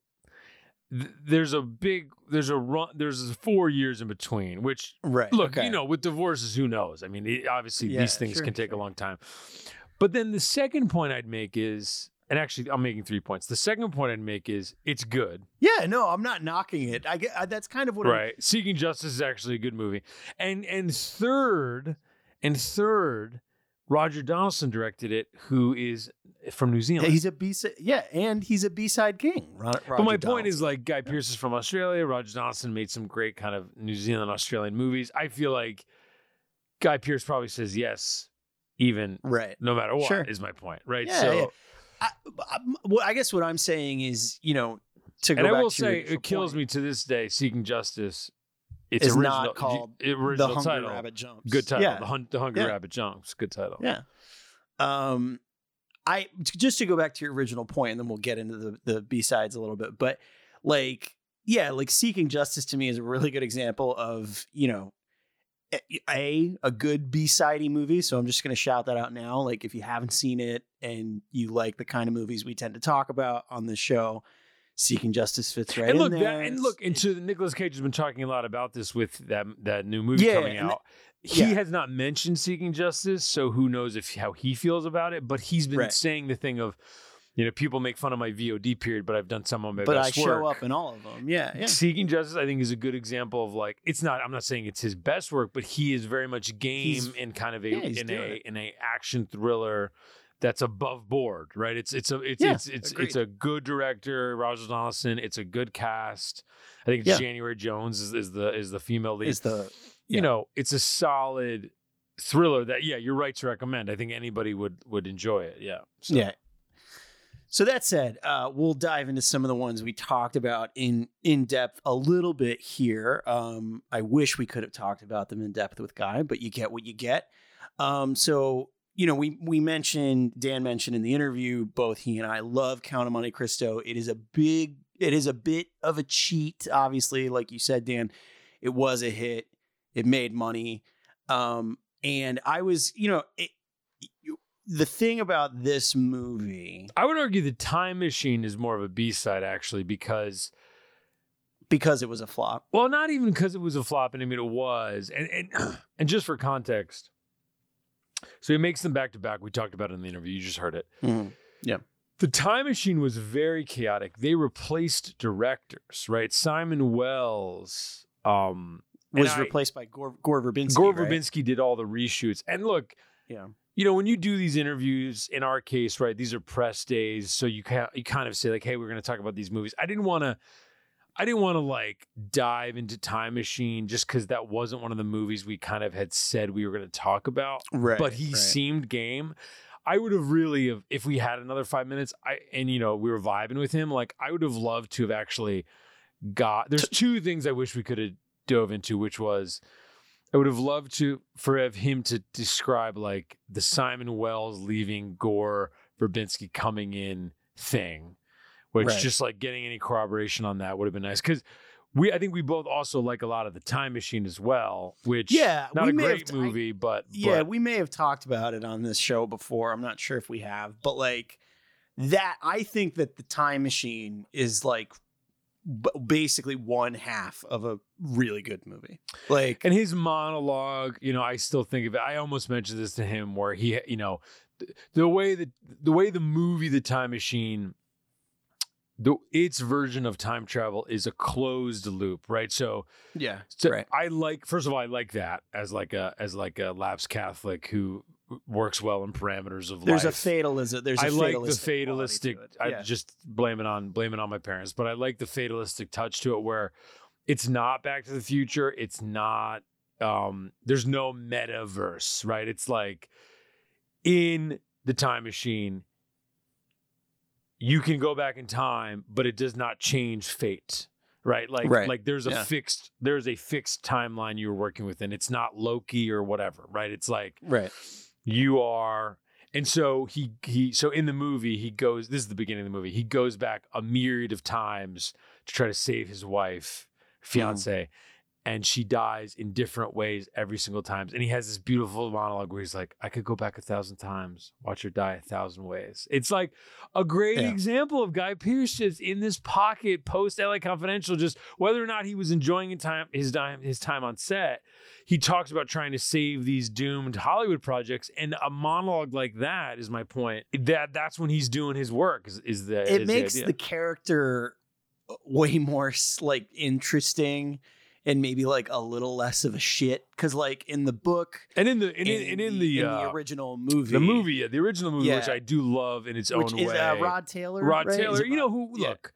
th- 0.91 1.11
there's 1.23 1.53
a 1.53 1.61
big 1.61 2.11
there's 2.29 2.49
a 2.49 2.57
run 2.57 2.89
there's 2.95 3.31
four 3.35 3.69
years 3.69 4.01
in 4.01 4.07
between 4.07 4.61
which 4.61 4.95
right. 5.03 5.31
look, 5.31 5.51
okay. 5.57 5.65
you 5.65 5.71
know, 5.71 5.85
with 5.85 6.01
divorces, 6.01 6.55
who 6.55 6.67
knows? 6.67 7.03
I 7.03 7.07
mean, 7.07 7.25
it- 7.27 7.47
obviously 7.47 7.89
Yeah, 7.89 8.01
these 8.01 8.15
things 8.17 8.33
sure, 8.33 8.43
can 8.43 8.53
take 8.53 8.71
sure. 8.71 8.77
a 8.77 8.81
long 8.81 8.93
time. 8.95 9.17
But 9.99 10.13
then 10.13 10.31
the 10.31 10.39
second 10.39 10.89
point 10.89 11.11
I'd 11.11 11.27
make 11.27 11.57
is, 11.57 12.09
and 12.29 12.37
actually 12.39 12.69
I'm 12.69 12.81
making 12.81 13.03
three 13.03 13.19
points. 13.19 13.47
The 13.47 13.55
second 13.55 13.91
point 13.91 14.11
I'd 14.11 14.19
make 14.19 14.49
is 14.49 14.75
it's 14.85 15.03
good, 15.03 15.43
Yeah, 15.59 15.85
no, 15.87 16.07
I'm 16.09 16.21
not 16.21 16.43
knocking 16.43 16.89
it. 16.89 17.05
I 17.07 17.17
get 17.17 17.31
I, 17.37 17.45
that's 17.45 17.67
kind 17.67 17.89
of 17.89 17.95
what 17.95 18.07
I'm- 18.07 18.15
right? 18.15 18.33
Seeking 18.43 18.75
Justice 18.75 19.13
is 19.13 19.21
actually 19.21 19.55
a 19.55 19.59
good 19.59 19.73
movie. 19.73 20.03
And 20.37 20.65
and 20.65 20.93
third, 20.95 21.95
and 22.41 22.59
third, 22.59 23.41
Roger 23.87 24.21
Donaldson 24.21 24.69
directed 24.69 25.11
it, 25.11 25.27
who 25.47 25.73
is 25.73 26.11
from 26.51 26.71
New 26.71 26.81
Zealand. 26.81 27.11
he's 27.11 27.25
a 27.25 27.31
B. 27.31 27.53
Yeah, 27.79 28.03
and 28.13 28.43
he's 28.43 28.63
a 28.63 28.69
B 28.69 28.87
side 28.87 29.19
king. 29.19 29.49
Ro- 29.57 29.71
but 29.71 29.99
my 30.03 30.11
Roger 30.13 30.27
point 30.27 30.47
is 30.47 30.61
like 30.61 30.85
Guy 30.85 31.01
Pearce 31.01 31.29
is 31.29 31.35
from 31.35 31.53
Australia. 31.53 32.05
Roger 32.05 32.33
Donaldson 32.33 32.73
made 32.73 32.89
some 32.89 33.07
great 33.07 33.35
kind 33.35 33.55
of 33.55 33.75
New 33.75 33.95
Zealand 33.95 34.31
Australian 34.31 34.75
movies. 34.75 35.11
I 35.15 35.27
feel 35.27 35.51
like 35.51 35.85
Guy 36.81 36.97
Pearce 36.97 37.23
probably 37.25 37.49
says 37.49 37.75
yes, 37.75 38.29
even 38.77 39.19
right. 39.23 39.55
no 39.59 39.75
matter 39.75 39.95
what 39.95 40.07
Sure. 40.07 40.23
is 40.23 40.39
my 40.39 40.51
point, 40.53 40.81
right? 40.85 41.07
Yeah, 41.07 41.19
so 41.21 41.31
yeah. 41.33 41.45
I, 42.01 42.09
I, 42.39 42.57
well, 42.85 43.05
I 43.05 43.13
guess 43.13 43.31
what 43.33 43.43
I'm 43.43 43.57
saying 43.57 44.01
is, 44.01 44.39
you 44.41 44.53
know, 44.53 44.79
to 45.23 45.35
go 45.35 45.39
and 45.39 45.47
I 45.47 45.61
will 45.61 45.69
to 45.69 45.75
say 45.75 45.99
it 46.01 46.23
kills 46.23 46.51
point, 46.51 46.59
me 46.59 46.65
to 46.67 46.81
this 46.81 47.03
day. 47.03 47.27
Seeking 47.27 47.63
Justice, 47.63 48.31
it's 48.89 49.05
Is 49.05 49.15
original, 49.15 49.43
not 49.43 49.55
called 49.55 49.91
original 50.03 50.35
the 50.35 50.53
Hungry 50.55 50.63
title. 50.63 50.89
Rabbit 50.89 51.13
jumps. 51.13 51.51
Good 51.51 51.67
title. 51.67 51.83
Yeah, 51.83 51.99
The, 51.99 52.05
Hun- 52.05 52.27
the 52.31 52.39
Hungry 52.39 52.61
Yeah. 52.61 52.67
Rabbit 52.69 52.89
Jumps. 52.91 53.33
Good 53.33 53.51
title. 53.51 53.77
yeah. 53.81 54.01
Um, 54.79 55.39
I 56.07 56.27
just 56.43 56.77
to 56.79 56.85
go 56.85 56.95
back 56.97 57.13
to 57.15 57.25
your 57.25 57.33
original 57.33 57.65
point, 57.65 57.91
and 57.91 57.99
then 57.99 58.07
we'll 58.07 58.17
get 58.17 58.37
into 58.39 58.57
the 58.57 58.79
the 58.85 59.01
B 59.01 59.21
sides 59.21 59.55
a 59.55 59.59
little 59.59 59.75
bit. 59.75 59.97
But 59.97 60.19
like, 60.63 61.15
yeah, 61.45 61.71
like 61.71 61.91
Seeking 61.91 62.29
Justice 62.29 62.65
to 62.65 62.77
me 62.77 62.87
is 62.87 62.97
a 62.97 63.03
really 63.03 63.29
good 63.29 63.43
example 63.43 63.95
of 63.95 64.47
you 64.53 64.69
know, 64.69 64.93
a 66.09 66.55
a 66.63 66.71
good 66.71 67.11
B 67.11 67.27
sidey 67.27 67.69
movie. 67.69 68.01
So 68.01 68.17
I'm 68.17 68.25
just 68.25 68.43
gonna 68.43 68.55
shout 68.55 68.85
that 68.87 68.97
out 68.97 69.13
now. 69.13 69.39
Like, 69.41 69.63
if 69.65 69.75
you 69.75 69.81
haven't 69.81 70.13
seen 70.13 70.39
it 70.39 70.63
and 70.81 71.21
you 71.31 71.49
like 71.49 71.77
the 71.77 71.85
kind 71.85 72.07
of 72.07 72.13
movies 72.13 72.45
we 72.45 72.55
tend 72.55 72.73
to 72.73 72.79
talk 72.79 73.09
about 73.09 73.45
on 73.49 73.65
this 73.65 73.79
show, 73.79 74.23
Seeking 74.75 75.13
Justice 75.13 75.51
fits 75.51 75.77
right 75.77 75.89
and 75.89 75.99
look, 75.99 76.13
in 76.13 76.19
that, 76.19 76.25
there. 76.25 76.41
and 76.41 76.61
look, 76.61 76.81
and 76.83 76.97
so 76.97 77.13
Nicolas 77.13 77.53
Cage 77.53 77.73
has 77.73 77.81
been 77.81 77.91
talking 77.91 78.23
a 78.23 78.27
lot 78.27 78.45
about 78.45 78.73
this 78.73 78.95
with 78.95 79.17
that 79.27 79.45
that 79.63 79.85
new 79.85 80.01
movie 80.01 80.25
Yeah, 80.25 80.35
coming 80.35 80.57
out. 80.57 80.81
he 81.21 81.41
yeah. 81.41 81.47
has 81.47 81.69
not 81.69 81.89
mentioned 81.91 82.39
Seeking 82.39 82.73
Justice, 82.73 83.25
so 83.25 83.51
who 83.51 83.67
knows 83.69 83.95
if 83.95 84.15
how 84.15 84.31
he 84.31 84.55
feels 84.55 84.85
about 84.85 85.13
it? 85.13 85.27
But 85.27 85.41
he's 85.41 85.67
been 85.67 85.79
Right. 85.79 85.93
saying 85.93 86.27
the 86.27 86.35
thing 86.35 86.59
of, 86.59 86.77
you 87.39 87.45
know, 87.45 87.51
people 87.51 87.79
make 87.79 87.95
fun 87.97 88.11
of 88.11 88.19
my 88.19 88.31
VOD 88.31 88.77
period, 88.81 89.05
but 89.05 89.15
I've 89.15 89.29
done 89.29 89.45
some 89.45 89.63
of 89.63 89.73
my 89.73 89.85
but 89.85 89.95
I 89.95 90.01
best 90.03 90.15
show 90.15 90.41
work. 90.41 90.57
up 90.57 90.61
in 90.63 90.73
all 90.73 90.93
of 90.93 91.03
them. 91.03 91.29
Yeah, 91.29 91.53
yeah. 91.57 91.67
Seeking 91.67 92.05
Justice, 92.07 92.35
I 92.35 92.45
think, 92.45 92.59
is 92.59 92.71
a 92.71 92.75
good 92.75 92.95
example 92.95 93.45
of 93.45 93.53
like 93.53 93.77
it's 93.85 94.03
not. 94.03 94.19
I'm 94.21 94.31
not 94.31 94.43
saying 94.43 94.65
it's 94.65 94.81
his 94.81 94.93
best 94.93 95.31
work, 95.31 95.51
but 95.53 95.63
he 95.63 95.93
is 95.93 96.03
very 96.03 96.27
much 96.27 96.59
game 96.59 96.83
He's- 96.95 97.07
in 97.17 97.31
kind 97.31 97.55
of 97.55 97.63
a 97.63 97.69
yeah, 97.69 97.77
in 97.77 98.09
a 98.09 98.13
it. 98.13 98.41
in 98.43 98.57
a 98.57 98.73
action 98.81 99.25
thriller 99.31 99.93
that's 100.41 100.61
above 100.61 101.07
board, 101.07 101.51
right? 101.55 101.77
It's 101.77 101.93
it's 101.93 102.11
a 102.11 102.19
it's 102.21 102.43
Yeah, 102.43 102.51
it's 102.55 102.67
it's 102.67 102.91
agreed. 102.91 103.05
it's 103.05 103.15
a 103.15 103.25
good 103.25 103.63
director, 103.63 104.35
Roger 104.35 104.67
Donaldson. 104.67 105.17
It's 105.17 105.37
a 105.37 105.45
good 105.45 105.73
cast. 105.73 106.43
I 106.83 106.85
think 106.91 107.05
Yeah. 107.05 107.17
January 107.17 107.55
Jones 107.55 108.01
is, 108.01 108.13
is 108.13 108.31
the 108.33 108.53
is 108.53 108.69
the 108.71 108.81
female 108.81 109.15
lead. 109.15 109.29
Is 109.29 109.39
the 109.39 109.71
yeah. 110.09 110.15
You 110.17 110.21
know, 110.21 110.47
it's 110.57 110.73
a 110.73 110.79
solid 110.79 111.69
thriller 112.21 112.65
that 112.65 112.83
yeah, 112.83 112.97
you're 112.97 113.15
right 113.15 113.35
to 113.37 113.47
recommend. 113.47 113.89
I 113.89 113.95
think 113.95 114.11
anybody 114.11 114.53
would 114.53 114.75
would 114.85 115.07
enjoy 115.07 115.43
it. 115.43 115.57
Yeah. 115.61 115.79
So, 116.01 116.15
Yeah. 116.15 116.31
So 117.51 117.65
that 117.65 117.83
said, 117.83 118.19
uh, 118.23 118.51
we'll 118.53 118.75
dive 118.75 119.09
into 119.09 119.23
some 119.23 119.43
of 119.43 119.47
the 119.47 119.55
ones 119.55 119.81
we 119.81 119.91
talked 119.91 120.35
about 120.35 120.69
in 120.75 121.07
in 121.23 121.45
depth 121.45 121.81
a 121.83 121.93
little 121.93 122.35
bit 122.35 122.61
here. 122.61 123.23
Um, 123.25 123.81
I 123.91 124.01
wish 124.01 124.37
we 124.37 124.45
could 124.45 124.61
have 124.61 124.71
talked 124.71 125.01
about 125.01 125.29
them 125.29 125.41
in 125.41 125.51
depth 125.51 125.79
with 125.79 125.95
Guy, 125.95 126.21
but 126.21 126.41
you 126.41 126.51
get 126.51 126.71
what 126.71 126.85
you 126.85 126.93
get. 126.93 127.27
Um, 127.79 128.15
so 128.15 128.69
you 128.95 129.07
know, 129.07 129.15
we 129.15 129.37
we 129.41 129.59
mentioned 129.59 130.33
Dan 130.37 130.61
mentioned 130.61 130.95
in 130.95 131.01
the 131.01 131.13
interview, 131.13 131.65
both 131.65 131.99
he 131.99 132.19
and 132.19 132.27
I 132.27 132.41
love 132.41 132.81
Count 132.81 133.07
of 133.07 133.13
Monte 133.13 133.31
Cristo. 133.31 133.79
It 133.83 133.97
is 133.97 134.09
a 134.09 134.15
big, 134.15 134.75
it 134.99 135.13
is 135.13 135.25
a 135.25 135.33
bit 135.33 135.67
of 135.81 135.97
a 135.97 136.03
cheat, 136.03 136.67
obviously, 136.71 137.29
like 137.29 137.51
you 137.51 137.59
said, 137.59 137.85
Dan. 137.85 138.11
It 138.61 138.69
was 138.69 139.01
a 139.01 139.09
hit. 139.09 139.47
It 139.95 140.05
made 140.05 140.33
money. 140.33 140.83
Um, 141.29 141.77
and 142.03 142.39
I 142.45 142.61
was, 142.61 142.91
you 142.95 143.09
know, 143.09 143.23
it, 143.37 143.51
the 144.71 144.85
thing 144.85 145.19
about 145.19 145.63
this 145.63 145.95
movie 145.95 146.87
I 146.95 147.05
would 147.05 147.17
argue 147.17 147.41
the 147.41 147.51
Time 147.51 147.97
Machine 147.99 148.43
is 148.45 148.55
more 148.57 148.75
of 148.75 148.83
a 148.83 148.87
B 148.87 149.11
side 149.11 149.43
actually 149.43 149.83
because 149.83 150.51
because 151.69 152.01
it 152.01 152.09
was 152.09 152.21
a 152.21 152.27
flop. 152.27 152.65
Well, 152.73 152.89
not 152.89 153.09
even 153.09 153.29
because 153.31 153.53
it 153.55 153.61
was 153.61 153.75
a 153.75 153.83
flop, 153.83 154.13
and 154.13 154.23
I 154.23 154.25
mean 154.25 154.39
it 154.39 154.43
was, 154.43 155.09
and 155.15 155.27
and 155.29 155.49
and 155.99 156.07
just 156.09 156.25
for 156.25 156.37
context, 156.37 157.09
so 158.41 158.53
he 158.53 158.57
makes 158.57 158.81
them 158.81 158.93
back 158.93 159.11
to 159.13 159.19
back. 159.19 159.39
We 159.41 159.51
talked 159.51 159.73
about 159.73 159.91
it 159.91 159.95
in 159.95 160.01
the 160.01 160.07
interview. 160.09 160.33
You 160.33 160.41
just 160.41 160.57
heard 160.57 160.75
it. 160.75 160.85
Yeah. 161.63 161.77
The 162.19 162.27
Time 162.27 162.65
Machine 162.65 162.99
was 162.99 163.17
very 163.17 163.63
chaotic. 163.63 164.17
They 164.17 164.35
replaced 164.35 165.17
directors, 165.17 166.07
right? 166.09 166.33
Simon 166.33 166.91
Wells, 166.91 168.05
um, 168.25 168.81
Was 169.13 169.29
I- 169.31 169.39
replaced 169.39 169.73
by 169.73 169.85
Gore, 169.85 170.15
Gore 170.21 170.41
Verbinski. 170.41 170.75
Gore 170.75 170.91
right? 170.93 171.09
Verbinski 171.09 171.43
did 171.43 171.59
all 171.61 171.75
the 171.77 171.85
reshoots. 171.85 172.43
And 172.47 172.65
look, 172.65 172.93
Yeah. 173.29 173.47
You 173.79 173.85
know, 173.85 173.93
when 173.93 174.05
you 174.05 174.17
do 174.17 174.35
these 174.35 174.57
interviews, 174.57 175.29
in 175.31 175.41
our 175.41 175.61
case, 175.61 176.01
right, 176.01 176.17
these 176.17 176.33
are 176.33 176.41
press 176.41 176.83
days, 176.83 177.31
so 177.31 177.45
you 177.45 177.63
can 177.63 177.87
you 177.93 178.03
kind 178.03 178.27
of 178.27 178.35
say 178.35 178.49
like, 178.49 178.61
"Hey, 178.61 178.75
we're 178.75 178.89
going 178.89 179.01
to 179.01 179.01
talk 179.01 179.19
about 179.19 179.35
these 179.35 179.51
movies." 179.51 179.73
I 179.79 179.85
didn't 179.85 180.03
want 180.03 180.25
to, 180.25 180.37
I 181.15 181.23
didn't 181.23 181.39
want 181.39 181.55
to 181.55 181.61
like 181.61 182.05
dive 182.29 182.75
into 182.75 182.97
Time 182.97 183.35
Machine 183.35 183.87
just 183.87 184.05
because 184.05 184.27
that 184.27 184.49
wasn't 184.49 184.81
one 184.81 184.91
of 184.91 184.97
the 184.97 185.05
movies 185.05 185.45
we 185.45 185.57
kind 185.57 185.81
of 185.81 185.93
had 185.93 186.11
said 186.11 186.49
we 186.49 186.67
were 186.67 186.73
going 186.73 186.83
to 186.83 186.91
talk 186.91 187.27
about. 187.27 187.63
Right. 187.71 187.97
but 187.97 188.11
he 188.11 188.25
right. 188.25 188.35
seemed 188.35 188.89
game. 188.89 189.33
I 189.85 189.97
would 189.97 190.11
have 190.11 190.29
really, 190.29 190.67
have, 190.67 190.83
if 190.89 191.05
we 191.05 191.19
had 191.19 191.39
another 191.39 191.63
five 191.63 191.87
minutes, 191.87 192.13
I 192.25 192.39
and 192.51 192.69
you 192.69 192.79
know 192.79 192.97
we 192.97 193.09
were 193.09 193.21
vibing 193.21 193.59
with 193.59 193.71
him, 193.71 193.89
like 193.89 194.13
I 194.19 194.33
would 194.33 194.41
have 194.41 194.57
loved 194.57 194.91
to 194.93 195.03
have 195.03 195.11
actually 195.11 195.63
got. 196.33 196.69
There's 196.69 196.89
two 196.89 197.21
things 197.21 197.47
I 197.47 197.53
wish 197.53 197.77
we 197.77 197.83
could 197.83 197.97
have 197.97 198.11
dove 198.45 198.73
into, 198.73 198.97
which 198.97 199.21
was 199.21 199.61
I 200.33 200.37
would 200.37 200.47
have 200.47 200.59
loved 200.59 200.93
to 200.99 201.21
for 201.35 201.57
have 201.57 201.75
him 201.75 202.03
to 202.03 202.19
describe 202.33 202.97
like 202.97 203.37
the 203.49 203.61
Simon 203.61 204.15
Wells 204.17 204.59
leaving 204.61 205.15
Gore 205.17 205.71
Verbinski 205.99 206.51
coming 206.53 206.93
in 206.93 207.31
thing, 207.57 208.15
which 208.71 208.87
Right. 208.87 208.99
just 208.99 209.19
like 209.21 209.39
getting 209.39 209.65
any 209.65 209.79
corroboration 209.79 210.45
on 210.45 210.59
that 210.59 210.77
would 210.77 210.85
have 210.85 210.93
been 210.93 211.03
nice 211.03 211.21
because. 211.21 211.43
We, 211.95 212.11
I 212.13 212.19
think 212.19 212.35
we 212.35 212.43
both 212.43 212.67
also 212.67 212.99
like 212.99 213.23
a 213.23 213.25
lot 213.27 213.47
of 213.47 213.55
the 213.55 213.59
Time 213.59 213.93
Machine 213.93 214.27
as 214.27 214.39
well, 214.39 214.95
which 215.05 215.31
Yeah, 215.31 215.69
not 215.73 215.87
a 215.87 215.91
great 215.91 216.27
t- 216.27 216.35
movie, 216.35 216.71
but 216.71 217.05
Yeah, 217.09 217.37
but- 217.39 217.47
we 217.47 217.57
may 217.57 217.77
have 217.77 217.89
talked 217.89 218.27
about 218.27 218.53
it 218.53 218.63
on 218.63 218.83
this 218.83 218.99
show 218.99 219.25
before. 219.25 219.71
I'm 219.71 219.81
not 219.81 219.99
sure 219.99 220.15
if 220.15 220.29
we 220.29 220.41
have, 220.41 220.79
but 220.83 220.97
like 220.97 221.39
that, 221.97 222.35
I 222.43 222.61
think 222.61 222.93
that 222.95 223.15
the 223.15 223.23
Time 223.23 223.63
Machine 223.63 224.27
is 224.33 224.63
like 224.63 224.93
b- 225.69 225.89
basically 226.05 226.55
one 226.55 226.93
half 226.95 227.43
of 227.49 227.63
a 227.65 227.79
really 228.01 228.41
good 228.41 228.65
movie. 228.65 228.99
Like, 229.29 229.63
and 229.63 229.73
his 229.73 229.93
monologue 229.93 230.97
you 231.01 231.13
know 231.13 231.21
i 231.23 231.35
still 231.35 231.63
think 231.63 231.87
of 231.87 231.95
it 231.95 232.01
i 232.01 232.15
almost 232.15 232.49
mentioned 232.49 232.79
this 232.79 232.93
to 232.95 233.05
him 233.05 233.35
where 233.35 233.53
he 233.53 233.79
you 233.87 233.97
know 233.97 234.19
th- 234.59 234.71
the 234.93 235.07
way 235.07 235.35
that 235.35 235.49
the 235.81 235.91
way 235.91 236.09
the 236.09 236.19
movie 236.19 236.69
the 236.69 236.81
time 236.81 237.11
machine 237.11 237.73
the 238.97 239.15
its 239.31 239.59
version 239.59 240.05
of 240.05 240.17
time 240.17 240.45
travel 240.45 240.85
is 240.89 241.07
a 241.07 241.11
closed 241.13 241.85
loop, 241.85 242.25
right? 242.27 242.51
So, 242.51 242.85
Yeah. 243.15 243.43
so 243.47 243.69
Right. 243.69 243.87
I 243.93 244.07
like 244.09 244.45
first 244.45 244.67
of 244.67 244.73
all, 244.73 244.79
I 244.79 244.87
like 244.87 245.13
that 245.13 245.43
as 245.53 245.71
like 245.71 245.93
a 245.93 246.13
as 246.19 246.35
like 246.35 246.59
a 246.59 246.71
lapsed 246.73 247.07
Catholic 247.07 247.67
who 247.67 248.03
works 248.47 248.81
well 248.81 249.03
in 249.03 249.11
parameters 249.13 249.71
of 249.71 249.79
like 249.79 249.85
There's 249.87 250.03
a 250.03 250.07
life. 250.07 250.15
fatalism. 250.15 250.83
There's 250.83 250.99
a 251.01 251.05
I 251.05 251.09
like 251.09 251.33
the 251.33 251.33
fatalistic. 251.33 251.63
quality 251.63 251.85
to 251.85 251.85
fatalistic. 251.85 252.37
it. 252.37 252.57
I 252.59 252.67
Yeah. 252.69 252.81
just 252.81 253.15
blame 253.25 253.59
it 253.59 253.65
on 253.65 253.89
blame 253.89 254.13
it 254.13 254.19
on 254.19 254.29
my 254.29 254.37
parents, 254.37 254.73
but 254.73 254.87
I 254.87 254.93
like 254.93 255.17
the 255.17 255.25
fatalistic 255.27 255.91
touch 255.91 256.21
to 256.21 256.33
it 256.35 256.41
where 256.41 256.71
it's 257.27 257.47
not 257.47 257.83
Back 257.83 258.05
to 258.05 258.11
the 258.11 258.21
Future. 258.21 258.73
It's 258.77 259.01
not. 259.01 259.63
Um, 260.01 260.51
there's 260.65 260.85
no 260.87 261.11
metaverse, 261.13 262.25
right? 262.25 262.47
It's 262.47 262.69
like 262.69 263.09
in 264.03 264.59
the 264.85 264.93
time 264.93 265.23
machine, 265.25 265.83
you 267.59 267.81
can 267.81 267.99
go 267.99 268.15
back 268.15 268.37
in 268.37 268.47
time, 268.47 269.03
but 269.09 269.25
it 269.25 269.35
does 269.35 269.55
not 269.55 269.79
change 269.79 270.27
fate. 270.29 270.87
Right. 271.25 271.49
Like 271.49 271.69
Right. 271.69 271.87
like 271.89 272.05
there's 272.05 272.25
a 272.27 272.31
Yeah. 272.31 272.43
fixed 272.45 272.91
there's 273.01 273.27
a 273.27 273.35
fixed 273.35 273.83
timeline 273.83 274.39
you're 274.39 274.53
working 274.53 274.85
within. 274.85 275.11
It's 275.11 275.29
not 275.29 275.57
Loki 275.57 276.09
or 276.11 276.23
whatever, 276.23 276.65
right? 276.69 276.89
It's 276.89 277.09
like 277.09 277.37
right. 277.41 277.71
You 278.31 278.61
are 278.61 279.17
and 279.53 279.67
so 279.67 280.05
he 280.05 280.31
he 280.43 280.71
so 280.71 280.89
in 280.89 281.05
the 281.05 281.13
movie 281.13 281.57
he 281.57 281.71
goes 281.71 282.09
this 282.09 282.21
is 282.21 282.27
the 282.27 282.35
beginning 282.35 282.65
of 282.65 282.71
the 282.71 282.77
movie 282.77 282.91
he 282.91 283.03
goes 283.03 283.37
back 283.37 283.63
a 283.73 283.81
myriad 283.81 284.31
of 284.31 284.43
times 284.43 285.13
to 285.45 285.53
try 285.53 285.67
to 285.67 285.73
save 285.73 286.07
his 286.07 286.25
wife 286.25 286.87
hmm. 287.21 287.25
fiance 287.25 287.89
and 288.45 288.65
she 288.65 288.83
dies 288.85 289.35
in 289.37 289.51
different 289.51 289.93
ways 289.93 290.29
every 290.35 290.57
single 290.57 290.81
time 290.81 291.09
and 291.13 291.21
he 291.21 291.27
has 291.29 291.47
this 291.47 291.57
beautiful 291.57 292.09
monologue 292.09 292.51
where 292.53 292.61
he's 292.61 292.73
like 292.73 292.95
i 293.01 293.09
could 293.09 293.23
go 293.23 293.35
back 293.35 293.57
a 293.57 293.61
thousand 293.61 293.97
times 293.97 294.53
watch 294.63 294.81
her 294.81 294.89
die 294.89 295.13
a 295.15 295.21
thousand 295.21 295.63
ways 295.65 296.07
it's 296.09 296.31
like 296.31 296.51
a 296.95 297.03
great 297.03 297.37
Yeah. 297.39 297.49
example 297.49 298.01
of 298.01 298.13
guy 298.13 298.33
pearce 298.33 298.73
just 298.73 299.01
in 299.01 299.19
this 299.19 299.39
pocket 299.39 300.05
post 300.05 300.39
la 300.39 300.57
confidential 300.59 301.15
just 301.17 301.37
whether 301.57 301.83
or 301.83 301.87
not 301.87 302.05
he 302.05 302.15
was 302.15 302.31
enjoying 302.31 302.69
his 302.69 302.81
time 302.81 303.07
his 303.11 303.31
time 303.31 303.61
his 303.61 303.77
time 303.79 304.03
on 304.03 304.15
set 304.15 304.61
he 305.05 305.17
talks 305.17 305.51
about 305.51 305.67
trying 305.67 305.91
to 305.91 305.99
save 305.99 306.45
these 306.45 306.69
doomed 306.69 307.15
Hollywood 307.15 307.63
projects, 307.63 308.11
and 308.15 308.35
a 308.45 308.49
monologue 308.51 309.11
like 309.11 309.33
that 309.39 309.79
is 309.79 309.89
my 309.89 310.03
point. 310.03 310.45
That 310.53 310.93
that's 310.93 311.17
when 311.17 311.31
he's 311.31 311.49
doing 311.49 311.75
his 311.75 311.91
work. 311.91 312.27
Is, 312.27 312.39
is 312.45 312.67
the 312.67 312.81
It 312.93 313.01
is 313.01 313.07
makes 313.07 313.35
idea. 313.35 313.47
the 313.47 313.53
character 313.53 314.55
uh, 315.09 315.15
way 315.25 315.57
more 315.57 315.91
like 316.21 316.47
interesting 316.55 317.57
and 318.05 318.21
maybe 318.21 318.45
like 318.45 318.67
a 318.71 318.79
little 318.79 319.15
less 319.15 319.43
of 319.43 319.55
a 319.55 319.59
shit 319.59 320.05
because 320.15 320.33
like 320.33 320.63
in 320.67 320.85
the 320.85 320.93
book 320.93 321.41
and 321.55 321.67
in 321.67 321.79
the 321.79 321.87
and 321.97 322.07
in, 322.07 322.31
and 322.31 322.41
in 322.41 322.59
the, 322.59 322.79
in 322.79 322.85
uh, 322.85 323.03
the 323.03 323.09
original 323.11 323.57
movie 323.57 323.91
the 323.91 323.99
movie, 323.99 324.35
yeah, 324.35 324.47
the 324.47 324.59
original 324.59 324.91
movie, 324.91 325.11
which 325.13 325.29
I 325.29 325.39
do 325.39 325.61
love 325.61 326.07
in 326.07 326.15
its 326.15 326.31
which 326.31 326.53
own 326.53 326.59
is 326.59 326.67
way. 326.69 326.77
uh, 326.79 326.95
Rod 326.95 327.27
Taylor 327.27 327.63
Rod 327.63 327.87
right? 327.87 327.97
Taylor, 327.97 328.25
you 328.25 328.35
know 328.35 328.49
who? 328.49 328.73
Yeah. 328.77 328.89
Look, 328.89 329.13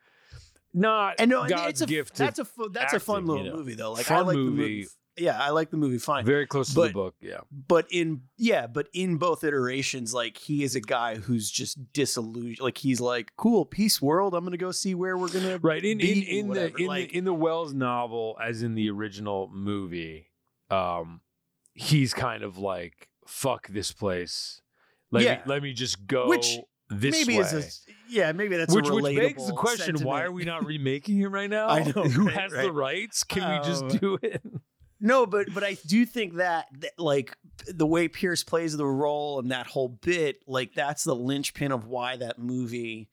not 0.74 1.16
and 1.20 1.30
no 1.30 1.42
and 1.42 1.50
God's 1.50 1.70
it's 1.70 1.82
a 1.82 1.86
gift. 1.86 2.16
that's 2.16 2.40
a 2.40 2.48
that's 2.72 2.94
a 2.94 3.00
fun 3.00 3.26
little 3.26 3.44
you 3.44 3.52
know. 3.52 3.58
movie 3.58 3.76
though 3.76 3.92
like 3.94 4.10
I 4.12 4.16
Fun 4.16 4.28
like 4.28 4.36
the 4.36 4.40
movie. 4.42 4.88
Yeah 5.18 5.38
I 5.42 5.50
like 5.52 5.70
the 5.70 5.78
movie 5.78 5.98
fine 5.98 6.26
very 6.26 6.46
close 6.48 6.74
to 6.74 6.82
the 6.82 6.90
book. 6.90 7.16
Yeah, 7.22 7.42
but 7.68 7.86
in 7.92 8.22
yeah 8.38 8.68
but 8.68 8.88
in 8.94 9.18
both 9.18 9.44
iterations 9.44 10.14
like 10.14 10.38
he 10.38 10.64
is 10.64 10.76
a 10.76 10.82
guy 10.82 11.16
who's 11.16 11.50
just 11.52 11.94
disillusioned 11.94 12.60
like 12.64 12.78
he's 12.80 13.00
like 13.02 13.32
cool 13.38 13.66
peace 13.66 14.02
world 14.02 14.34
i'm 14.36 14.44
gonna 14.44 14.58
go 14.58 14.72
see 14.72 14.96
where 14.96 15.18
we're 15.18 15.30
gonna 15.32 15.58
right. 15.60 15.84
In 15.84 16.00
in 16.00 16.24
in 16.24 16.48
the 16.50 16.76
in, 16.78 16.88
like 16.88 17.10
the 17.12 17.18
in 17.18 17.26
the 17.26 17.34
Wells 17.34 17.74
novel, 17.74 18.38
as 18.42 18.64
in 18.64 18.76
the 18.76 18.90
original 18.90 19.50
movie, 19.54 20.32
um, 20.70 21.22
he's 21.74 22.14
kind 22.14 22.44
of 22.44 22.58
like 22.58 23.10
fuck 23.28 23.68
this 23.68 23.92
place. 23.92 24.62
Let 25.12 25.24
Yeah. 25.24 25.36
me 25.36 25.42
let 25.46 25.64
me 25.64 25.74
just 25.74 26.08
go 26.08 26.28
Which 26.28 26.58
this 26.90 27.12
maybe 27.12 27.38
way. 27.40 27.44
is 27.46 27.54
a 27.88 27.92
yeah 28.12 28.32
maybe 28.32 28.58
that's 28.58 28.74
which 28.74 28.90
which 28.90 29.16
begs 29.16 29.46
the 29.48 29.54
question: 29.54 29.96
Why 30.04 30.24
are 30.24 30.32
we 30.32 30.44
not 30.44 30.66
remaking 30.66 31.18
him 31.18 31.32
right 31.34 31.50
now? 31.60 31.68
I 31.70 31.84
know, 31.84 32.04
Who 32.04 32.26
right, 32.28 32.36
has 32.36 32.52
the 32.52 32.72
rights? 32.72 33.24
Can 33.24 33.48
we 33.60 33.66
just 33.68 33.84
Um, 33.84 33.90
do 33.90 34.20
it? 34.22 34.42
No, 35.06 35.26
but 35.26 35.54
but 35.54 35.66
I 35.66 35.76
do 35.86 36.06
think 36.06 36.36
that, 36.36 36.68
that 36.80 36.98
like 36.98 37.38
the 37.68 37.86
way 37.86 38.08
Pearce 38.08 38.42
plays 38.42 38.78
the 38.78 38.86
role 38.86 39.38
and 39.38 39.52
that 39.52 39.68
whole 39.68 39.90
bit, 39.90 40.38
like 40.48 40.74
that's 40.74 41.04
the 41.04 41.14
linchpin 41.14 41.74
of 41.74 41.86
why 41.86 42.16
that 42.16 42.40
movie 42.40 43.10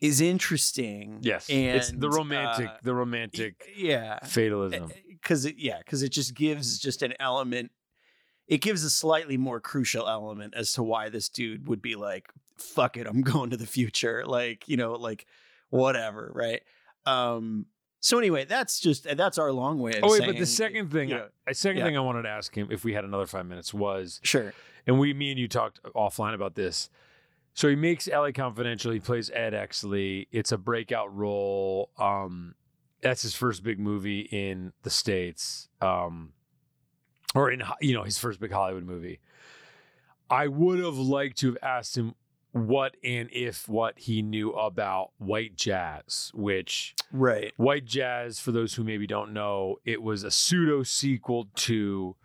is 0.00 0.20
interesting. 0.20 1.18
Yes, 1.20 1.50
and 1.50 1.76
it's 1.76 1.90
the 1.90 2.08
romantic, 2.08 2.68
uh, 2.68 2.76
the 2.84 2.94
romantic 2.94 3.72
yeah, 3.76 4.20
fatalism. 4.24 4.92
because 5.08 5.44
it 5.46 5.56
yeah, 5.58 5.78
because 5.78 6.04
it 6.04 6.10
just 6.10 6.32
gives 6.32 6.78
just 6.78 7.02
an 7.02 7.14
element. 7.18 7.72
It 8.46 8.58
gives 8.58 8.84
a 8.84 8.90
slightly 8.90 9.36
more 9.36 9.60
crucial 9.60 10.08
element 10.08 10.54
as 10.56 10.72
to 10.74 10.84
why 10.84 11.08
this 11.08 11.28
dude 11.28 11.66
would 11.66 11.82
be 11.82 11.96
like, 11.96 12.28
"Fuck 12.56 12.96
it, 12.96 13.08
I'm 13.08 13.22
going 13.22 13.50
to 13.50 13.56
the 13.56 13.66
future." 13.66 14.24
Like 14.24 14.68
you 14.68 14.76
know, 14.76 14.92
like 14.92 15.26
whatever, 15.70 16.30
right? 16.32 16.62
Um. 17.04 17.66
So 18.00 18.18
anyway, 18.18 18.46
that's 18.46 18.80
just 18.80 19.04
that's 19.16 19.36
our 19.36 19.52
long 19.52 19.78
way. 19.78 19.92
Of 19.92 20.04
Oh 20.04 20.10
wait, 20.10 20.18
saying, 20.18 20.30
but 20.30 20.38
the 20.38 20.46
second 20.46 20.90
thing, 20.90 21.10
know, 21.10 21.28
a 21.46 21.54
second 21.54 21.78
yeah. 21.78 21.84
thing 21.84 21.96
I 21.98 22.00
wanted 22.00 22.22
to 22.22 22.30
ask 22.30 22.54
him, 22.54 22.68
if 22.70 22.82
we 22.82 22.94
had 22.94 23.04
another 23.04 23.26
five 23.26 23.46
minutes, 23.46 23.74
was 23.74 24.20
sure, 24.22 24.54
and 24.86 24.98
we, 24.98 25.12
me 25.12 25.30
and 25.30 25.38
you 25.38 25.48
talked 25.48 25.82
offline 25.94 26.34
about 26.34 26.54
this. 26.54 26.88
So 27.52 27.68
he 27.68 27.76
makes 27.76 28.08
LA 28.08 28.30
Confidential. 28.32 28.90
He 28.92 29.00
plays 29.00 29.30
Ed 29.30 29.52
Exley. 29.52 30.28
It's 30.32 30.50
a 30.50 30.56
breakout 30.56 31.14
role. 31.14 31.90
Um, 31.98 32.54
that's 33.02 33.20
his 33.20 33.34
first 33.34 33.62
big 33.62 33.78
movie 33.78 34.20
in 34.20 34.72
the 34.82 34.90
states, 34.90 35.68
um, 35.82 36.32
or 37.34 37.50
in 37.50 37.62
you 37.82 37.92
know 37.92 38.04
his 38.04 38.18
first 38.18 38.40
big 38.40 38.50
Hollywood 38.50 38.84
movie. 38.84 39.20
I 40.30 40.46
would 40.46 40.78
have 40.78 40.96
liked 40.96 41.38
to 41.38 41.48
have 41.48 41.58
asked 41.62 41.98
him 41.98 42.14
what 42.52 42.96
and 43.04 43.28
if 43.32 43.68
what 43.68 43.98
he 43.98 44.22
knew 44.22 44.52
about 44.52 45.10
White 45.18 45.56
Jazz, 45.56 46.30
which 46.34 46.94
right. 47.12 47.52
White 47.56 47.84
Jazz, 47.84 48.40
for 48.40 48.52
those 48.52 48.74
who 48.74 48.84
maybe 48.84 49.06
don't 49.06 49.32
know, 49.32 49.76
it 49.84 50.02
was 50.02 50.24
a 50.24 50.30
pseudo 50.30 50.82
sequel 50.82 51.48
to 51.56 52.16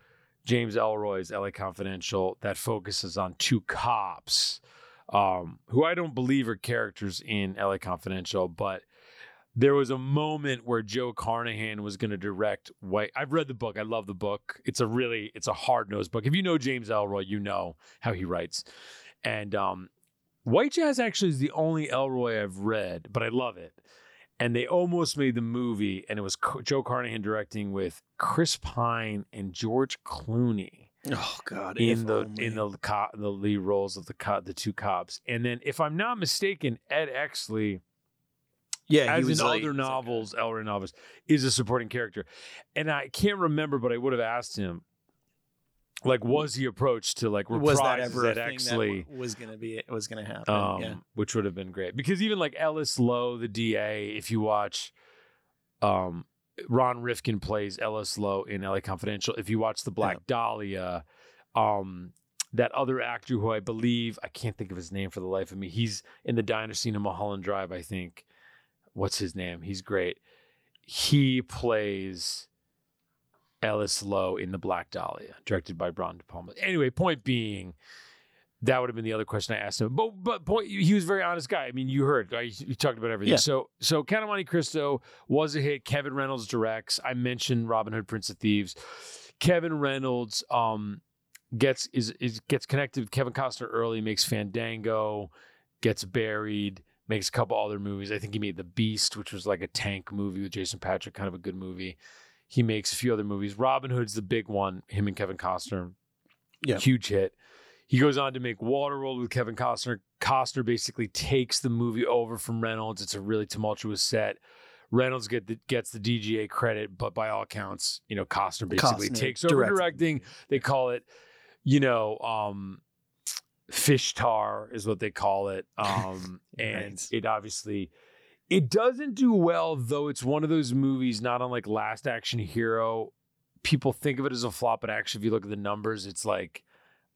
James 0.46 0.76
Ellroy's 0.76 1.32
LA 1.32 1.52
Confidential 1.52 2.38
that 2.42 2.58
focuses 2.58 3.18
on 3.18 3.36
two 3.38 3.62
cops 3.62 4.62
um, 5.10 5.60
who 5.68 5.84
I 5.84 5.94
don't 5.94 6.16
believe 6.16 6.48
are 6.48 6.56
characters 6.56 7.22
in 7.26 7.56
LA 7.60 7.78
Confidential, 7.78 8.48
but 8.48 8.82
there 9.56 9.74
was 9.74 9.90
a 9.90 9.98
moment 9.98 10.66
where 10.66 10.82
Joe 10.82 11.14
Carnahan 11.14 11.82
was 11.82 11.96
going 11.96 12.12
to 12.12 12.18
direct 12.18 12.72
White. 12.82 13.12
I've 13.16 13.32
read 13.32 13.48
the 13.48 13.54
book. 13.54 13.78
I 13.78 13.84
love 13.84 14.06
the 14.08 14.14
book. 14.14 14.60
It's 14.66 14.82
a 14.82 14.88
really, 14.88 15.32
it's 15.34 15.48
a 15.48 15.54
hard 15.54 15.90
nosed 15.90 16.12
book. 16.12 16.26
If 16.26 16.36
you 16.36 16.44
know 16.44 16.58
James 16.58 16.90
Ellroy, 16.90 17.26
you 17.26 17.40
know 17.40 17.78
how 18.02 18.14
he 18.14 18.26
writes. 18.26 18.64
And 19.24 19.56
um, 19.56 19.90
White 20.46 20.72
Jazz 20.72 21.00
actually 21.00 21.30
is 21.30 21.40
the 21.40 21.52
only 21.52 21.88
Ellroy 21.88 22.42
I've 22.42 22.58
read, 22.60 23.10
but 23.12 23.22
I 23.22 23.28
love 23.30 23.58
it. 23.58 23.74
And 24.40 24.56
they 24.56 24.68
almost 24.68 25.18
made 25.18 25.36
the 25.36 25.42
movie, 25.42 26.06
and 26.10 26.18
it 26.20 26.22
was 26.22 26.38
Joe 26.64 26.84
Carnahan 26.84 27.22
directing 27.22 27.72
with 27.72 28.02
Chris 28.18 28.58
Pine 28.58 29.26
and 29.34 29.54
George 29.54 29.98
Clooney 30.04 30.90
Oh 31.12 31.38
God! 31.46 31.78
in 31.78 32.06
the 32.06 32.14
only. 32.26 32.46
in 32.46 32.56
the 32.56 32.70
co- 32.82 33.08
the 33.14 33.30
lead 33.32 33.58
roles 33.58 33.96
of 33.98 34.06
the 34.08 34.14
co- 34.14 34.42
the 34.42 34.54
two 34.54 34.74
cops. 34.74 35.22
And 35.28 35.46
then, 35.46 35.60
if 35.64 35.80
I'm 35.80 35.96
not 35.98 36.18
mistaken, 36.18 36.80
Ed 36.90 37.10
Exley, 37.16 37.82
yeah, 38.90 39.04
he 39.04 39.10
as 39.22 39.26
was 39.26 39.40
in 39.40 39.46
like- 39.46 39.62
other 39.62 39.70
uh, 39.70 39.74
novels, 39.74 40.34
Ellroy 40.38 40.66
novels, 40.66 40.94
is 41.28 41.44
a 41.44 41.52
supporting 41.52 41.90
character. 41.90 42.26
And 42.76 42.92
I 42.92 43.08
can't 43.10 43.38
remember, 43.40 43.78
but 43.80 43.92
I 43.94 43.98
would 43.98 44.14
have 44.14 44.20
asked 44.20 44.58
him, 44.58 44.82
like, 46.06 46.24
was 46.24 46.56
he 46.56 46.66
approached 46.66 47.18
to 47.20 47.30
like 47.30 47.50
was 47.50 47.80
that 47.80 48.00
ever 48.00 48.26
a 48.26 48.32
Ed 48.32 48.36
thing 48.36 48.58
Exley? 48.58 49.06
that 49.08 49.18
was 49.18 49.36
gonna 49.36 49.58
be 49.58 49.82
was 49.90 50.08
gonna 50.08 50.26
happen? 50.26 50.54
um, 50.54 50.82
yeah, 50.82 50.94
which 51.14 51.36
would 51.36 51.46
have 51.46 51.56
been 51.56 51.72
great 51.72 51.96
because 51.96 52.22
even 52.22 52.40
like 52.40 52.56
Ellis 52.58 53.00
Loew, 53.00 53.38
the 53.38 53.48
DA, 53.48 54.10
if 54.10 54.32
you 54.32 54.40
watch, 54.40 54.94
um, 55.82 56.26
Ron 56.70 57.02
Rifkin 57.02 57.40
plays 57.40 57.80
Ellis 57.80 58.18
Loew 58.18 58.44
in 58.44 58.62
LA 58.62 58.80
Confidential. 58.80 59.36
If 59.36 59.50
you 59.50 59.60
watch 59.60 59.84
the 59.84 59.92
Black 59.92 60.26
Dahlia, 60.28 61.04
um, 61.56 62.14
that 62.54 62.72
other 62.72 63.02
actor 63.02 63.36
who 63.36 63.52
I 63.52 63.60
believe 63.60 64.18
I 64.24 64.28
can't 64.30 64.58
think 64.58 64.72
of 64.72 64.78
his 64.78 64.92
name 64.92 65.10
for 65.10 65.20
the 65.20 65.28
life 65.28 65.52
of 65.52 65.58
me. 65.58 65.70
He's 65.70 66.04
in 66.24 66.36
the 66.36 66.44
diner 66.44 66.74
scene 66.74 66.96
in 66.96 67.02
Mulholland 67.02 67.44
Drive. 67.44 67.72
I 67.72 67.82
think. 67.82 68.26
What's 68.94 69.18
his 69.18 69.36
name? 69.36 69.62
He's 69.62 69.82
great. 69.82 70.20
He 70.86 71.42
plays 71.42 72.48
Ellis 73.66 74.04
Loew 74.04 74.38
in 74.38 74.52
the 74.52 74.58
Black 74.58 74.92
Dahlia, 74.92 75.36
directed 75.46 75.78
by 75.78 75.92
Brian 75.92 76.18
De 76.18 76.24
Palma. 76.24 76.54
Anyway, 76.62 76.90
point 76.90 77.24
being, 77.24 77.74
that 78.62 78.80
would 78.80 78.90
have 78.90 78.96
been 78.96 79.06
the 79.06 79.14
other 79.14 79.26
question 79.26 79.56
I 79.56 79.60
asked 79.60 79.82
him. 79.82 79.96
But 79.96 80.24
but 80.24 80.46
point, 80.46 80.68
he 80.68 80.94
was 80.94 81.04
a 81.04 81.08
very 81.08 81.24
honest 81.24 81.50
guy. 81.50 81.66
I 81.66 81.72
mean, 81.72 81.90
you 81.90 82.04
heard 82.06 82.32
right? 82.32 82.60
you 82.60 82.76
talked 82.76 82.98
about 82.98 83.12
everything. 83.12 83.32
Yeah. 83.32 83.38
So 83.38 83.70
so 83.80 84.04
Count 84.04 84.24
of 84.24 84.30
Monte 84.30 84.46
Cristo 84.46 85.02
was 85.28 85.56
a 85.56 85.62
hit. 85.62 85.86
Kevin 85.86 86.14
Reynolds 86.14 86.48
directs. 86.48 87.00
I 87.04 87.14
mentioned 87.14 87.70
Robin 87.70 87.94
Hood, 87.94 88.08
Prince 88.08 88.30
of 88.30 88.38
Thieves. 88.38 88.76
Kevin 89.40 89.80
Reynolds 89.80 90.44
um 90.50 91.02
gets 91.58 91.88
is, 91.94 92.12
is 92.20 92.40
gets 92.42 92.66
connected 92.66 93.02
with 93.02 93.12
Kevin 93.12 93.34
Costner 93.34 93.68
early. 93.70 94.02
Makes 94.02 94.24
Fandango, 94.24 95.32
gets 95.82 96.04
buried. 96.04 96.84
Makes 97.08 97.30
a 97.30 97.32
couple 97.32 97.64
other 97.64 97.78
movies. 97.78 98.12
I 98.12 98.18
think 98.18 98.34
he 98.34 98.40
made 98.40 98.58
The 98.58 98.64
Beast, 98.64 99.16
which 99.16 99.32
was 99.32 99.46
like 99.46 99.62
a 99.62 99.68
tank 99.68 100.12
movie 100.12 100.42
with 100.42 100.52
Jason 100.52 100.80
Patric, 100.80 101.14
kind 101.14 101.28
of 101.28 101.36
a 101.36 101.40
good 101.40 101.56
movie. 101.56 101.98
He 102.48 102.64
makes 102.64 102.94
a 102.94 102.96
few 102.96 103.12
other 103.14 103.24
movies. 103.24 103.58
Robin 103.58 103.90
Hood's 103.92 104.14
the 104.14 104.22
big 104.22 104.48
one. 104.48 104.84
Him 104.88 105.08
and 105.08 105.16
Kevin 105.16 105.38
Costner, 105.38 105.92
Yeah. 106.66 106.78
huge 106.78 107.08
hit. 107.08 107.34
he 107.88 108.00
goes 108.00 108.18
on 108.18 108.34
to 108.34 108.40
make 108.40 108.58
Waterworld 108.60 109.20
with 109.22 109.30
Kevin 109.30 109.56
Costner. 109.56 110.00
Costner 110.20 110.66
basically 110.66 111.08
takes 111.08 111.60
the 111.60 111.70
movie 111.70 112.06
over 112.06 112.38
from 112.40 112.60
Reynolds. 112.62 113.02
It's 113.02 113.14
a 113.14 113.22
really 113.22 113.46
tumultuous 113.46 114.02
set. 114.02 114.38
Reynolds 114.92 115.28
get 115.28 115.46
the, 115.48 115.60
gets 115.68 115.92
the 115.92 116.00
DGA 116.00 116.48
credit, 116.50 116.98
but 116.98 117.14
by 117.14 117.30
all 117.30 117.44
accounts, 117.44 118.02
you 118.08 118.16
know, 118.16 118.26
Costner 118.26 118.68
basically 118.70 119.10
Costner 119.10 119.16
takes 119.20 119.46
over 119.46 119.66
directing. 119.66 120.22
They 120.50 120.58
call 120.60 120.90
it, 120.92 121.04
you 121.64 121.80
know, 121.80 122.18
um, 122.20 122.82
Fishtar 123.72 124.74
is 124.74 124.88
what 124.88 125.00
they 125.00 125.12
call 125.12 125.50
it. 125.50 125.66
Um, 125.78 126.40
and 126.58 126.94
Right. 126.94 127.08
it 127.12 127.26
obviously 127.26 127.90
it 128.50 128.70
doesn't 128.70 129.16
do 129.16 129.34
well, 129.34 129.76
though. 129.76 130.08
It's 130.08 130.24
one 130.24 130.44
of 130.44 130.50
those 130.50 130.74
movies, 130.74 131.22
not 131.22 131.42
unlike 131.42 131.68
Last 131.68 132.08
Action 132.08 132.40
Hero. 132.40 133.12
People 133.64 133.92
think 133.94 134.20
of 134.20 134.26
it 134.26 134.32
as 134.32 134.44
a 134.44 134.52
flop, 134.52 134.82
but 134.82 134.90
actually, 134.90 135.22
if 135.22 135.26
you 135.26 135.32
look 135.32 135.44
at 135.44 135.50
the 135.50 135.56
numbers, 135.56 136.06
it's 136.06 136.26
like 136.26 136.64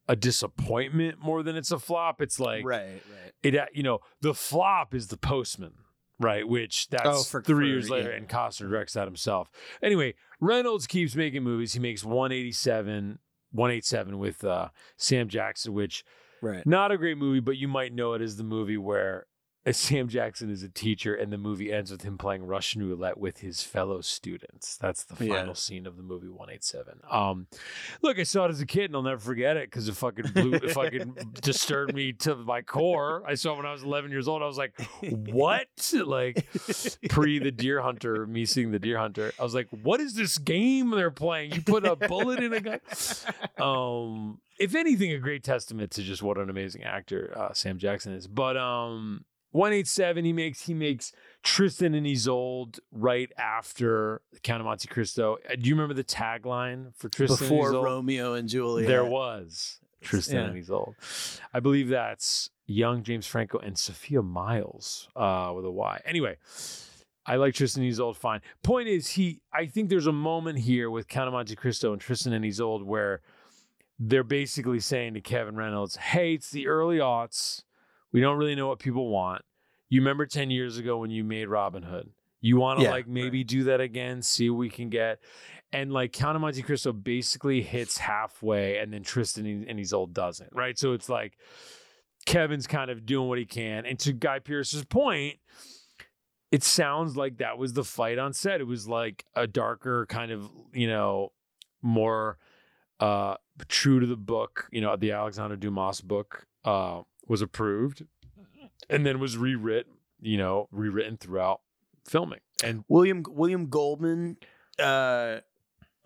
a 0.08 0.16
disappointment 0.16 1.20
more 1.20 1.44
than 1.44 1.56
it's 1.56 1.72
a 1.72 1.78
flop. 1.80 2.22
It's 2.22 2.40
like 2.40 2.66
right, 2.66 2.86
right. 3.12 3.32
it 3.44 3.56
uh, 3.56 3.66
you 3.74 3.84
know 3.84 4.00
the 4.22 4.34
flop 4.34 4.94
is 4.96 5.08
the 5.08 5.18
postman 5.18 5.74
right 6.20 6.48
which 6.50 6.90
that's 6.90 7.08
Oh, 7.08 7.24
for- 7.24 7.42
three 7.44 7.66
for- 7.68 7.70
years 7.70 7.90
later 7.92 8.10
yeah. 8.10 8.18
and 8.18 8.28
costner 8.28 8.68
directs 8.70 8.94
that 8.94 9.06
himself 9.08 9.50
anyway 9.84 10.16
reynolds 10.42 10.86
keeps 10.88 11.16
making 11.16 11.44
movies 11.44 11.74
he 11.74 11.80
makes 11.80 12.04
187 12.04 13.20
187 13.52 14.18
with 14.20 14.44
uh, 14.44 14.70
sam 14.98 15.30
jackson 15.30 15.74
which 15.74 16.04
Right. 16.42 16.66
not 16.66 16.92
a 16.92 16.98
great 16.98 17.18
movie 17.18 17.40
but 17.40 17.56
you 17.58 17.68
might 17.68 17.94
know 17.94 18.14
it 18.14 18.22
as 18.22 18.36
the 18.38 18.44
movie 18.44 18.78
where 18.78 19.28
sam 19.72 20.07
jackson 20.07 20.49
is 20.49 20.64
a 20.64 20.70
teacher 20.70 21.14
and 21.14 21.32
the 21.32 21.38
movie 21.38 21.72
ends 21.72 21.91
with 21.91 22.01
him 22.01 22.18
playing 22.18 22.43
russian 22.43 22.82
roulette 22.82 23.18
with 23.20 23.39
his 23.39 23.62
fellow 23.62 24.01
students. 24.01 24.78
That's 24.78 25.03
the 25.03 25.24
Yeah. 25.26 25.36
final 25.36 25.53
scene 25.53 25.86
of 25.86 25.95
the 25.95 26.01
movie 26.01 26.28
187 26.30 27.01
um 27.12 27.45
look 28.01 28.18
i 28.18 28.24
saw 28.24 28.45
it 28.45 28.49
as 28.49 28.62
a 28.62 28.66
kid 28.66 28.86
and 28.86 28.95
i'll 28.95 29.03
never 29.03 29.20
forget 29.20 29.57
it 29.57 29.70
because 29.70 29.88
it 29.88 29.95
fucking 29.95 30.32
blew 30.34 30.53
it 30.53 30.72
fucking 30.72 31.14
disturbed 31.41 31.93
me 31.93 32.14
to 32.14 32.36
my 32.36 32.62
core. 32.62 33.22
I 33.28 33.36
saw 33.36 33.53
it 33.53 33.57
when 33.57 33.66
i 33.68 33.72
was 33.72 33.84
11 33.84 34.10
years 34.12 34.28
old. 34.28 34.41
I 34.41 34.45
was 34.47 34.57
like 34.57 34.74
what? 35.03 35.68
Like 35.93 36.47
pre 37.10 37.38
the 37.39 37.51
deer 37.51 37.82
hunter 37.82 38.26
me 38.26 38.45
seeing 38.45 38.72
the 38.72 38.80
deer 38.80 38.97
hunter. 38.97 39.32
I 39.39 39.43
was 39.43 39.53
like 39.53 39.68
what 39.84 39.99
is 39.99 40.14
this 40.16 40.38
game 40.39 40.89
they're 40.91 41.12
playing? 41.12 41.51
You 41.53 41.62
put 41.62 41.86
a 41.86 41.95
bullet 41.95 42.39
in 42.41 42.53
a 42.53 42.60
gun 42.62 42.80
um 43.60 44.39
if 44.60 44.76
anything 44.76 45.12
a 45.14 45.18
great 45.20 45.43
testament 45.43 45.91
to 45.91 46.03
just 46.03 46.22
what 46.24 46.38
an 46.38 46.49
amazing 46.49 46.84
actor 46.84 47.34
uh, 47.38 47.53
sam 47.53 47.78
jackson 47.78 48.14
is. 48.14 48.26
But 48.28 48.57
um 48.57 49.26
187 49.52 50.26
he 50.26 50.34
makes 50.34 50.62
he 50.68 50.74
makes 50.74 51.12
tristan 51.43 51.93
and 51.95 52.06
isolde 52.06 52.80
right 52.91 53.32
after 53.38 54.22
the 54.34 54.39
count 54.39 54.62
of 54.62 54.66
monte 54.66 54.88
cristo 54.88 55.38
Uh, 55.50 55.56
do 55.56 55.68
you 55.70 55.76
remember 55.76 55.93
the 55.93 56.04
tagline 56.04 56.93
for 56.95 57.10
tristan 57.10 57.38
Before 57.47 57.68
and 57.68 57.76
isolde 57.78 57.86
Romeo 57.86 58.34
and 58.34 58.47
Juliet. 58.50 58.88
there 58.88 59.06
was 59.06 59.80
Tristan 60.02 60.36
Yeah. 60.38 60.45
and 60.52 60.58
Isolde. 60.58 60.95
I 61.54 61.60
believe 61.60 61.89
that's 61.89 62.52
young 62.66 63.04
James 63.04 63.28
Franco 63.28 63.58
and 63.58 63.78
Sophia 63.78 64.22
Myles 64.22 65.10
uh, 65.14 65.52
with 65.54 65.66
a 65.66 65.72
Y. 65.72 66.00
Anyway, 66.06 66.38
I 67.26 67.36
like 67.36 67.54
Tristan 67.54 67.84
and 67.84 67.91
Isolde 67.91 68.16
fine. 68.16 68.39
Point 68.64 68.88
is, 68.88 69.10
he. 69.10 69.41
I 69.52 69.66
think 69.66 69.89
there's 69.89 70.08
a 70.08 70.14
moment 70.14 70.60
here 70.60 70.89
with 70.89 71.10
Count 71.10 71.28
of 71.28 71.34
Monte 71.34 71.54
Cristo 71.58 71.91
and 71.91 72.00
Tristan 72.02 72.32
and 72.32 72.45
Isolde 72.45 72.84
where 72.84 73.20
they're 74.00 74.24
basically 74.24 74.80
saying 74.80 75.16
to 75.16 75.20
Kevin 75.22 75.58
Reynolds, 75.58 75.97
"Hey, 75.97 76.36
it's 76.36 76.50
the 76.50 76.68
early 76.68 77.00
aughts. 77.00 77.64
We 78.12 78.22
don't 78.22 78.38
really 78.38 78.55
know 78.55 78.68
what 78.68 78.80
people 78.80 79.10
want. 79.10 79.43
You 79.89 80.01
remember 80.01 80.26
ten 80.26 80.51
years 80.51 80.78
ago 80.78 80.97
when 80.97 81.12
you 81.12 81.24
made 81.24 81.47
Robin 81.47 81.84
Hood." 81.84 82.12
You 82.41 82.57
want 82.57 82.80
to 82.80 82.86
Yeah, 82.86 82.91
like 82.91 83.07
maybe 83.07 83.43
do 83.43 83.66
that 83.66 83.82
again, 83.82 84.22
see 84.22 84.49
what 84.49 84.57
we 84.57 84.70
can 84.70 84.89
get. 84.89 85.20
And 85.72 85.91
like 85.91 86.14
Count 86.14 86.36
of 86.36 86.41
Monte 86.41 86.62
Cristo 86.62 86.93
basically 86.93 87.62
hits 87.62 87.97
halfway 87.97 88.78
and 88.78 88.93
then 88.93 89.03
Tristan 89.03 89.66
and 89.68 89.80
Isolde 89.80 90.14
doesn't, 90.14 90.49
right? 90.53 90.78
So 90.78 90.93
it's 90.93 91.10
like 91.10 91.38
Kevin's 92.26 92.66
kind 92.66 92.89
of 92.89 93.05
doing 93.05 93.28
what 93.28 93.38
he 93.38 93.45
can. 93.45 93.86
And 93.86 93.99
to 93.99 94.14
Guy 94.14 94.39
Pearce's 94.39 94.86
point, 94.86 95.38
it 96.51 96.64
sounds 96.64 97.18
like 97.18 97.38
that 97.38 97.57
was 97.57 97.74
the 97.74 97.84
fight 97.84 98.18
on 98.18 98.34
set. 98.34 98.62
It 98.62 98.68
was 98.68 98.88
like 98.88 99.26
a 99.36 99.45
darker 99.45 100.05
kind 100.07 100.32
of, 100.32 100.49
you 100.74 100.88
know, 100.88 101.34
more 101.82 102.38
uh 102.99 103.36
true 103.68 103.99
to 103.99 104.05
the 104.05 104.18
book, 104.18 104.68
you 104.72 104.82
know, 104.82 104.95
the 104.95 105.12
Alexander 105.12 105.57
Dumas 105.57 106.01
book 106.01 106.45
uh 106.64 107.01
was 107.30 107.42
approved 107.42 108.06
and 108.90 109.06
then 109.06 109.20
was 109.20 109.38
rewritten, 109.38 109.94
you 110.20 110.38
know, 110.38 110.68
rewritten 110.72 111.16
throughout 111.16 111.62
filming. 112.06 112.40
And 112.64 112.84
William 112.90 113.24
William 113.30 113.68
Goldman. 113.70 114.36
Uh, 114.78 115.38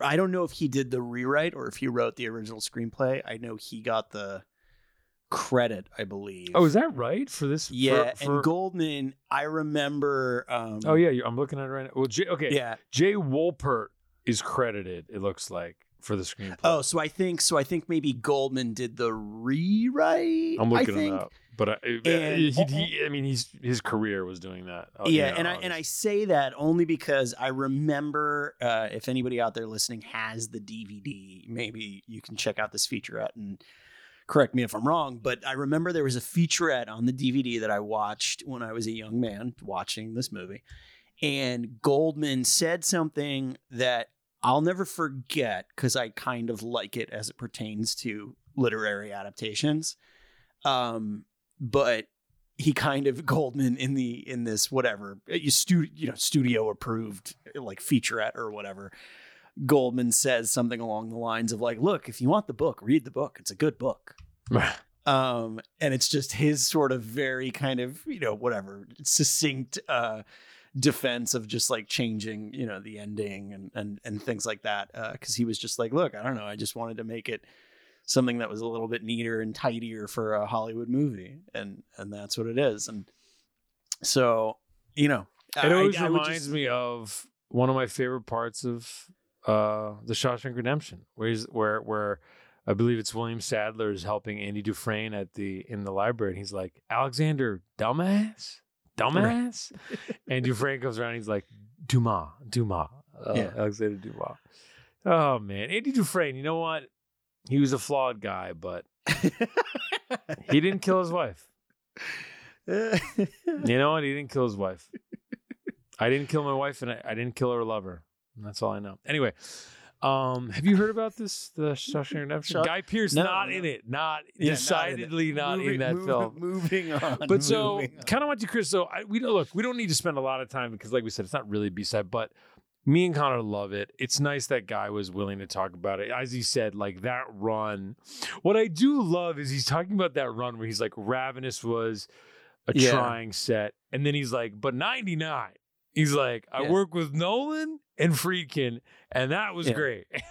I 0.00 0.16
don't 0.16 0.30
know 0.30 0.44
if 0.44 0.52
he 0.52 0.68
did 0.68 0.90
the 0.90 1.00
rewrite 1.02 1.54
or 1.54 1.66
if 1.66 1.76
he 1.76 1.88
wrote 1.88 2.16
the 2.16 2.28
original 2.28 2.60
screenplay. 2.60 3.22
I 3.24 3.38
know 3.38 3.56
he 3.56 3.80
got 3.80 4.10
the 4.10 4.42
credit. 5.30 5.86
I 5.96 6.04
believe. 6.04 6.48
oh, 6.54 6.64
is 6.64 6.74
that 6.74 6.94
right 6.94 7.28
for 7.30 7.46
this? 7.46 7.70
yeah, 7.70 8.12
for- 8.14 8.34
and 8.36 8.44
Goldman. 8.44 9.14
I 9.30 9.42
remember. 9.42 10.44
Um, 10.48 10.80
Oh 10.84 10.94
yeah, 10.94 11.22
I'm 11.24 11.36
looking 11.36 11.58
at 11.58 11.64
it 11.64 11.68
right 11.68 11.84
now. 11.84 11.90
Well, 11.94 12.06
Jay, 12.06 12.26
okay, 12.26 12.50
yeah. 12.52 12.76
Jay 12.90 13.14
Wolpert 13.14 13.86
is 14.26 14.42
credited. 14.42 15.06
It 15.08 15.20
looks 15.22 15.50
like 15.50 15.76
for 16.04 16.16
the 16.16 16.22
screenplay. 16.22 16.56
Oh, 16.62 16.82
so 16.82 16.98
I 16.98 17.08
think 17.08 17.40
so. 17.40 17.56
I 17.56 17.64
think 17.64 17.88
maybe 17.88 18.12
Goldman 18.12 18.74
did 18.74 18.96
the 18.96 19.12
rewrite. 19.12 20.58
I'm 20.60 20.70
looking 20.70 20.98
it 20.98 21.12
up, 21.12 21.32
but 21.56 21.68
I, 21.68 21.76
And- 22.04 22.38
he, 22.38 22.50
he, 22.50 23.02
I 23.04 23.08
mean, 23.08 23.24
he's 23.24 23.48
his 23.62 23.80
career 23.80 24.24
was 24.24 24.40
doing 24.40 24.66
that. 24.66 24.88
Oh, 24.98 25.08
yeah, 25.08 25.28
you 25.28 25.32
know, 25.32 25.38
and 25.38 25.48
I 25.48 25.54
and 25.56 25.72
I 25.72 25.82
say 25.82 26.26
that 26.26 26.52
only 26.56 26.84
because 26.84 27.34
I 27.38 27.48
remember 27.48 28.54
uh, 28.60 28.88
if 28.92 29.08
anybody 29.08 29.40
out 29.40 29.54
there 29.54 29.66
listening 29.66 30.02
has 30.02 30.48
the 30.48 30.60
DVD, 30.60 31.48
maybe 31.48 32.02
you 32.06 32.20
can 32.20 32.36
check 32.36 32.58
out 32.58 32.72
this 32.72 32.86
featurette 32.86 33.34
and 33.36 33.62
correct 34.26 34.54
me 34.54 34.62
if 34.62 34.74
I'm 34.74 34.86
wrong. 34.86 35.18
But 35.22 35.46
I 35.46 35.52
remember 35.52 35.92
there 35.92 36.04
was 36.04 36.16
a 36.16 36.20
featurette 36.20 36.88
on 36.88 37.06
the 37.06 37.12
DVD 37.12 37.60
that 37.60 37.70
I 37.70 37.80
watched 37.80 38.42
when 38.46 38.62
I 38.62 38.72
was 38.72 38.86
a 38.86 38.92
young 38.92 39.20
man 39.20 39.54
watching 39.62 40.14
this 40.14 40.30
movie, 40.32 40.62
and 41.22 41.80
Goldman 41.82 42.44
said 42.44 42.84
something 42.84 43.56
that 43.70 44.08
I'll 44.44 44.60
never 44.60 44.84
forget 44.84 45.66
because 45.74 45.96
I 45.96 46.10
kind 46.10 46.50
of 46.50 46.62
like 46.62 46.98
it 46.98 47.08
as 47.10 47.30
it 47.30 47.38
pertains 47.38 47.94
to 47.96 48.36
literary 48.56 49.10
adaptations. 49.10 49.96
Um, 50.66 51.24
but 51.58 52.06
he 52.58 52.74
kind 52.74 53.06
of 53.06 53.24
Goldman 53.26 53.78
in 53.78 53.94
the 53.94 54.28
in 54.28 54.44
this 54.44 54.70
whatever 54.70 55.18
you 55.26 55.50
stu- 55.50 55.88
you 55.94 56.08
know 56.08 56.14
studio 56.14 56.68
approved 56.68 57.34
like 57.54 57.80
featurette 57.80 58.36
or 58.36 58.50
whatever. 58.50 58.92
Goldman 59.66 60.12
says 60.12 60.50
something 60.50 60.80
along 60.80 61.08
the 61.08 61.16
lines 61.16 61.52
of 61.52 61.60
like, 61.60 61.80
"Look, 61.80 62.08
if 62.08 62.20
you 62.20 62.28
want 62.28 62.46
the 62.46 62.52
book, 62.52 62.80
read 62.82 63.04
the 63.04 63.10
book. 63.10 63.38
It's 63.40 63.50
a 63.50 63.56
good 63.56 63.78
book." 63.78 64.16
Um, 65.06 65.60
and 65.82 65.92
it's 65.92 66.08
just 66.08 66.32
his 66.32 66.66
sort 66.66 66.90
of 66.90 67.02
very 67.02 67.50
kind 67.50 67.78
of 67.78 68.00
you 68.06 68.20
know 68.20 68.32
whatever 68.32 68.88
succinct 69.02 69.78
uh, 69.86 70.22
defense 70.78 71.34
of 71.34 71.46
just 71.46 71.70
like 71.70 71.86
changing 71.88 72.52
you 72.52 72.66
know 72.66 72.80
the 72.80 72.98
ending 72.98 73.52
and 73.52 73.70
and 73.74 74.00
and 74.04 74.20
things 74.22 74.44
like 74.44 74.62
that 74.62 74.90
Uh, 74.94 75.12
because 75.12 75.34
he 75.36 75.44
was 75.44 75.58
just 75.58 75.78
like, 75.78 75.92
"Look, 75.92 76.14
I 76.14 76.22
don't 76.22 76.34
know, 76.36 76.44
I 76.46 76.56
just 76.56 76.76
wanted 76.76 76.96
to 76.98 77.04
make 77.04 77.28
it." 77.28 77.44
something 78.06 78.36
that 78.36 78.50
was 78.50 78.60
a 78.60 78.66
little 78.66 78.86
bit 78.86 79.02
neater 79.02 79.40
and 79.40 79.54
tidier 79.54 80.06
for 80.06 80.34
a 80.34 80.44
Hollywood 80.44 80.90
movie, 80.90 81.38
and 81.54 81.82
and 81.96 82.12
that's 82.12 82.36
what 82.36 82.46
it 82.46 82.58
is. 82.58 82.86
And 82.86 83.10
so, 84.02 84.58
you 84.94 85.08
know, 85.08 85.26
it 85.56 85.72
always 85.72 85.96
I- 85.96 86.04
I 86.04 86.08
reminds 86.08 86.28
just- 86.40 86.50
me 86.50 86.68
of 86.68 87.26
one 87.48 87.70
of 87.70 87.74
my 87.74 87.86
favorite 87.86 88.26
parts 88.26 88.62
of 88.64 89.06
uh, 89.46 89.94
the 90.04 90.12
Shawshank 90.14 90.54
Redemption, 90.56 91.06
where 91.14 91.28
he's, 91.30 91.44
where 91.44 91.80
where 91.80 92.20
I 92.66 92.74
believe 92.74 92.98
it's 92.98 93.14
William 93.14 93.40
Sadler 93.40 93.90
is 93.90 94.02
helping 94.02 94.38
Andy 94.40 94.60
Dufresne 94.62 95.14
at 95.14 95.32
the 95.34 95.64
in 95.68 95.84
the 95.84 95.92
library, 95.92 96.32
and 96.32 96.38
he's 96.38 96.52
like, 96.52 96.82
Alexander, 96.90 97.62
dumbass, 97.78 98.60
dumbass, 98.96 99.72
and 100.28 100.44
Dufresne 100.44 100.80
comes 100.80 100.98
around, 100.98 101.14
he's 101.14 101.28
like, 101.28 101.44
Dumas, 101.86 102.28
Dumas, 102.48 102.88
uh, 103.26 103.32
Yeah. 103.34 103.50
Alexander 103.56 103.96
Dumas. 103.96 104.36
Oh 105.06 105.38
man, 105.38 105.70
Andy 105.70 105.92
Dufresne, 105.92 106.36
you 106.36 106.42
know 106.42 106.58
what? 106.58 106.84
He 107.48 107.58
was 107.58 107.72
a 107.74 107.78
flawed 107.78 108.20
guy, 108.20 108.52
but 108.54 108.84
he 110.50 110.60
didn't 110.60 110.80
kill 110.80 111.00
his 111.00 111.10
wife. 111.12 111.46
You 112.66 113.78
know 113.78 113.92
what? 113.92 114.02
He 114.04 114.14
didn't 114.14 114.30
kill 114.30 114.44
his 114.44 114.56
wife. 114.56 114.88
I 115.98 116.08
didn't 116.08 116.28
kill 116.28 116.42
my 116.42 116.54
wife, 116.54 116.80
and 116.82 116.90
I, 116.90 117.02
I 117.04 117.14
didn't 117.14 117.36
kill 117.36 117.52
her 117.52 117.62
lover. 117.62 118.02
That's 118.36 118.62
all 118.62 118.72
I 118.72 118.78
know. 118.80 118.98
Anyway, 119.06 119.32
um, 120.04 120.50
have 120.50 120.66
you 120.66 120.76
heard 120.76 120.90
about 120.90 121.16
this? 121.16 121.50
The 121.56 121.72
Shawshank 121.72 122.20
Redemption. 122.20 122.62
Guy 122.64 122.82
Pearce 122.82 123.14
No, 123.14 123.22
not 123.24 123.48
no. 123.48 123.56
in 123.56 123.64
it. 123.64 123.82
Not 123.88 124.20
Yeah, 124.36 124.36
not 124.36 124.36
in 124.36 124.46
it. 124.46 124.50
decidedly 124.50 125.32
not 125.32 125.58
in, 125.58 125.64
Moving- 125.64 125.80
that 125.80 125.94
moving- 125.94 126.06
film. 126.06 126.34
Moving 126.38 126.92
on. 126.92 127.18
But 127.28 127.42
so, 127.42 127.74
moving 127.76 127.92
on. 127.98 128.02
kind 128.04 128.22
of 128.22 128.28
Monte 128.28 128.46
Cristo. 128.46 128.84
I, 128.92 129.04
we 129.04 129.18
don't 129.18 129.32
look. 129.32 129.48
We 129.54 129.62
don't 129.62 129.76
need 129.76 129.88
to 129.88 129.94
spend 129.94 130.16
a 130.16 130.20
lot 130.20 130.40
of 130.40 130.48
time 130.48 130.72
because, 130.72 130.92
like 130.92 131.04
we 131.04 131.10
said, 131.10 131.24
it's 131.24 131.32
not 131.34 131.48
really 131.48 131.70
B 131.70 131.82
side. 131.84 132.10
But 132.10 132.32
me 132.86 133.06
and 133.06 133.14
Conor 133.14 133.40
love 133.42 133.72
it. 133.72 133.92
It's 133.98 134.20
nice 134.20 134.46
that 134.48 134.66
guy 134.66 134.90
was 134.90 135.10
willing 135.10 135.38
to 135.38 135.46
talk 135.46 135.72
about 135.72 136.00
it. 136.00 136.10
As 136.10 136.32
he 136.32 136.42
said, 136.42 136.74
like 136.74 137.00
that 137.00 137.24
run. 137.30 137.96
What 138.42 138.56
I 138.58 138.66
do 138.66 139.00
love 139.00 139.38
is 139.38 139.48
he's 139.50 139.64
talking 139.64 139.94
about 139.94 140.14
that 140.14 140.30
run 140.30 140.58
where 140.58 140.66
he's 140.66 140.80
like, 140.82 140.92
Ravenous 140.96 141.64
was 141.64 142.08
a 142.68 142.72
Yeah. 142.74 142.90
trying 142.90 143.32
set, 143.32 143.72
and 143.92 144.04
then 144.04 144.14
he's 144.14 144.32
like, 144.32 144.60
but 144.60 144.74
ninety 144.74 145.16
nine. 145.16 145.52
He's 145.94 146.12
like, 146.12 146.46
I 146.52 146.62
Yeah. 146.62 146.70
work 146.72 146.92
with 146.94 147.14
Nolan 147.14 147.78
and 147.98 148.12
Friedkin, 148.12 148.80
and 149.12 149.30
that 149.32 149.54
was 149.54 149.68
Yeah. 149.68 149.74
great. 149.74 150.06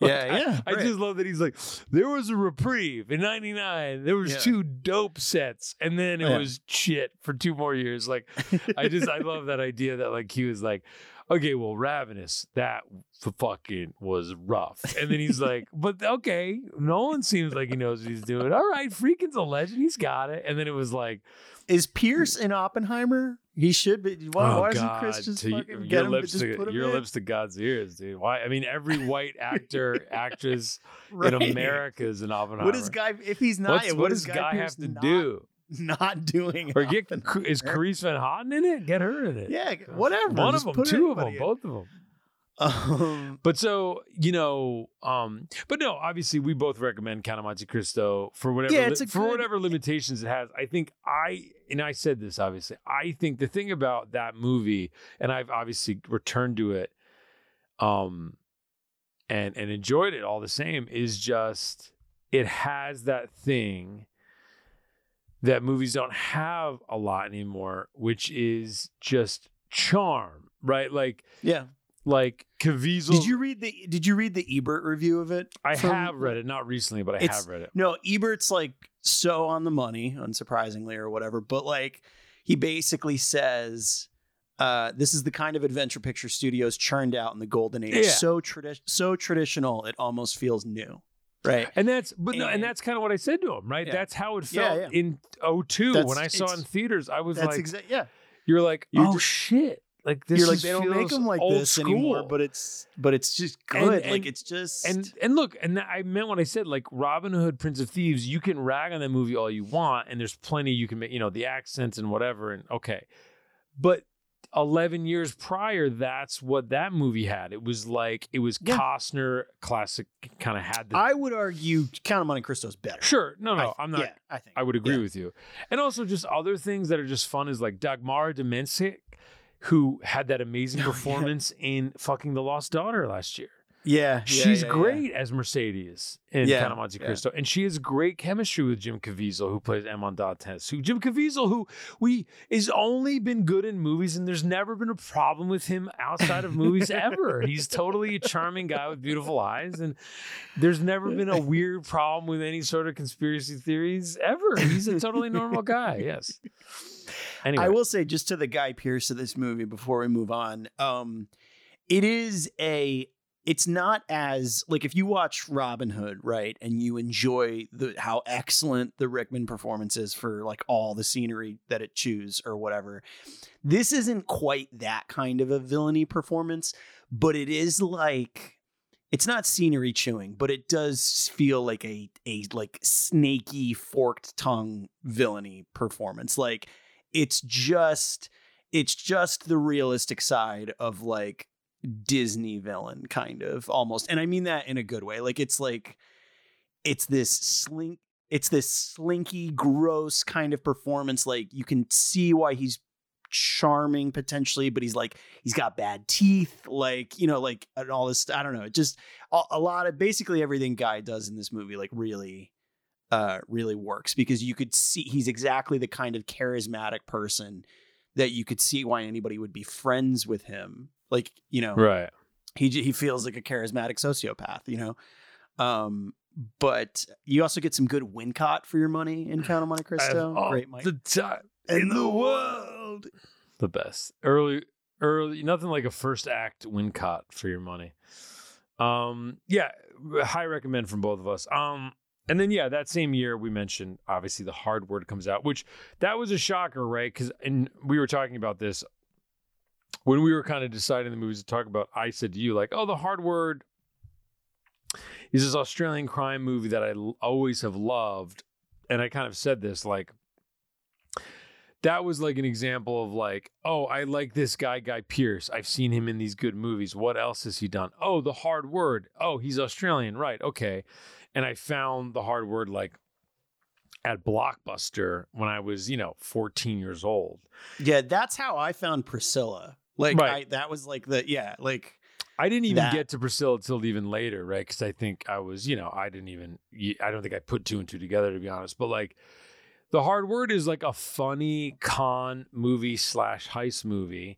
Like, 0.00 0.10
Yeah, 0.10 0.36
yeah, 0.38 0.60
I, 0.64 0.70
I 0.74 0.82
just 0.84 1.00
love 1.00 1.16
that 1.16 1.26
he's 1.26 1.40
like, 1.40 1.56
there 1.90 2.08
was 2.08 2.30
a 2.30 2.36
reprieve 2.36 3.10
in 3.10 3.20
'99. 3.20 4.04
There 4.04 4.14
was 4.14 4.30
Yeah. 4.30 4.38
two 4.38 4.62
dope 4.62 5.18
sets, 5.18 5.74
and 5.80 5.98
then 5.98 6.20
it 6.20 6.28
Yeah. 6.28 6.38
was 6.38 6.60
shit 6.68 7.10
for 7.20 7.32
two 7.34 7.52
more 7.52 7.74
years. 7.74 8.06
Like, 8.06 8.28
I 8.76 8.86
just 8.86 9.08
I 9.08 9.18
love 9.18 9.46
that 9.46 9.58
idea 9.58 9.96
that 9.96 10.10
like 10.12 10.30
he 10.30 10.44
was 10.44 10.62
like, 10.62 10.84
okay, 11.30 11.54
well, 11.54 11.76
Ravenous 11.76 12.46
that 12.54 12.82
f- 13.24 13.34
fucking 13.38 13.94
was 14.00 14.34
rough, 14.34 14.80
and 14.98 15.10
then 15.10 15.20
he's 15.20 15.40
like, 15.40 15.68
but 15.72 16.02
okay, 16.02 16.60
Nolan 16.78 17.22
seems 17.22 17.54
like 17.54 17.68
he 17.70 17.76
knows 17.76 18.00
what 18.02 18.10
he's 18.10 18.22
doing. 18.22 18.52
All 18.52 18.68
right, 18.70 18.90
Friedkin's 18.92 19.36
a 19.36 19.42
legend, 19.42 19.80
he's 19.82 19.96
got 19.96 20.30
it. 20.30 20.44
And 20.46 20.58
then 20.58 20.66
it 20.68 20.72
was 20.72 20.92
like, 20.92 21.20
Is 21.66 21.86
Pearce 21.86 22.36
in 22.36 22.52
Oppenheimer? 22.52 23.38
He 23.54 23.72
should 23.72 24.04
be. 24.04 24.28
Why, 24.32 24.52
oh 24.52 24.60
why 24.60 24.70
doesn't 24.70 24.86
god, 24.86 25.00
Chris 25.00 25.24
just 25.24 25.38
to 25.42 25.50
y- 25.52 25.58
fucking 25.58 25.82
get 25.82 25.90
your 25.90 26.04
him? 26.04 26.10
lips 26.12 26.30
just 26.30 26.44
to 26.44 26.56
put 26.56 26.68
him 26.68 26.74
your 26.74 26.84
in? 26.90 26.92
lips 26.94 27.10
to 27.12 27.20
God's 27.20 27.60
ears, 27.60 27.96
dude. 27.96 28.16
Why? 28.20 28.38
I 28.40 28.46
mean, 28.46 28.62
every 28.64 29.04
white 29.04 29.34
actor, 29.40 30.06
actress 30.12 30.78
Right. 31.10 31.34
in 31.34 31.42
America 31.42 32.06
is 32.06 32.22
an 32.22 32.30
Oppenheimer. 32.30 32.66
What 32.66 32.74
does 32.74 32.88
Guy? 32.88 33.14
If 33.24 33.40
he's 33.40 33.58
not, 33.58 33.72
What's, 33.82 33.88
what, 33.94 33.98
what 33.98 34.08
does 34.10 34.24
does 34.24 34.34
Guy 34.36 34.50
have 34.54 34.60
Pearce 34.60 34.74
to 34.76 34.88
not, 34.88 35.02
do? 35.02 35.46
Not 35.70 36.24
doing. 36.24 36.72
Or 36.74 36.84
get 36.84 37.10
is 37.44 37.60
Carice 37.62 38.00
Van 38.00 38.16
Houten 38.16 38.52
in 38.52 38.64
it? 38.64 38.86
Get 38.86 39.00
her 39.00 39.24
in 39.26 39.36
it. 39.36 39.50
Yeah, 39.50 39.74
whatever. 39.94 40.32
One 40.32 40.54
just 40.54 40.66
of 40.66 40.74
them, 40.76 40.84
two 40.84 41.10
of 41.10 41.18
them, 41.18 41.28
in. 41.28 41.38
both 41.38 41.64
of 41.64 41.70
them. 41.72 41.86
Um, 42.60 43.38
But 43.42 43.56
so 43.56 44.02
you 44.20 44.32
know, 44.32 44.88
um, 45.02 45.46
but 45.68 45.78
no, 45.78 45.92
obviously 45.92 46.40
we 46.40 46.54
both 46.54 46.78
recommend 46.80 47.22
Count 47.22 47.38
of 47.38 47.44
Monte 47.44 47.66
Cristo 47.66 48.32
for 48.34 48.52
whatever 48.52 48.74
Yeah, 48.74 48.88
li- 48.88 49.06
for 49.06 49.20
good- 49.20 49.30
whatever 49.30 49.60
limitations 49.60 50.22
it 50.22 50.26
has. 50.28 50.48
I 50.58 50.66
think 50.66 50.92
I 51.06 51.50
and 51.70 51.80
I 51.80 51.92
said 51.92 52.18
this 52.18 52.38
obviously. 52.38 52.76
I 52.86 53.12
think 53.12 53.38
the 53.38 53.46
thing 53.46 53.70
about 53.70 54.12
that 54.12 54.34
movie, 54.34 54.90
and 55.20 55.30
I've 55.30 55.50
obviously 55.50 56.00
returned 56.08 56.56
to 56.56 56.72
it, 56.72 56.90
um, 57.78 58.36
and 59.28 59.56
and 59.56 59.70
enjoyed 59.70 60.14
it 60.14 60.24
all 60.24 60.40
the 60.40 60.48
same, 60.48 60.88
is 60.90 61.18
just 61.18 61.92
it 62.32 62.46
has 62.46 63.04
that 63.04 63.30
thing 63.30 64.06
that 65.42 65.62
movies 65.62 65.92
don't 65.92 66.12
have 66.12 66.78
a 66.88 66.96
lot 66.96 67.26
anymore, 67.26 67.88
which 67.92 68.30
is 68.30 68.90
just 69.00 69.48
charm, 69.70 70.48
right? 70.62 70.92
Like 70.92 71.24
yeah. 71.42 71.64
like 72.04 72.46
Caviezel. 72.60 73.12
Did 73.12 73.26
you 73.26 73.38
read 73.38 73.60
the 73.60 73.86
Did 73.88 74.06
you 74.06 74.14
read 74.14 74.34
the 74.34 74.46
Ebert 74.56 74.84
review 74.84 75.20
of 75.20 75.30
it? 75.30 75.48
I 75.64 75.76
from- 75.76 75.90
have 75.90 76.14
read 76.16 76.36
it, 76.36 76.46
not 76.46 76.66
recently, 76.66 77.02
but 77.02 77.14
I 77.16 77.32
have 77.32 77.46
read 77.46 77.62
it. 77.62 77.70
No, 77.74 77.96
Ebert's 78.04 78.50
like 78.50 78.72
so 79.02 79.46
on 79.46 79.64
the 79.64 79.70
money, 79.70 80.16
unsurprisingly, 80.18 80.96
or 80.96 81.08
whatever. 81.08 81.40
But 81.40 81.64
like, 81.64 82.02
he 82.44 82.56
basically 82.56 83.16
says, 83.16 84.08
uh, 84.58 84.92
"This 84.96 85.14
is 85.14 85.22
the 85.22 85.30
kind 85.30 85.56
of 85.56 85.62
adventure 85.62 86.00
picture 86.00 86.28
studios 86.28 86.76
churned 86.76 87.14
out 87.14 87.32
in 87.32 87.38
the 87.38 87.46
golden 87.46 87.84
age. 87.84 87.94
Yeah. 87.94 88.10
So 88.10 88.40
tradi- 88.40 88.80
so 88.86 89.14
traditional, 89.14 89.84
it 89.84 89.94
almost 89.98 90.36
feels 90.36 90.64
new." 90.64 91.00
Right. 91.48 91.68
And 91.76 91.86
that's 91.88 92.12
but 92.16 92.34
no, 92.36 92.44
and 92.46 92.54
And- 92.54 92.62
that's 92.62 92.80
kind 92.80 92.96
of 92.96 93.02
what 93.02 93.12
I 93.12 93.16
said 93.16 93.40
to 93.42 93.54
him, 93.54 93.68
right? 93.68 93.86
Yeah. 93.86 93.92
That's 93.92 94.14
how 94.14 94.36
it 94.38 94.44
felt 94.46 94.80
yeah. 94.80 94.88
in 94.92 95.18
02 95.42 95.92
That's- 95.92 96.08
when 96.08 96.18
I 96.18 96.28
saw 96.28 96.52
it 96.52 96.58
in 96.58 96.64
theaters. 96.64 97.08
I 97.08 97.20
was 97.20 97.36
That's 97.36 97.48
like 97.48 97.58
exactly 97.58 97.90
yeah. 97.94 98.04
you're 98.46 98.62
like, 98.62 98.86
You're 98.92 99.06
"Oh 99.08 99.12
just- 99.14 99.24
shit." 99.24 99.82
Like 100.04 100.24
this 100.26 100.38
You're 100.38 100.48
like 100.48 100.60
they 100.60 100.70
don't 100.70 100.88
make 100.88 101.08
them 101.08 101.26
like 101.26 101.40
this 101.50 101.78
anymore, 101.78 102.18
school. 102.18 102.28
but 102.28 102.40
it's 102.40 102.86
but 102.96 103.12
it's 103.12 103.34
just 103.36 103.58
good. 103.66 104.02
and- 104.02 104.10
like 104.10 104.24
it's 104.24 104.42
just 104.42 104.86
and 104.86 105.12
and 105.20 105.34
look, 105.36 105.54
and 105.60 105.78
I 105.78 106.02
meant 106.02 106.28
what 106.28 106.38
I 106.38 106.44
said. 106.44 106.66
Like 106.66 106.84
Robin 106.90 107.32
Hood, 107.34 107.58
Prince 107.58 107.78
of 107.78 107.90
Thieves, 107.90 108.26
you 108.26 108.40
can 108.40 108.58
rag 108.58 108.92
on 108.92 109.00
that 109.00 109.10
movie 109.10 109.36
all 109.36 109.50
you 109.50 109.64
want, 109.64 110.08
and 110.08 110.18
there's 110.18 110.36
plenty 110.36 110.70
you 110.70 110.88
can 110.88 110.98
make, 111.00 111.10
you 111.10 111.18
know, 111.18 111.28
the 111.28 111.44
accents 111.44 111.98
and 111.98 112.10
whatever, 112.10 112.52
and 112.52 112.62
okay. 112.70 113.04
But 113.78 114.04
eleven 114.56 115.04
years 115.06 115.34
prior, 115.34 115.90
that's 115.90 116.40
what 116.42 116.70
that 116.70 116.92
movie 116.92 117.26
had. 117.26 117.52
It 117.52 117.62
was 117.62 117.86
like 117.86 118.28
it 118.32 118.38
was 118.38 118.58
Yeah. 118.62 118.78
Costner 118.78 119.44
classic, 119.60 120.06
kind 120.40 120.56
of 120.56 120.64
had 120.64 120.90
the 120.90 120.96
I 120.96 121.12
would 121.12 121.32
argue 121.32 121.86
Count 122.04 122.22
of 122.22 122.26
Monte 122.26 122.42
Cristo 122.42 122.68
is 122.68 122.76
better. 122.76 123.02
sure. 123.02 123.36
No, 123.38 123.54
no, 123.54 123.74
I'm 123.78 123.90
not. 123.90 124.00
Yeah, 124.00 124.12
I 124.30 124.38
think 124.38 124.56
I 124.56 124.62
would 124.62 124.76
agree 124.76 124.94
Yeah. 124.96 125.02
with 125.02 125.16
you. 125.16 125.32
And 125.70 125.80
also 125.80 126.04
just 126.04 126.24
other 126.26 126.56
things 126.56 126.88
that 126.88 126.98
are 126.98 127.06
just 127.06 127.28
fun 127.28 127.48
is 127.48 127.60
like 127.60 127.78
Dagmar 127.78 128.32
Dominczyk, 128.32 128.98
who 129.60 130.00
had 130.04 130.28
that 130.28 130.40
amazing 130.40 130.80
Oh, 130.82 130.84
performance 130.86 131.52
in 131.58 131.92
fucking 131.98 132.34
The 132.34 132.42
Lost 132.42 132.72
Daughter 132.72 133.06
last 133.06 133.38
year. 133.38 133.50
Yeah, 133.88 134.16
yeah, 134.18 134.22
She's 134.26 134.62
yeah, 134.62 134.68
yeah. 134.68 134.72
great 134.72 135.12
as 135.12 135.32
Mercedes 135.32 136.18
in 136.30 136.46
Yeah, 136.46 136.60
Count 136.60 136.72
of 136.72 136.78
Monte 136.78 136.98
yeah. 136.98 137.06
Cristo. 137.06 137.30
And 137.34 137.48
she 137.48 137.62
has 137.64 137.78
great 137.78 138.18
chemistry 138.18 138.64
with 138.64 138.80
Jim 138.80 139.00
Caviezel, 139.00 139.48
who 139.50 139.60
plays 139.60 139.86
Edmond 139.86 140.18
Dantes. 140.18 140.68
Who 140.68 140.82
Jim 140.82 141.00
Caviezel, 141.00 141.48
who 141.48 141.66
we 141.98 142.26
is 142.50 142.68
only 142.68 143.18
been 143.18 143.44
good 143.44 143.64
in 143.64 143.78
movies, 143.80 144.16
and 144.16 144.28
there's 144.28 144.44
never 144.44 144.76
been 144.76 144.90
a 144.90 144.94
problem 144.94 145.48
with 145.48 145.68
him 145.68 145.90
outside 145.98 146.44
of 146.44 146.54
movies 146.54 146.90
ever. 146.90 147.40
He's 147.46 147.66
totally 147.66 148.16
a 148.16 148.18
charming 148.18 148.66
guy 148.66 148.88
with 148.88 149.00
beautiful 149.00 149.38
eyes, 149.38 149.80
and 149.80 149.94
there's 150.56 150.80
never 150.80 151.10
been 151.10 151.30
a 151.30 151.40
weird 151.40 151.84
problem 151.84 152.26
with 152.26 152.42
any 152.42 152.60
sort 152.60 152.88
of 152.88 152.94
conspiracy 152.94 153.56
theories 153.56 154.18
ever. 154.22 154.58
He's 154.58 154.86
a 154.86 155.00
totally 155.00 155.30
normal 155.30 155.62
guy. 155.62 155.96
Yes. 156.08 156.40
Anyway, 157.44 157.64
I 157.64 157.68
will 157.68 157.84
say 157.84 158.04
just 158.04 158.28
to 158.28 158.36
the 158.36 158.46
Guy 158.46 158.72
Pearce 158.72 159.10
of 159.10 159.16
this 159.16 159.36
movie 159.36 159.64
before 159.64 160.00
we 160.00 160.08
move 160.08 160.30
on. 160.30 160.68
Um, 160.78 161.28
it 161.88 162.04
is 162.04 162.50
a. 162.60 163.08
It's 163.48 163.66
not 163.66 164.02
as 164.10 164.62
like 164.68 164.84
if 164.84 164.94
you 164.94 165.06
watch 165.06 165.48
Robin 165.48 165.88
Hood, 165.88 166.18
right, 166.22 166.54
and 166.60 166.82
you 166.82 166.98
enjoy 166.98 167.66
the 167.72 167.94
how 167.96 168.20
excellent 168.26 168.98
the 168.98 169.08
Rickman 169.08 169.46
performance 169.46 169.96
is 169.96 170.12
for 170.12 170.44
like 170.44 170.62
all 170.68 170.94
the 170.94 171.02
scenery 171.02 171.56
that 171.70 171.80
it 171.80 171.94
chews 171.94 172.42
or 172.44 172.58
whatever. 172.58 173.02
This 173.64 173.90
isn't 173.90 174.26
quite 174.26 174.68
that 174.78 175.08
kind 175.08 175.40
of 175.40 175.50
a 175.50 175.58
villainy 175.58 176.04
performance, 176.04 176.74
but 177.10 177.34
it 177.34 177.48
is 177.48 177.80
like 177.80 178.58
it's 179.12 179.26
not 179.26 179.46
scenery 179.46 179.94
chewing, 179.94 180.34
but 180.34 180.50
it 180.50 180.68
does 180.68 181.30
feel 181.34 181.64
like 181.64 181.86
a 181.86 182.10
a 182.26 182.44
like 182.52 182.78
snaky 182.82 183.72
forked 183.72 184.36
tongue 184.36 184.90
villainy 185.04 185.64
performance. 185.72 186.36
Like 186.36 186.66
it's 187.14 187.40
just 187.40 188.28
it's 188.72 188.94
just 188.94 189.48
the 189.48 189.56
realistic 189.56 190.20
side 190.20 190.74
of 190.78 191.00
like 191.00 191.47
Disney 192.02 192.58
villain 192.58 193.06
kind 193.08 193.42
of 193.42 193.68
almost. 193.68 194.10
And 194.10 194.18
I 194.18 194.26
mean 194.26 194.44
that 194.44 194.66
in 194.66 194.76
a 194.76 194.82
good 194.82 195.04
way. 195.04 195.20
Like 195.20 195.38
it's 195.38 195.60
like 195.60 195.96
it's 196.84 197.06
this 197.06 197.30
slink 197.30 197.98
it's 198.30 198.48
this 198.48 198.70
slinky 198.70 199.50
gross 199.50 200.22
kind 200.22 200.52
of 200.52 200.62
performance 200.62 201.26
like 201.26 201.52
you 201.52 201.64
can 201.64 201.86
see 201.90 202.34
why 202.34 202.54
he's 202.54 202.78
charming 203.30 204.10
potentially 204.10 204.70
but 204.70 204.82
he's 204.82 204.94
like 204.94 205.16
he's 205.44 205.52
got 205.52 205.76
bad 205.76 206.06
teeth 206.08 206.66
like 206.66 207.18
you 207.18 207.26
know 207.26 207.40
like 207.40 207.66
and 207.76 207.90
all 207.90 208.06
this 208.06 208.28
i 208.30 208.42
don't 208.42 208.54
know 208.54 208.62
it 208.62 208.74
just 208.74 208.98
a, 209.32 209.40
a 209.50 209.60
lot 209.60 209.86
of 209.86 209.98
basically 209.98 210.42
everything 210.42 210.74
guy 210.74 211.00
does 211.00 211.28
in 211.28 211.36
this 211.36 211.52
movie 211.52 211.76
like 211.76 211.90
really 211.92 212.50
uh 213.10 213.38
really 213.46 213.74
works 213.74 214.14
because 214.14 214.42
you 214.42 214.54
could 214.54 214.74
see 214.74 215.02
he's 215.02 215.28
exactly 215.28 215.76
the 215.76 215.86
kind 215.86 216.16
of 216.16 216.24
charismatic 216.24 217.00
person 217.06 217.64
that 218.16 218.30
you 218.30 218.44
could 218.44 218.60
see 218.60 218.84
why 218.84 219.02
anybody 219.02 219.38
would 219.38 219.52
be 219.52 219.62
friends 219.62 220.26
with 220.26 220.44
him 220.44 220.88
like 221.10 221.30
you 221.50 221.60
know 221.60 221.74
right. 221.74 222.10
he 222.54 222.68
he 222.68 222.92
feels 222.92 223.24
like 223.24 223.36
a 223.36 223.42
charismatic 223.42 223.96
sociopath 223.96 224.62
you 224.66 224.76
know 224.76 224.96
um 225.64 226.12
but 226.58 227.04
you 227.24 227.42
also 227.42 227.60
get 227.60 227.74
some 227.74 227.86
good 227.86 228.02
Wincott 228.02 228.64
for 228.64 228.78
your 228.78 228.88
money 228.88 229.28
in 229.28 229.42
Count 229.42 229.62
of 229.62 229.68
Monte 229.68 229.84
Cristo. 229.84 230.48
Great, 230.50 230.68
Mike. 230.68 230.84
The 230.84 230.92
time 231.04 231.42
in 231.68 231.88
the 231.88 232.08
world. 232.08 233.06
the 233.58 233.68
best. 233.68 234.12
Early, 234.22 234.62
early, 235.00 235.42
nothing 235.42 235.68
like 235.68 235.84
a 235.84 235.90
first 235.90 236.28
act 236.28 236.64
Wincott 236.64 237.22
for 237.32 237.48
your 237.48 237.60
money. 237.60 237.92
Um, 238.78 239.38
yeah, 239.48 239.70
high 240.22 240.46
recommend 240.46 240.88
from 240.88 241.00
both 241.00 241.18
of 241.18 241.26
us. 241.26 241.46
Um, 241.50 241.92
and 242.28 242.38
then 242.38 242.50
yeah, 242.50 242.68
that 242.68 242.88
same 242.88 243.14
year 243.14 243.36
we 243.36 243.50
mentioned 243.50 243.98
obviously 244.06 244.44
the 244.44 244.52
hard 244.52 244.88
word 244.88 245.08
comes 245.08 245.26
out, 245.26 245.44
which 245.44 245.64
that 246.00 246.18
was 246.18 246.30
a 246.30 246.38
shocker, 246.38 246.86
right? 246.86 247.12
Because 247.12 247.32
and 247.42 247.70
we 247.82 247.98
were 247.98 248.06
talking 248.06 248.36
about 248.36 248.58
this 248.58 248.84
when 250.04 250.22
we 250.22 250.32
were 250.32 250.42
kind 250.42 250.64
of 250.64 250.70
deciding 250.70 251.10
the 251.10 251.16
movies 251.16 251.40
to 251.40 251.46
talk 251.46 251.66
about. 251.66 251.88
I 251.94 252.10
said 252.10 252.32
to 252.32 252.38
you 252.38 252.54
like, 252.54 252.70
oh, 252.72 252.86
the 252.86 252.96
hard 252.96 253.22
word 253.22 253.64
is 255.32 255.44
this 255.44 255.54
Australian 255.54 256.06
crime 256.06 256.42
movie 256.42 256.68
that 256.68 256.82
I 256.82 256.90
l- 256.90 257.16
always 257.20 257.60
have 257.62 257.76
loved, 257.76 258.44
and 258.88 259.02
I 259.02 259.08
kind 259.08 259.26
of 259.26 259.36
said 259.36 259.60
this 259.60 259.84
like 259.84 260.12
that 261.82 262.04
was 262.04 262.20
like 262.20 262.38
an 262.38 262.44
example 262.44 263.04
of 263.04 263.12
like, 263.12 263.52
oh, 263.64 263.84
I 263.84 264.04
like 264.04 264.34
this 264.34 264.56
guy, 264.56 264.80
Guy 264.80 265.02
Pearce. 265.02 265.48
I've 265.52 265.66
seen 265.66 265.92
him 265.92 266.08
in 266.08 266.18
these 266.18 266.34
good 266.34 266.54
movies. 266.54 266.96
What 266.96 267.16
else 267.16 267.44
has 267.44 267.58
he 267.58 267.68
done? 267.68 267.90
Oh, 268.00 268.20
The 268.20 268.32
Hard 268.32 268.70
Word. 268.70 269.08
Oh, 269.20 269.38
he's 269.38 269.58
Australian, 269.58 270.16
right? 270.16 270.40
Okay. 270.42 270.82
And 271.34 271.44
I 271.44 271.54
found 271.54 272.14
The 272.14 272.22
Hard 272.22 272.48
Word 272.48 272.68
like 272.68 272.94
at 274.04 274.24
Blockbuster 274.24 275.24
when 275.32 275.48
I 275.48 275.60
was, 275.60 275.90
you 275.90 275.96
know, 275.96 276.14
14 276.18 276.78
years 276.78 277.04
old. 277.04 277.40
Yeah, 277.78 278.00
that's 278.02 278.36
how 278.36 278.56
I 278.56 278.72
found 278.72 279.06
Priscilla. 279.06 279.76
Like 279.96 280.16
Right. 280.18 280.46
I, 280.46 280.50
that 280.50 280.70
was 280.70 280.86
like 280.86 281.06
the 281.06 281.28
yeah, 281.28 281.56
like 281.58 281.94
I 282.38 282.48
didn't 282.48 282.66
even 282.66 282.76
That- 282.76 282.92
get 282.92 283.08
to 283.10 283.18
Priscilla 283.18 283.60
till 283.60 283.84
even 283.84 284.10
later, 284.10 284.44
right? 284.44 284.60
Because 284.66 284.80
I 284.82 284.92
think 284.92 285.24
I 285.28 285.38
was, 285.40 285.66
you 285.66 285.74
know, 285.74 285.92
I 285.92 286.08
didn't 286.08 286.28
even, 286.28 286.58
I 287.02 287.10
don't 287.10 287.22
think 287.22 287.34
I 287.34 287.40
put 287.40 287.64
two 287.64 287.80
and 287.80 287.88
two 287.88 287.98
together 287.98 288.32
to 288.32 288.38
be 288.38 288.48
honest. 288.48 288.78
But 288.78 288.86
like, 288.86 289.16
the 289.90 290.02
hard 290.04 290.28
word 290.28 290.52
is 290.52 290.66
like 290.66 290.82
a 290.84 290.92
funny 290.92 291.76
con 291.80 292.46
movie 292.52 292.96
slash 292.96 293.48
heist 293.48 293.84
movie, 293.84 294.36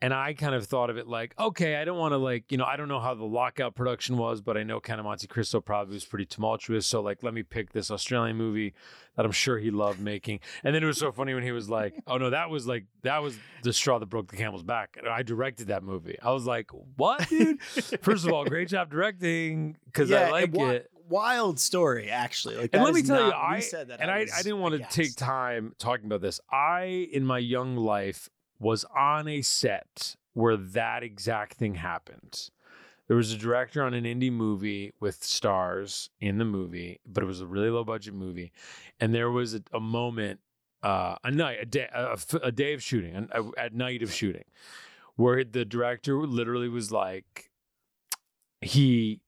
and 0.00 0.14
I 0.14 0.34
kind 0.34 0.54
of 0.54 0.66
thought 0.66 0.90
of 0.90 0.96
it 0.96 1.08
like, 1.08 1.34
okay, 1.38 1.76
I 1.76 1.84
don't 1.84 1.98
want 1.98 2.12
to 2.12 2.18
like, 2.18 2.52
you 2.52 2.58
know, 2.58 2.64
I 2.64 2.76
don't 2.76 2.88
know 2.88 3.00
how 3.00 3.14
the 3.14 3.24
lockout 3.24 3.74
production 3.74 4.16
was, 4.16 4.40
but 4.40 4.56
I 4.56 4.62
know 4.62 4.78
kind 4.80 5.00
of 5.00 5.04
Monte 5.04 5.26
Cristo 5.26 5.60
probably 5.60 5.94
was 5.94 6.04
pretty 6.04 6.26
tumultuous. 6.26 6.86
So 6.86 7.00
like, 7.00 7.22
let 7.22 7.34
me 7.34 7.42
pick 7.42 7.72
this 7.72 7.90
Australian 7.90 8.36
movie 8.36 8.74
that 9.16 9.26
I'm 9.26 9.32
sure 9.32 9.58
he 9.58 9.70
loved 9.72 9.98
making. 10.00 10.38
And 10.62 10.74
then 10.74 10.82
it 10.84 10.86
was 10.86 10.98
so 10.98 11.10
funny 11.10 11.34
when 11.34 11.42
he 11.42 11.50
was 11.50 11.68
like, 11.68 11.94
oh 12.06 12.16
no, 12.16 12.30
that 12.30 12.48
was 12.50 12.66
like 12.66 12.84
that 13.02 13.22
was 13.22 13.36
the 13.64 13.72
straw 13.72 13.98
that 13.98 14.06
broke 14.06 14.28
the 14.30 14.36
camel's 14.36 14.62
back. 14.62 14.96
And 14.98 15.08
I 15.08 15.22
directed 15.22 15.68
that 15.68 15.82
movie. 15.82 16.16
I 16.22 16.30
was 16.30 16.46
like, 16.46 16.70
what, 16.96 17.28
dude? 17.28 17.60
First 18.02 18.24
of 18.24 18.32
all, 18.32 18.44
great 18.44 18.68
job 18.68 18.90
directing 18.90 19.76
because 19.86 20.12
I 20.12 20.30
like 20.30 20.54
it. 20.54 20.90
Wild 21.08 21.58
story, 21.58 22.10
actually. 22.10 22.56
Like, 22.56 22.70
And 22.74 22.84
let 22.84 22.92
me 22.92 23.02
tell 23.02 23.16
you, 23.16 23.30
not- 23.30 23.42
when 23.42 23.54
I 23.56 23.60
said 23.60 23.88
that, 23.88 24.02
and 24.02 24.10
I, 24.10 24.20
was 24.20 24.32
I 24.38 24.42
didn't 24.42 24.60
want 24.60 24.74
to 24.74 24.86
take 24.90 25.16
time 25.16 25.74
talking 25.78 26.04
about 26.04 26.20
this. 26.20 26.38
I, 26.52 27.08
in 27.10 27.24
my 27.24 27.38
young 27.38 27.76
life, 27.76 28.28
was 28.58 28.84
on 28.96 29.28
a 29.28 29.42
set 29.42 30.16
where 30.34 30.56
that 30.56 31.02
exact 31.02 31.54
thing 31.54 31.74
happened. 31.76 32.50
There 33.06 33.16
was 33.16 33.32
a 33.32 33.38
director 33.38 33.82
on 33.82 33.94
an 33.94 34.04
indie 34.04 34.32
movie 34.32 34.92
with 35.00 35.24
stars 35.24 36.10
in 36.20 36.38
the 36.38 36.44
movie, 36.44 37.00
but 37.06 37.24
it 37.24 37.26
was 37.26 37.40
a 37.40 37.46
really 37.46 37.70
low 37.70 37.84
budget 37.84 38.14
movie, 38.14 38.52
and 39.00 39.14
there 39.14 39.30
was 39.30 39.54
a, 39.54 39.62
a 39.72 39.80
moment, 39.80 40.40
uh, 40.82 41.16
a 41.24 41.30
night, 41.30 41.58
a 41.60 41.66
day, 41.66 41.88
a 42.42 42.52
day 42.52 42.74
of 42.74 42.82
shooting, 42.82 43.28
a, 43.32 43.42
at 43.56 43.74
night 43.74 44.02
of 44.02 44.12
shooting, 44.12 44.44
where 45.16 45.42
the 45.42 45.64
director 45.64 46.18
literally 46.26 46.68
was 46.68 46.92
like, 46.92 47.50
he 48.60 49.20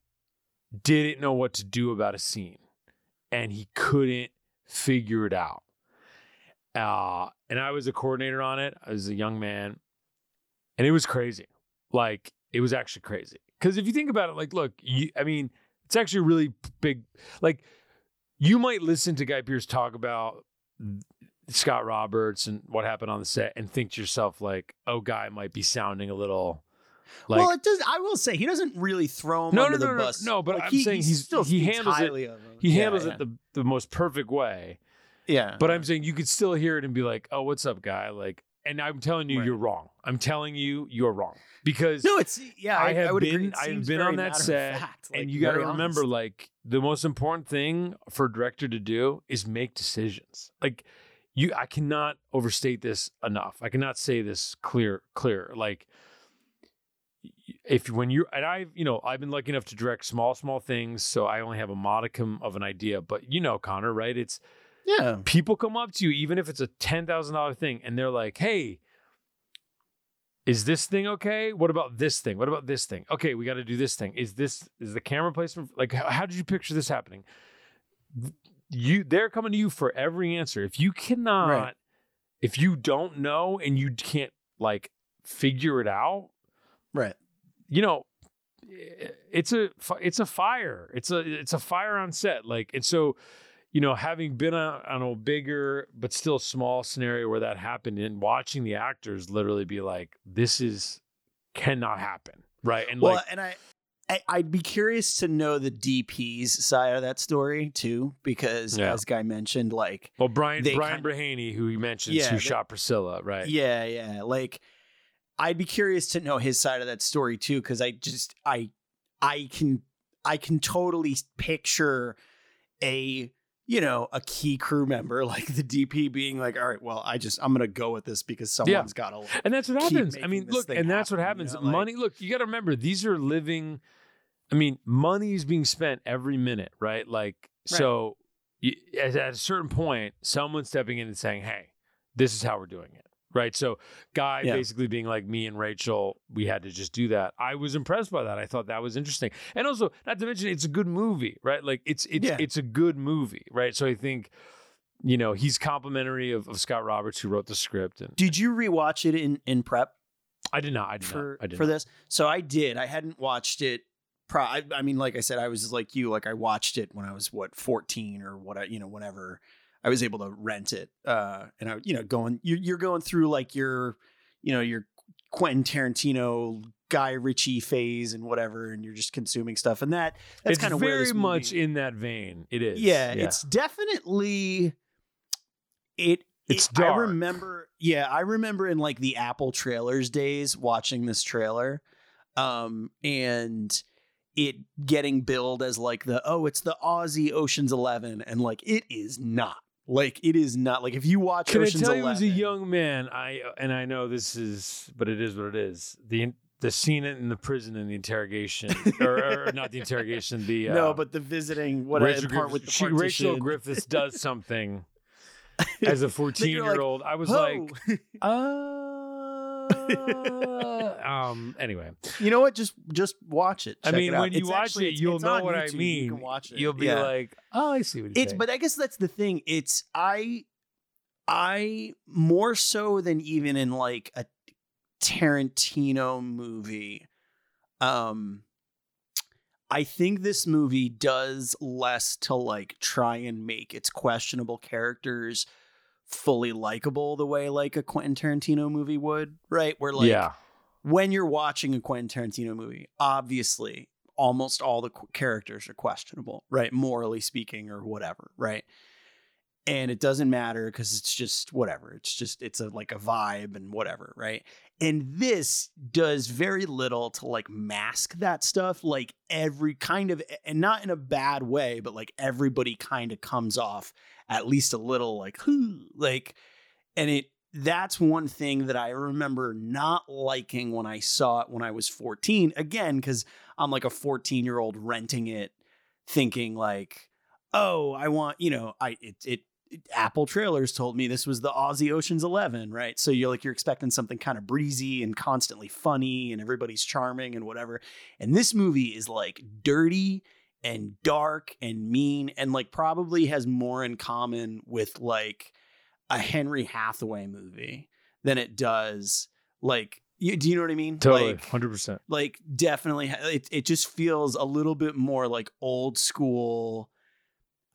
didn't 0.82 1.20
know 1.20 1.32
what 1.32 1.52
to 1.54 1.64
do 1.64 1.90
about 1.90 2.14
a 2.14 2.18
scene 2.18 2.58
and 3.32 3.52
he 3.52 3.68
couldn't 3.74 4.30
figure 4.66 5.26
it 5.26 5.32
out. 5.32 5.62
Uh, 6.74 7.28
and 7.48 7.58
I 7.58 7.72
was 7.72 7.86
a 7.86 7.92
coordinator 7.92 8.40
on 8.42 8.58
it. 8.58 8.74
I 8.84 8.90
was 8.92 9.08
a 9.08 9.14
young 9.14 9.40
man, 9.40 9.78
and 10.78 10.86
it 10.86 10.92
was 10.92 11.06
crazy. 11.06 11.46
Like 11.92 12.32
it 12.52 12.60
was 12.60 12.72
actually 12.72 13.02
crazy. 13.02 13.38
Because 13.58 13.76
if 13.76 13.86
you 13.86 13.92
think 13.92 14.08
about 14.10 14.30
it, 14.30 14.36
like, 14.36 14.52
look, 14.52 14.72
you, 14.80 15.10
I 15.16 15.24
mean, 15.24 15.50
it's 15.84 15.96
actually 15.96 16.20
really 16.20 16.52
big. 16.80 17.02
Like, 17.42 17.62
you 18.38 18.58
might 18.58 18.80
listen 18.82 19.14
to 19.16 19.24
Guy 19.24 19.42
Pearce 19.42 19.66
talk 19.66 19.94
about 19.94 20.44
Scott 21.48 21.84
Roberts 21.84 22.46
and 22.46 22.62
what 22.66 22.84
happened 22.84 23.10
on 23.10 23.18
the 23.18 23.26
set, 23.26 23.52
and 23.56 23.70
think 23.70 23.92
to 23.92 24.00
yourself, 24.00 24.40
like, 24.40 24.74
oh, 24.86 25.00
Guy 25.00 25.28
might 25.28 25.52
be 25.52 25.62
sounding 25.62 26.08
a 26.10 26.14
little 26.14 26.62
like. 27.28 27.40
well, 27.40 27.50
it 27.50 27.62
does. 27.64 27.82
I 27.86 27.98
will 27.98 28.16
say 28.16 28.36
he 28.36 28.46
doesn't 28.46 28.76
really 28.76 29.08
throw 29.08 29.48
him 29.48 29.56
No, 29.56 29.64
under 29.66 29.78
no, 29.78 29.86
the 29.86 29.92
no, 29.92 29.98
no, 29.98 30.04
bus. 30.04 30.22
no, 30.24 30.42
but 30.42 30.54
Like, 30.54 30.64
I'm 30.64 30.70
he, 30.70 30.84
saying 30.84 31.02
he 31.02 31.08
he's- 31.08 31.20
still 31.24 31.42
he 31.44 31.64
handles 31.64 31.98
it- 31.98 32.04
highly 32.06 32.24
of 32.26 32.40
him. 32.40 32.52
he 32.60 32.70
handles 32.76 33.04
yeah. 33.04 33.14
it 33.14 33.18
the, 33.18 33.30
the 33.54 33.64
most 33.64 33.90
perfect 33.90 34.30
way. 34.30 34.78
Yeah, 35.30 35.56
But 35.58 35.70
I'm 35.70 35.84
saying 35.84 36.02
you 36.02 36.12
could 36.12 36.28
still 36.28 36.54
hear 36.54 36.78
it 36.78 36.84
and 36.84 36.92
be 36.94 37.02
like, 37.02 37.28
"Oh, 37.30 37.42
what's 37.42 37.64
up, 37.66 37.80
guy?" 37.82 38.10
Like, 38.10 38.42
and 38.66 38.80
I'm 38.80 39.00
telling 39.00 39.28
you, 39.30 39.38
Right. 39.38 39.46
you're 39.46 39.56
wrong. 39.56 39.88
I'm 40.04 40.18
telling 40.18 40.54
you, 40.54 40.86
you're 40.90 41.12
wrong 41.12 41.36
because 41.64 42.04
no, 42.04 42.18
it's 42.18 42.40
yeah. 42.58 42.76
I, 42.78 42.88
I 42.88 42.92
have 42.94 43.08
I 43.08 43.12
would 43.12 43.20
been. 43.22 43.54
I 43.60 43.68
have 43.70 43.86
been 43.86 44.00
on 44.00 44.16
that 44.16 44.36
set, 44.36 44.78
fact, 44.78 45.10
like, 45.10 45.20
and 45.22 45.30
you 45.30 45.40
got 45.40 45.52
to 45.52 45.60
remember, 45.60 46.00
honest. 46.00 46.04
like, 46.04 46.50
the 46.64 46.80
most 46.80 47.04
important 47.04 47.46
thing 47.48 47.94
for 48.10 48.26
a 48.26 48.32
director 48.32 48.68
to 48.68 48.78
do 48.78 49.22
is 49.28 49.46
make 49.46 49.74
decisions. 49.74 50.52
Like, 50.60 50.84
you, 51.34 51.52
I 51.56 51.66
cannot 51.66 52.16
overstate 52.32 52.82
this 52.82 53.10
enough. 53.24 53.56
I 53.62 53.68
cannot 53.68 53.96
say 53.96 54.20
this 54.22 54.54
clear, 54.62 55.02
clear. 55.14 55.52
Like, 55.56 55.86
if 57.64 57.90
when 57.90 58.10
you 58.10 58.26
and 58.32 58.44
I've 58.44 58.70
you 58.74 58.84
know, 58.84 59.00
I've 59.04 59.20
been 59.20 59.30
lucky 59.30 59.50
enough 59.50 59.64
to 59.66 59.76
direct 59.76 60.04
small, 60.04 60.34
small 60.34 60.60
things, 60.60 61.02
so 61.02 61.26
I 61.26 61.40
only 61.40 61.58
have 61.58 61.70
a 61.70 61.76
modicum 61.76 62.38
of 62.42 62.56
an 62.56 62.62
idea. 62.62 63.00
But 63.00 63.30
you 63.30 63.40
know, 63.40 63.58
Conor, 63.58 63.92
right? 63.92 64.16
It's 64.16 64.40
yeah, 64.98 65.16
people 65.24 65.56
come 65.56 65.76
up 65.76 65.92
to 65.92 66.04
you, 66.04 66.10
even 66.10 66.38
if 66.38 66.48
it's 66.48 66.60
a 66.60 66.66
ten 66.66 67.06
thousand 67.06 67.34
dollar 67.34 67.54
thing, 67.54 67.80
and 67.84 67.98
they're 67.98 68.10
like, 68.10 68.38
"Hey, 68.38 68.78
is 70.46 70.64
this 70.64 70.86
thing 70.86 71.06
okay? 71.06 71.52
What 71.52 71.70
about 71.70 71.98
this 71.98 72.20
thing? 72.20 72.38
What 72.38 72.48
about 72.48 72.66
this 72.66 72.86
thing? 72.86 73.04
Okay, 73.10 73.34
we 73.34 73.44
got 73.44 73.54
to 73.54 73.64
do 73.64 73.76
this 73.76 73.94
thing. 73.94 74.14
Is 74.16 74.34
this 74.34 74.68
is 74.80 74.94
the 74.94 75.00
camera 75.00 75.32
placement 75.32 75.70
like? 75.76 75.92
How, 75.92 76.08
how 76.08 76.26
did 76.26 76.36
you 76.36 76.44
picture 76.44 76.74
this 76.74 76.88
happening? 76.88 77.24
You, 78.70 79.04
they're 79.04 79.28
coming 79.30 79.52
to 79.52 79.58
you 79.58 79.68
for 79.70 79.92
every 79.96 80.36
answer. 80.36 80.62
If 80.64 80.78
you 80.78 80.92
cannot, 80.92 81.48
Right. 81.48 81.74
if 82.40 82.56
you 82.58 82.76
don't 82.76 83.18
know 83.18 83.58
and 83.58 83.78
you 83.78 83.90
can't 83.92 84.32
like 84.58 84.90
figure 85.24 85.80
it 85.80 85.88
out, 85.88 86.30
right. 86.94 87.14
you 87.68 87.82
know 87.82 88.04
it's 89.32 89.52
a 89.52 89.70
it's 90.00 90.20
a 90.20 90.26
fire 90.26 90.90
it's 90.94 91.10
a 91.10 91.18
it's 91.18 91.52
a 91.52 91.58
fire 91.58 91.96
on 91.96 92.12
set 92.12 92.44
like 92.44 92.70
and 92.74 92.84
so 92.84 93.16
you 93.72 93.80
know 93.80 93.94
having 93.94 94.36
been 94.36 94.54
on, 94.54 94.82
on 94.86 95.02
a 95.02 95.14
bigger 95.14 95.88
but 95.94 96.12
still 96.12 96.38
small 96.38 96.82
scenario 96.82 97.28
where 97.28 97.40
that 97.40 97.56
happened 97.56 97.98
and 97.98 98.20
watching 98.20 98.64
the 98.64 98.74
actors 98.74 99.30
literally 99.30 99.64
be 99.64 99.80
like 99.80 100.16
this 100.26 100.60
is 100.60 101.00
cannot 101.54 101.98
happen 101.98 102.42
right 102.64 102.86
and 102.90 103.00
Well, 103.00 103.14
like 103.14 103.24
and 103.30 103.40
I, 103.40 103.54
I, 104.08 104.20
I'd 104.28 104.50
be 104.50 104.58
curious 104.58 105.16
to 105.18 105.28
know 105.28 105.58
the 105.58 105.70
DP's 105.70 106.64
side 106.64 106.94
of 106.96 107.02
that 107.02 107.18
story 107.20 107.70
too, 107.70 108.14
because 108.24 108.76
Yeah. 108.76 108.92
as 108.92 109.04
Guy 109.04 109.22
mentioned, 109.22 109.72
like, 109.72 110.10
well 110.18 110.28
brian 110.28 110.62
brian 110.64 111.00
kind 111.00 111.04
Breheny, 111.04 111.54
who 111.54 111.68
he 111.68 111.76
mentions 111.76 112.16
Yeah, 112.16 112.30
who 112.30 112.36
they- 112.36 112.40
shot 112.40 112.68
priscilla 112.68 113.22
right 113.22 113.46
yeah, 113.46 113.84
yeah, 113.84 114.22
like, 114.22 114.60
I'd 115.38 115.56
be 115.58 115.64
curious 115.64 116.08
to 116.10 116.20
know 116.20 116.38
his 116.38 116.58
side 116.60 116.80
of 116.80 116.86
that 116.88 117.02
story 117.02 117.38
too, 117.38 117.62
because 117.62 117.80
I 117.80 117.92
just, 117.92 118.34
I, 118.44 118.70
I 119.22 119.48
can, 119.50 119.82
I 120.24 120.36
can 120.36 120.58
totally 120.60 121.16
picture 121.38 122.14
a, 122.82 123.30
you 123.70 123.80
know, 123.80 124.08
a 124.12 124.20
key 124.20 124.56
crew 124.58 124.84
member 124.84 125.24
like 125.34 125.46
the 125.46 125.62
DP 125.62 126.10
being 126.10 126.38
like, 126.40 126.56
all 126.58 126.66
right, 126.66 126.82
well, 126.82 127.02
I 127.06 127.18
just, 127.18 127.38
I'm 127.40 127.52
gonna 127.52 127.68
go 127.68 127.92
with 127.92 128.04
this 128.04 128.24
because 128.24 128.50
someone's 128.50 128.92
got 128.92 129.10
to. 129.10 129.24
And 129.44 129.54
that's 129.54 129.68
what 129.68 129.80
happens. 129.80 130.16
I 130.20 130.26
mean, 130.26 130.46
look, 130.50 130.68
and 130.70 130.90
that's 130.90 131.08
what 131.08 131.20
happen, 131.20 131.46
you 131.46 131.52
happens. 131.52 131.54
know, 131.54 131.60
like- 131.60 131.72
money, 131.72 131.94
look, 131.94 132.20
you 132.20 132.28
got 132.30 132.38
to 132.38 132.46
remember, 132.46 132.74
these 132.74 133.06
are 133.06 133.16
living. 133.16 133.80
I 134.50 134.56
mean, 134.56 134.80
money 134.84 135.34
is 135.34 135.44
being 135.44 135.64
spent 135.64 136.00
every 136.04 136.36
minute, 136.36 136.72
right? 136.80 137.06
Like, 137.06 137.36
Right. 137.70 137.78
so 137.78 138.16
you, 138.58 138.72
at, 139.00 139.14
at 139.14 139.34
a 139.34 139.36
certain 139.36 139.68
point, 139.68 140.14
someone 140.22 140.64
stepping 140.64 140.98
in 140.98 141.06
and 141.06 141.16
saying, 141.16 141.42
"Hey, 141.42 141.66
this 142.16 142.34
is 142.34 142.42
how 142.42 142.58
we're 142.58 142.66
doing 142.66 142.88
it." 142.96 143.06
Right. 143.32 143.54
So, 143.54 143.78
guy 144.14 144.42
Yeah. 144.44 144.54
basically 144.56 144.88
being 144.88 145.06
like 145.06 145.24
me 145.24 145.46
and 145.46 145.56
Rachel, 145.58 146.20
we 146.32 146.46
had 146.46 146.64
to 146.64 146.70
just 146.70 146.92
do 146.92 147.08
that. 147.08 147.32
I 147.38 147.54
was 147.54 147.74
impressed 147.76 148.10
by 148.10 148.24
that. 148.24 148.38
I 148.38 148.46
thought 148.46 148.66
that 148.66 148.82
was 148.82 148.96
interesting, 148.96 149.30
and 149.54 149.66
also, 149.66 149.92
not 150.06 150.18
to 150.18 150.26
mention, 150.26 150.48
it's 150.48 150.64
a 150.64 150.68
good 150.68 150.88
movie, 150.88 151.36
right? 151.44 151.62
Like, 151.62 151.80
it's 151.84 152.06
it's 152.06 152.26
Yeah. 152.26 152.36
it's 152.40 152.56
a 152.56 152.62
good 152.62 152.96
movie, 152.96 153.46
right? 153.50 153.74
So, 153.74 153.86
I 153.86 153.94
think. 153.94 154.30
You 155.02 155.16
know, 155.16 155.32
he's 155.32 155.56
complimentary 155.56 156.30
of, 156.30 156.46
of 156.46 156.60
Scott 156.60 156.84
Roberts, 156.84 157.20
who 157.20 157.28
wrote 157.30 157.46
the 157.46 157.54
script, 157.54 158.02
and 158.02 158.14
Did 158.16 158.36
you 158.36 158.50
rewatch 158.54 159.08
it 159.08 159.14
in 159.14 159.40
in 159.46 159.62
prep? 159.62 159.94
I 160.52 160.60
did 160.60 160.74
not. 160.74 160.90
I 160.90 160.98
did 160.98 161.06
for 161.06 161.38
not. 161.40 161.44
I 161.44 161.46
did 161.46 161.56
for 161.56 161.62
not. 161.62 161.72
this. 161.72 161.86
So 162.08 162.28
I 162.28 162.42
did. 162.42 162.76
I 162.76 162.84
hadn't 162.84 163.18
watched 163.18 163.62
it. 163.62 163.80
Pro- 164.28 164.42
I, 164.42 164.62
I 164.74 164.82
mean, 164.82 164.98
like 164.98 165.16
I 165.16 165.20
said, 165.20 165.38
I 165.38 165.48
was 165.48 165.72
like 165.72 165.94
you. 165.94 166.10
Like 166.10 166.26
I 166.26 166.34
watched 166.34 166.76
it 166.76 166.90
when 166.92 167.06
I 167.06 167.14
was 167.14 167.32
what 167.32 167.54
fourteen 167.56 168.20
or 168.20 168.36
what 168.36 168.58
I 168.58 168.64
you 168.64 168.78
know 168.78 168.88
whenever 168.88 169.40
I 169.82 169.88
was 169.88 170.02
able 170.02 170.18
to 170.20 170.30
rent 170.30 170.72
it. 170.72 170.90
Uh, 171.04 171.46
and 171.60 171.70
I 171.70 171.76
you 171.84 171.94
know 171.94 172.02
going 172.02 172.40
you're 172.42 172.58
you're 172.58 172.76
going 172.78 173.00
through 173.00 173.28
like 173.28 173.54
your 173.54 173.96
you 174.42 174.52
know 174.52 174.60
your 174.60 174.86
Quentin 175.30 175.64
Tarantino. 175.64 176.62
Guy 176.88 177.12
Ritchie 177.12 177.60
phase 177.60 178.14
and 178.14 178.24
whatever, 178.24 178.72
and 178.72 178.84
you're 178.84 178.94
just 178.94 179.12
consuming 179.12 179.54
stuff, 179.54 179.80
and 179.80 179.92
that 179.92 180.16
that's 180.42 180.58
kind 180.58 180.74
of 180.74 180.80
very 180.80 181.12
much 181.12 181.52
in 181.52 181.74
that 181.74 181.94
vein. 181.94 182.48
It 182.50 182.62
is. 182.62 182.80
yeah, 182.80 183.12
it's 183.12 183.42
definitely 183.42 184.72
it. 185.96 186.24
It's 186.48 186.68
it- 186.68 186.80
I 186.80 186.96
remember. 186.96 187.68
Yeah, 187.78 188.08
I 188.10 188.22
remember 188.22 188.66
in 188.66 188.78
like 188.78 188.98
the 188.98 189.14
Apple 189.18 189.52
trailers 189.52 190.10
days 190.10 190.56
watching 190.56 191.06
this 191.06 191.22
trailer, 191.22 191.80
um, 192.36 192.90
and 193.04 193.72
it 194.34 194.56
getting 194.84 195.20
billed 195.20 195.62
as 195.62 195.78
like 195.78 196.04
the 196.04 196.20
oh, 196.24 196.46
it's 196.46 196.60
the 196.60 196.76
Aussie 196.82 197.30
Ocean's 197.30 197.70
Eleven, 197.70 198.20
and 198.22 198.40
like 198.40 198.64
it 198.64 198.82
is 198.90 199.16
not. 199.16 199.58
Like 199.90 200.20
it 200.22 200.36
is 200.36 200.56
not. 200.56 200.84
Like 200.84 200.94
if 200.94 201.04
you 201.04 201.18
watch 201.18 201.48
Can 201.48 201.62
Ocean's 201.62 201.82
I 201.82 201.86
tell 201.86 201.96
you, 201.96 202.02
11, 202.02 202.16
as 202.16 202.22
a 202.22 202.32
young 202.32 202.70
man, 202.70 203.08
I 203.08 203.40
and 203.58 203.72
I 203.72 203.86
know 203.86 204.06
this 204.06 204.36
is, 204.36 204.88
but 204.96 205.08
it 205.08 205.20
is 205.20 205.36
what 205.36 205.46
it 205.46 205.56
is. 205.56 205.96
The 206.08 206.32
the 206.60 206.70
scene 206.70 207.04
in 207.04 207.28
the 207.28 207.36
prison 207.36 207.74
and 207.74 207.90
the 207.90 207.96
interrogation, 207.96 208.72
or, 209.00 209.48
or 209.48 209.52
not 209.52 209.72
the 209.72 209.80
interrogation. 209.80 210.46
The 210.46 210.68
uh, 210.68 210.74
no, 210.74 210.94
but 210.94 211.10
the 211.10 211.18
visiting 211.18 211.88
what 211.88 212.02
Rachel, 212.02 212.30
part 212.30 212.52
with 212.52 212.66
the 212.66 212.70
she, 212.70 212.86
Rachel. 212.86 213.36
Griffiths 213.38 213.84
does 213.84 214.20
something 214.20 214.84
as 215.82 216.02
a 216.02 216.08
fourteen 216.08 216.50
you're 216.50 216.66
like, 216.66 216.74
year 216.74 216.82
old. 216.82 217.02
I 217.02 217.16
was 217.16 217.28
like, 217.28 217.72
uh, 219.96 220.96
um. 221.04 221.54
Anyway, 221.58 221.90
you 222.18 222.30
know 222.30 222.40
what? 222.40 222.54
Just 222.54 222.74
just 222.92 223.16
watch 223.28 223.66
it. 223.66 223.78
I 223.84 223.90
Check 223.90 223.98
mean, 223.98 224.12
it 224.12 224.16
out. 224.16 224.20
when 224.22 224.32
you 224.32 224.38
It's 224.40 224.48
watch 224.48 224.60
actually- 224.70 224.88
it, 224.88 225.00
you'll 225.00 225.18
know 225.18 225.34
on 225.34 225.44
what 225.44 225.54
I 225.54 225.68
mean. 225.68 226.04
You 226.04 226.10
can 226.12 226.20
watch 226.20 226.52
it. 226.52 226.58
You'll 226.58 226.72
be 226.72 226.86
Yeah. 226.86 227.02
like, 227.02 227.36
oh, 227.52 227.72
I 227.72 227.82
see 227.82 228.02
what 228.02 228.12
it's 228.14 228.30
saying. 228.30 228.38
but 228.38 228.48
i 228.50 228.56
guess 228.56 228.74
that's 228.74 228.96
the 228.96 229.08
thing 229.08 229.42
it's 229.46 229.84
i 229.94 230.44
i 231.28 231.94
more 232.06 232.54
so 232.54 233.00
than 233.00 233.20
even 233.20 233.56
in 233.56 233.70
like 233.72 234.10
a 234.16 234.24
tarantino 235.02 236.22
movie 236.22 237.06
um 237.80 238.42
i 239.70 239.82
think 239.84 240.20
this 240.22 240.46
movie 240.46 240.88
does 240.88 241.56
less 241.60 242.16
to 242.16 242.34
like 242.34 242.76
try 242.80 243.16
and 243.16 243.46
make 243.46 243.74
its 243.74 243.90
questionable 243.90 244.58
characters 244.58 245.46
fully 246.10 246.52
likable 246.52 247.16
the 247.16 247.26
way 247.26 247.48
like 247.48 247.76
a 247.76 247.82
quentin 247.82 248.14
tarantino 248.14 248.70
movie 248.70 248.98
would 248.98 249.36
right 249.48 249.76
where 249.78 249.92
like 249.92 250.08
yeah, 250.08 250.32
when 250.82 251.12
you're 251.12 251.26
watching 251.26 251.74
a 251.74 251.80
Quentin 251.80 252.08
Tarantino 252.08 252.54
movie, 252.54 252.88
obviously 252.98 253.88
almost 254.16 254.62
all 254.62 254.80
the 254.80 254.90
qu- 254.90 255.08
characters 255.12 255.68
are 255.68 255.74
questionable, 255.74 256.44
right? 256.50 256.72
Morally 256.72 257.20
speaking, 257.20 257.70
or 257.70 257.84
whatever, 257.84 258.30
right? 258.36 258.64
And 259.66 259.90
it 259.90 260.00
doesn't 260.00 260.30
matter 260.30 260.66
because 260.66 260.98
it's 260.98 261.14
just 261.14 261.52
whatever. 261.52 261.92
It's 261.92 262.14
just 262.14 262.42
it's 262.42 262.60
a 262.60 262.68
like 262.68 262.92
a 262.92 262.96
vibe 262.96 263.56
and 263.56 263.72
whatever, 263.72 264.12
right? 264.16 264.42
And 264.80 265.04
this 265.06 265.68
does 265.92 266.26
very 266.28 266.64
little 266.64 267.10
to 267.10 267.26
like 267.26 267.50
mask 267.50 268.18
that 268.18 268.42
stuff. 268.42 268.82
Like 268.82 269.14
every 269.28 269.74
kind 269.74 270.10
of, 270.10 270.22
and 270.44 270.60
not 270.60 270.82
in 270.82 270.90
a 270.90 270.96
bad 270.96 271.42
way, 271.42 271.80
but 271.80 271.94
like 271.94 272.12
everybody 272.18 272.74
kind 272.76 273.12
of 273.12 273.20
comes 273.20 273.58
off 273.58 273.92
at 274.28 274.46
least 274.46 274.72
a 274.72 274.78
little 274.78 275.18
like, 275.18 275.38
like, 275.94 276.34
and 276.96 277.10
it 277.10 277.26
that's 277.52 277.98
one 277.98 278.28
thing 278.28 278.66
that 278.66 278.76
I 278.76 278.90
remember 278.90 279.52
not 279.54 280.08
liking 280.08 280.72
when 280.72 280.86
I 280.86 281.00
saw 281.00 281.40
it 281.40 281.50
when 281.50 281.62
I 281.62 281.72
was 281.72 281.88
14. 281.88 282.52
Again, 282.56 282.96
because 282.96 283.24
I'm 283.58 283.70
like 283.70 283.84
a 283.84 283.90
14 283.90 284.44
year 284.44 284.58
old 284.58 284.76
renting 284.76 285.26
it, 285.26 285.52
thinking 286.06 286.54
like, 286.54 287.08
oh, 287.52 287.92
I 287.92 288.08
want, 288.08 288.40
you 288.40 288.50
know, 288.50 288.74
I 288.80 288.96
it 289.00 289.16
it 289.24 289.40
Apple 289.94 290.26
trailers 290.26 290.72
told 290.72 290.96
me 290.96 291.06
this 291.06 291.26
was 291.26 291.40
the 291.40 291.50
Aussie 291.50 291.92
Ocean's 291.92 292.24
11, 292.24 292.72
right? 292.72 292.98
So 292.98 293.10
you're 293.10 293.28
like 293.28 293.44
you're 293.44 293.52
expecting 293.52 293.90
something 293.90 294.18
kind 294.18 294.36
of 294.36 294.46
breezy 294.46 295.02
and 295.02 295.14
constantly 295.14 295.68
funny 295.68 296.32
and 296.32 296.40
everybody's 296.40 296.84
charming 296.84 297.36
and 297.36 297.44
whatever. 297.46 297.80
And 298.18 298.34
this 298.36 298.54
movie 298.54 298.88
is 298.96 299.08
like 299.08 299.42
dirty 299.62 300.22
and 300.62 301.00
dark 301.02 301.56
and 301.62 301.90
mean 301.90 302.30
and 302.36 302.52
like 302.52 302.72
probably 302.72 303.26
has 303.26 303.46
more 303.46 303.84
in 303.84 303.96
common 303.96 304.60
with 304.66 305.00
like 305.00 305.52
a 306.10 306.18
Henry 306.18 306.64
Hathaway 306.64 307.26
movie 307.26 307.88
than 308.24 308.36
it 308.38 308.56
does 308.56 309.28
like 309.62 310.02
you, 310.18 310.36
do 310.36 310.50
you 310.50 310.56
know 310.56 310.60
what 310.60 310.70
I 310.70 310.74
mean? 310.74 310.98
Totally, 310.98 311.32
Like, 311.32 311.44
hundred 311.46 311.70
percent. 311.70 312.02
like 312.08 312.38
definitely 312.54 313.08
it, 313.08 313.48
it 313.50 313.64
just 313.64 313.88
feels 313.88 314.34
a 314.34 314.44
little 314.44 314.74
bit 314.74 314.94
more 314.94 315.26
like 315.28 315.50
old 315.62 315.96
school 315.96 316.89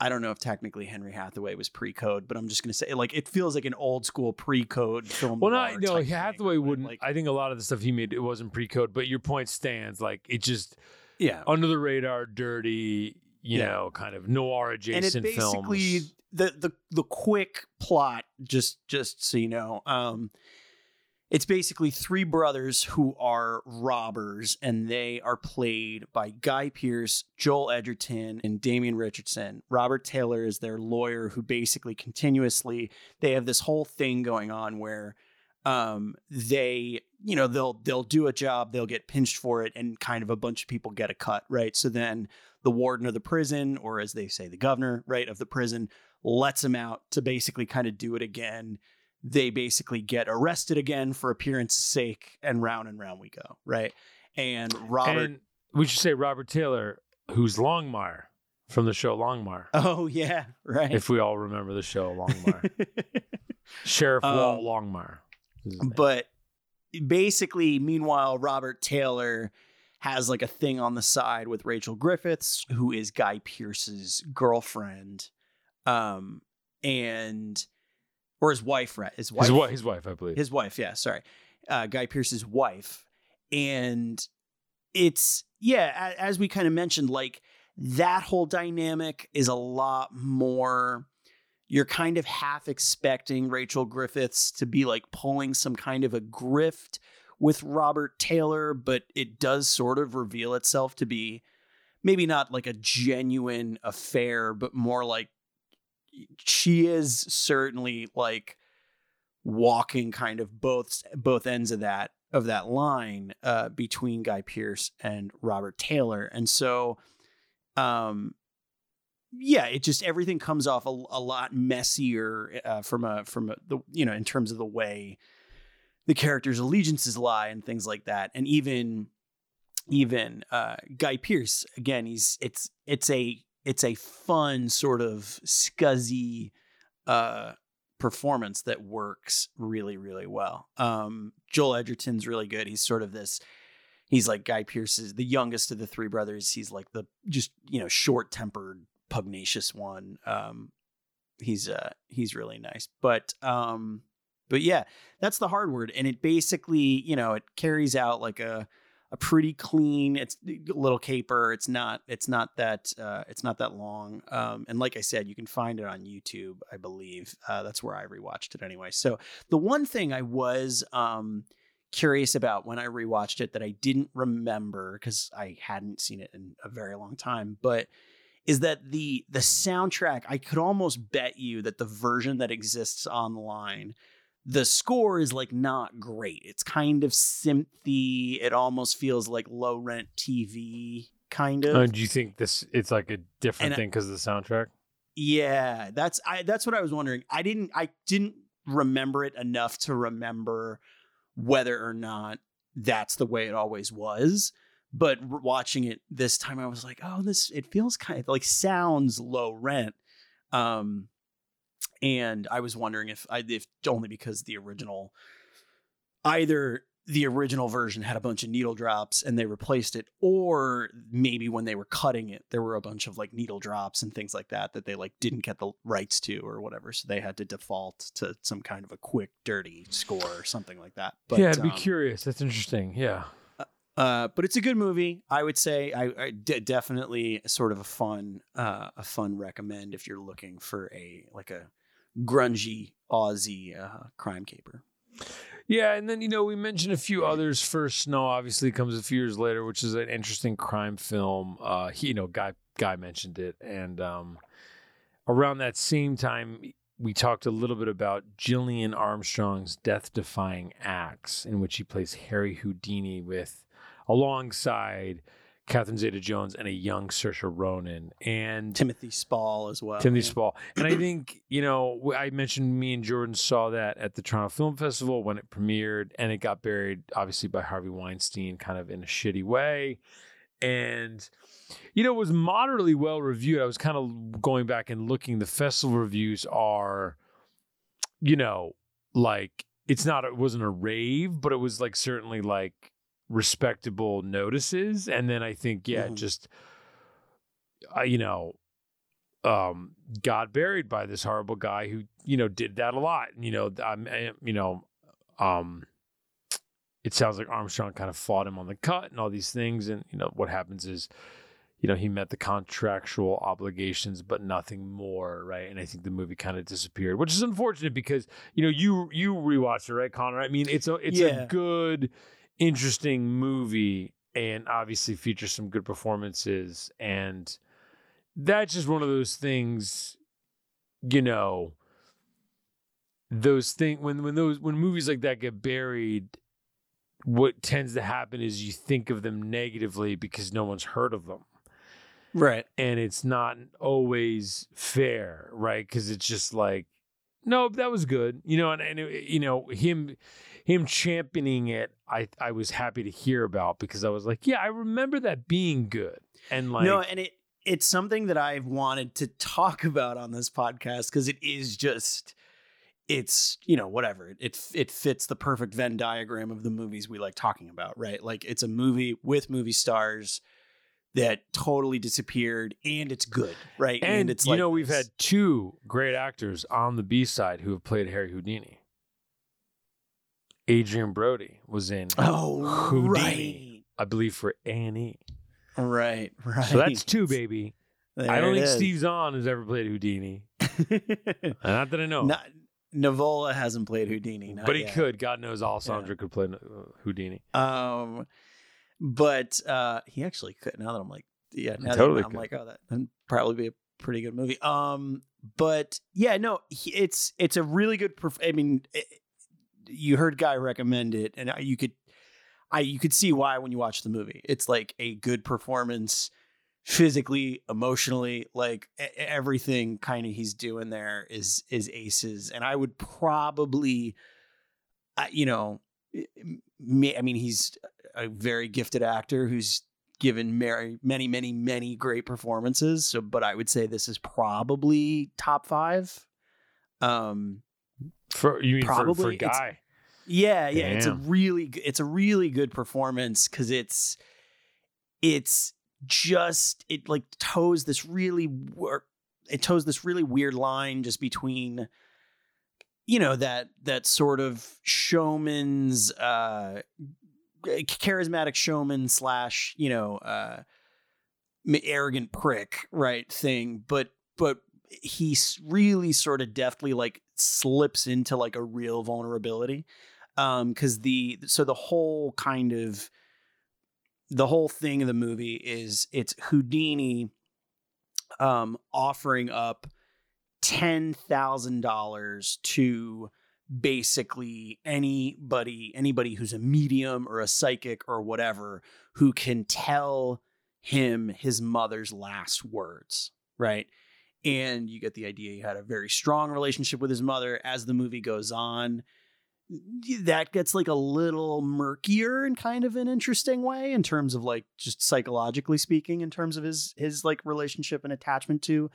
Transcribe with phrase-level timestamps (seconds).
[0.06, 2.93] i don't know if technically henry hathaway was pre-code but i'm just going to say
[2.93, 5.95] like it feels like an old school pre-code film Well, not no.
[5.95, 6.88] type thing, Hathaway wouldn't.
[6.88, 9.20] like I think a lot of the stuff he made it wasn't pre-code, but your
[9.20, 9.99] point stands.
[10.01, 10.76] Like it just
[11.20, 13.18] yeah under the radar, dirty.
[13.41, 13.66] You Yeah.
[13.68, 16.14] know, kind of noir and adjacent it basically films.
[16.34, 20.32] the the the quick plot just just so you know um
[21.32, 27.72] it's basically three brothers who are robbers and they are played by Guy Pearce, Joel
[27.72, 29.64] Edgerton, and Damian Richardson.
[29.70, 34.78] Robert Taylor is their lawyer who basically continuously they have this whole thing going on
[34.78, 35.16] where
[35.66, 40.00] um they you know they'll they'll do a job they'll get pinched for it and
[40.00, 42.28] kind of a bunch of people get a cut right so then
[42.64, 45.90] the warden of the prison or as they say the governor right of the prison
[46.24, 48.78] lets them out to basically kind of do it again
[49.28, 53.92] they basically get arrested again for appearance's sake and round and round we go right
[54.38, 55.40] and robert And
[55.74, 57.00] we should say Robert Taylor,
[57.32, 58.24] who's Longmire
[58.70, 59.66] from the show Longmire.
[59.74, 62.70] oh yeah right If we all remember the show Longmire,
[63.84, 65.18] Sheriff Walt Um, Longmire.
[65.64, 65.92] his name.
[65.96, 66.26] but
[67.08, 69.52] basically meanwhile robert taylor
[70.00, 75.30] has like a thing on the side with rachel griffiths who is guy pearce's girlfriend
[75.86, 76.42] um
[76.84, 77.66] and
[78.42, 79.14] or his wife right?
[79.16, 80.38] His wife his wife, his wife, I believe.
[80.38, 81.22] his wife yeah sorry.
[81.70, 83.06] Uh, guy pearce's wife.
[83.52, 84.26] And
[84.94, 87.42] it's yeah as we kind of mentioned like
[87.78, 91.06] that whole dynamic is a lot more
[91.68, 96.22] you're kind of half expecting Rachel Griffiths to be like pulling some kind of a
[96.22, 97.00] grift
[97.40, 101.44] with Robert Taylor, but it does sort of reveal itself to be
[102.04, 105.30] maybe not like a genuine affair, but more like
[106.39, 108.57] she is certainly like
[109.43, 114.91] walking kind of both both ends of that of that line uh, between Guy Pearce
[114.99, 116.97] and Robert Taylor, and so
[117.78, 118.34] um
[119.38, 123.55] yeah, it just everything comes off a, a lot messier uh, from a from a,
[123.68, 125.18] the you know in terms of the way
[126.07, 129.07] the characters' allegiances lie and things like that, and even
[129.88, 136.51] even uh, Guy Pearce again, he's it's it's a it's a fun sort of scuzzy
[137.07, 137.53] uh,
[137.99, 140.70] performance that works really really well.
[140.78, 142.68] Um, Joel Edgerton's really good.
[142.68, 143.39] He's sort of this
[144.09, 146.51] he's like Guy Pearce is the youngest of the three brothers.
[146.51, 150.18] He's like the just you know short tempered, pugnacious one.
[150.26, 150.72] Um,
[151.39, 154.01] he's uh he's really nice, but um,
[154.49, 154.84] but yeah,
[155.20, 158.68] that's the hard word, and it basically you know it carries out like a
[159.16, 160.18] a pretty clean.
[160.18, 161.53] It's a little caper.
[161.53, 164.22] It's not it's not that uh, it's not that long.
[164.30, 167.34] Um, and like I said, you can find it on YouTube, I believe.
[167.47, 168.89] Uh, that's where I rewatched it anyway.
[168.91, 169.18] So
[169.49, 171.45] the one thing I was um
[171.93, 176.30] curious about when I rewatched it that I didn't remember because I hadn't seen it
[176.34, 177.88] in a very long time, but
[178.45, 183.07] is that the the soundtrack I could almost bet you that the version that exists
[183.07, 183.95] online
[184.46, 186.41] the score is like not great.
[186.46, 188.41] It's kind of synthy.
[188.41, 191.76] It almost feels like low rent TV kind of.
[191.76, 194.68] Uh, do you think this it's like a different And thing because of the soundtrack?
[195.16, 197.24] Yeah, that's I that's what I was wondering.
[197.30, 198.36] I didn't I didn't
[198.68, 200.80] remember it enough to remember
[201.36, 202.39] whether or not
[202.76, 204.52] that's the way it always was.
[204.93, 208.43] But watching it this time, I was like, oh, this it feels kind of like
[208.43, 209.96] sounds low rent.
[210.52, 211.10] Um,
[212.06, 215.12] and I was wondering if I if only because the original
[216.24, 220.89] either the original version had a bunch of needle drops and they replaced it or
[221.12, 224.14] maybe when they were cutting it there were a bunch of like needle drops and
[224.14, 227.20] things like that that they like didn't get the rights to or whatever so they
[227.20, 231.14] had to default to some kind of a quick dirty score or something like that
[231.28, 232.24] but yeah, I'd be um, curious.
[232.24, 232.93] That's interesting.
[232.95, 233.24] Yeah.
[233.97, 235.24] uh, but it's a good movie.
[235.30, 240.08] I would say I, I definitely sort of a fun, uh, a fun recommend if
[240.08, 241.68] you're looking for a like a
[242.24, 244.84] grungy Aussie uh, crime caper.
[245.68, 247.61] Yeah, and then you know we mentioned a few others.
[247.61, 251.57] First Snow obviously comes a few years later, which is an interesting crime film.
[251.61, 254.38] Uh, he, you know, guy guy mentioned it, and um,
[255.28, 256.59] around that same time,
[256.99, 262.55] we talked a little bit about Gillian Armstrong's death-defying acts, in which he plays Harry
[262.55, 263.66] Houdini with
[264.07, 265.22] alongside
[265.68, 269.99] Catherine Zeta-Jones and a young Saoirse Ronan, and Timothy Spall as well.
[269.99, 270.32] Timothy yeah.
[270.32, 270.55] Spall.
[270.78, 274.49] And I think, you know, I mentioned me and Jordan saw that at the Toronto
[274.49, 278.91] Film Festival when it premiered, and it got buried, obviously, by Harvey Weinstein kind of
[278.91, 279.97] in a shitty way.
[280.61, 281.28] And,
[281.93, 283.61] you know, it was moderately well reviewed.
[283.61, 285.39] I was kind of going back and looking.
[285.39, 287.18] The festival reviews are,
[288.22, 288.76] you know,
[289.13, 292.91] like, it's not, it wasn't a rave, but it was like certainly like
[293.30, 295.08] respectable notices.
[295.08, 296.16] And then I think, yeah, Mhm.
[296.16, 296.48] just,
[297.96, 298.56] uh, you know,
[299.44, 299.92] um,
[300.24, 303.30] got buried by this horrible guy who, you know, did that a lot.
[303.40, 304.86] You know, I'm, I- you know,
[305.40, 305.86] um,
[307.04, 309.88] it sounds like Armstrong kind of fought him on the cut and all these things.
[309.90, 311.08] And, you know, what happens is,
[311.80, 315.70] you know, he met the contractual obligations, but nothing more, right?
[315.70, 319.10] And I think the movie kind of disappeared, which is unfortunate because, you know, you
[319.12, 320.42] you rewatched it, right, Conor?
[320.42, 321.44] I mean, it's a it's Yeah.
[321.44, 322.10] a good,
[322.60, 327.58] interesting movie, and obviously features some good performances, and
[328.36, 330.18] that's just one of those things,
[331.10, 331.74] you know.
[333.32, 336.30] Those things when when those when movies like that get buried,
[337.26, 341.26] what tends to happen is you think of them negatively because no one's heard of
[341.26, 341.45] them
[342.34, 342.66] Right.
[342.78, 345.86] and it's not always fair, right?
[345.88, 346.86] Because it's just like,
[347.45, 350.16] no, that was good, you know, and, and it- you know him
[350.66, 351.91] him championing it.
[352.09, 355.47] I I was happy to hear about because I was like, yeah, I remember that
[355.47, 356.20] being good,
[356.51, 357.32] and like, no, and it
[357.66, 362.36] it's something that I've wanted to talk about on this podcast because it is just
[363.07, 367.07] it's you know whatever it, it it fits the perfect Venn diagram of the movies
[367.07, 368.22] we like talking about, right?
[368.24, 370.41] Like it's a movie with movie stars
[371.13, 374.03] that totally disappeared and it's good, right?
[374.03, 377.72] and, it's you like know we've had two great actors on the B side who
[377.72, 378.80] have played Harry Houdini.
[380.70, 383.86] Adrien Brody was in, oh Houdini.
[383.97, 385.20] I believe, for A and E.
[385.78, 386.66] right, right, right.
[386.66, 387.76] So that's two, baby.
[388.18, 388.74] There I don't think is.
[388.74, 390.43] Steve Zahn has ever played Houdini.
[391.63, 392.24] Not that I know.
[392.24, 392.45] Not,
[392.95, 394.93] Nivola hasn't played Houdini, not but he yet.
[394.93, 395.20] could.
[395.20, 396.57] God knows Alessandro could play uh,
[397.03, 397.41] Houdini.
[397.53, 398.26] Um,
[399.01, 400.80] but uh, he actually could.
[400.80, 402.38] Now that I'm like, yeah, now that Totally I'm could.
[402.38, 404.59] like, oh, that would probably be a pretty good movie.
[404.61, 405.24] Um,
[405.57, 408.16] but yeah, no, he, it's it's a really good.
[408.16, 409.05] Perf- I mean, it,
[409.88, 411.92] you heard Guy recommend it, and you could,
[412.72, 414.42] I you could see why when you watch the movie.
[414.44, 416.32] It's like a good performance,
[416.84, 422.98] physically, emotionally, like everything kind of he's doing there is is aces, and I would
[422.98, 424.16] probably,
[425.32, 425.82] you know,
[426.16, 427.78] I mean, he's
[428.16, 429.82] a very gifted actor who's
[430.20, 433.06] given many, many, many, many great performances.
[433.06, 436.26] So, but I would say this is probably top five.
[437.02, 437.62] Um,
[438.30, 439.80] For you mean for, for Probably it's- Guy?
[440.28, 444.18] yeah, yeah, it's a really, it's a really good performance because it's,
[445.22, 445.74] it's
[446.06, 448.48] just it like toes this really
[449.50, 451.88] it toes this really weird line just between
[453.08, 456.82] you know that that sort of showman's uh
[457.66, 460.62] charismatic showman slash you know uh
[461.68, 464.58] m- arrogant prick right thing but but
[464.90, 469.86] he really sort of deftly like slips into like a real vulnerability
[470.38, 473.10] um because the so the whole kind of
[474.30, 477.30] the whole thing of the movie is it's houdini
[478.40, 479.88] um offering up
[480.66, 483.30] $10,000 to
[483.82, 488.82] basically anybody anybody who's a medium or a psychic or whatever
[489.16, 490.42] who can tell
[490.82, 493.88] him his mother's last words right
[494.46, 497.86] and you get the idea he had a very strong relationship with his mother as
[497.86, 499.04] the movie goes on.
[500.22, 504.43] That gets like a little murkier in kind of an interesting way in terms of
[504.43, 508.91] like just psychologically speaking in terms of his his like relationship and attachment to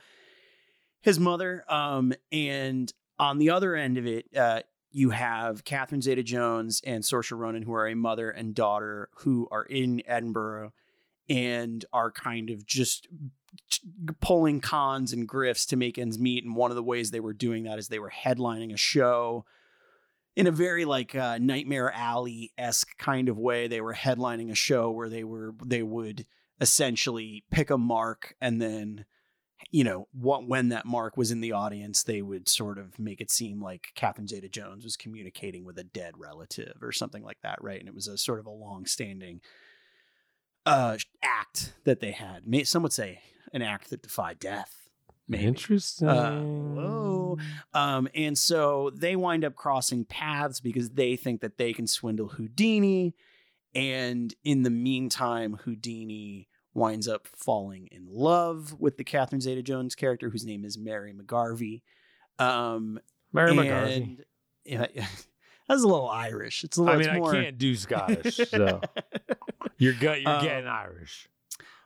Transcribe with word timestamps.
his 1.01 1.19
mother. 1.19 1.65
Um 1.67 2.13
and 2.31 2.91
on 3.19 3.37
the 3.37 3.49
other 3.49 3.75
end 3.75 3.97
of 3.97 4.07
it 4.07 4.25
uh 4.35 4.61
you 4.93 5.09
have 5.09 5.65
Catherine 5.65 6.01
Zeta 6.01 6.23
Jones 6.23 6.81
and 6.85 7.03
Saoirse 7.03 7.37
Ronan, 7.37 7.63
who 7.63 7.73
are 7.73 7.87
a 7.87 7.95
mother 7.95 8.29
and 8.29 8.55
daughter 8.55 9.09
who 9.19 9.47
are 9.51 9.63
in 9.63 10.01
Edinburgh 10.05 10.73
and 11.29 11.85
are 11.93 12.11
kind 12.11 12.49
of 12.49 12.65
just 12.65 13.07
pulling 14.21 14.61
cons 14.61 15.13
and 15.13 15.27
grifts 15.27 15.67
to 15.69 15.75
make 15.75 15.97
ends 15.97 16.19
meet. 16.19 16.43
And 16.43 16.55
one 16.55 16.71
of 16.71 16.75
the 16.75 16.83
ways 16.83 17.11
they 17.11 17.19
were 17.19 17.33
doing 17.33 17.63
that 17.63 17.79
is 17.79 17.87
they 17.87 17.99
were 17.99 18.11
headlining 18.11 18.73
a 18.73 18.77
show 18.77 19.45
in 20.35 20.47
a 20.47 20.51
very 20.51 20.85
like 20.85 21.15
uh, 21.15 21.37
Nightmare 21.39 21.91
Alley 21.91 22.51
esque 22.57 22.97
kind 22.97 23.29
of 23.29 23.37
way. 23.37 23.67
They 23.67 23.81
were 23.81 23.93
headlining 23.93 24.51
a 24.51 24.55
show 24.55 24.91
where 24.91 25.09
they 25.09 25.23
were 25.23 25.53
they 25.63 25.83
would 25.83 26.25
essentially 26.59 27.43
pick 27.49 27.69
a 27.69 27.77
mark 27.77 28.35
and 28.39 28.61
then 28.61 29.05
you 29.71 29.83
know 29.83 30.07
what 30.11 30.47
when 30.47 30.69
that 30.69 30.85
mark 30.85 31.17
was 31.17 31.31
in 31.31 31.41
the 31.41 31.51
audience 31.51 32.03
they 32.03 32.21
would 32.21 32.47
sort 32.47 32.77
of 32.77 32.97
make 32.99 33.19
it 33.19 33.31
seem 33.31 33.61
like 33.61 33.89
Catherine 33.95 34.27
Zeta 34.27 34.47
Jones 34.47 34.83
was 34.83 34.95
communicating 34.95 35.65
with 35.65 35.77
a 35.79 35.83
dead 35.83 36.13
relative 36.17 36.77
or 36.81 36.91
something 36.91 37.23
like 37.23 37.39
that 37.41 37.57
right 37.61 37.79
and 37.79 37.89
it 37.89 37.95
was 37.95 38.07
a 38.07 38.17
sort 38.17 38.39
of 38.39 38.45
a 38.45 38.51
long 38.51 38.85
standing 38.85 39.41
uh 40.67 40.97
act 41.23 41.73
that 41.83 41.99
they 41.99 42.11
had 42.11 42.43
some 42.67 42.83
would 42.83 42.93
say 42.93 43.21
an 43.53 43.61
act 43.61 43.89
that 43.89 44.01
defied 44.01 44.39
death 44.39 44.89
maybe. 45.27 45.45
interesting 45.45 46.07
uh, 46.07 46.41
whoa 46.41 47.37
um 47.73 48.07
and 48.15 48.37
so 48.37 48.91
they 48.95 49.15
wind 49.15 49.45
up 49.45 49.55
crossing 49.55 50.05
paths 50.05 50.59
because 50.59 50.91
they 50.91 51.15
think 51.15 51.41
that 51.41 51.57
they 51.57 51.73
can 51.73 51.87
swindle 51.87 52.27
houdini 52.27 53.13
and 53.73 54.33
in 54.43 54.63
the 54.63 54.69
meantime 54.69 55.59
houdini 55.63 56.47
winds 56.73 57.07
up 57.07 57.27
falling 57.27 57.87
in 57.91 58.07
love 58.09 58.79
with 58.79 58.97
the 58.97 59.03
Catherine 59.03 59.41
Zeta 59.41 59.61
Jones 59.61 59.95
character, 59.95 60.29
whose 60.29 60.45
name 60.45 60.65
is 60.65 60.77
Mary 60.77 61.13
McGarvey. 61.13 61.81
Um, 62.39 62.99
Mary 63.33 63.51
McGarvey. 63.51 64.19
Yeah, 64.65 64.87
that's 65.67 65.83
a 65.83 65.87
little 65.87 66.09
Irish. 66.09 66.63
It's 66.63 66.77
a 66.77 66.83
little. 66.83 67.01
I 67.01 67.03
mean, 67.03 67.19
more... 67.19 67.35
I 67.35 67.43
can't 67.43 67.57
do 67.57 67.75
Scottish, 67.75 68.35
so 68.49 68.81
you're. 69.77 69.93
You're 69.93 70.29
um, 70.29 70.43
getting 70.43 70.67
Irish. 70.67 71.27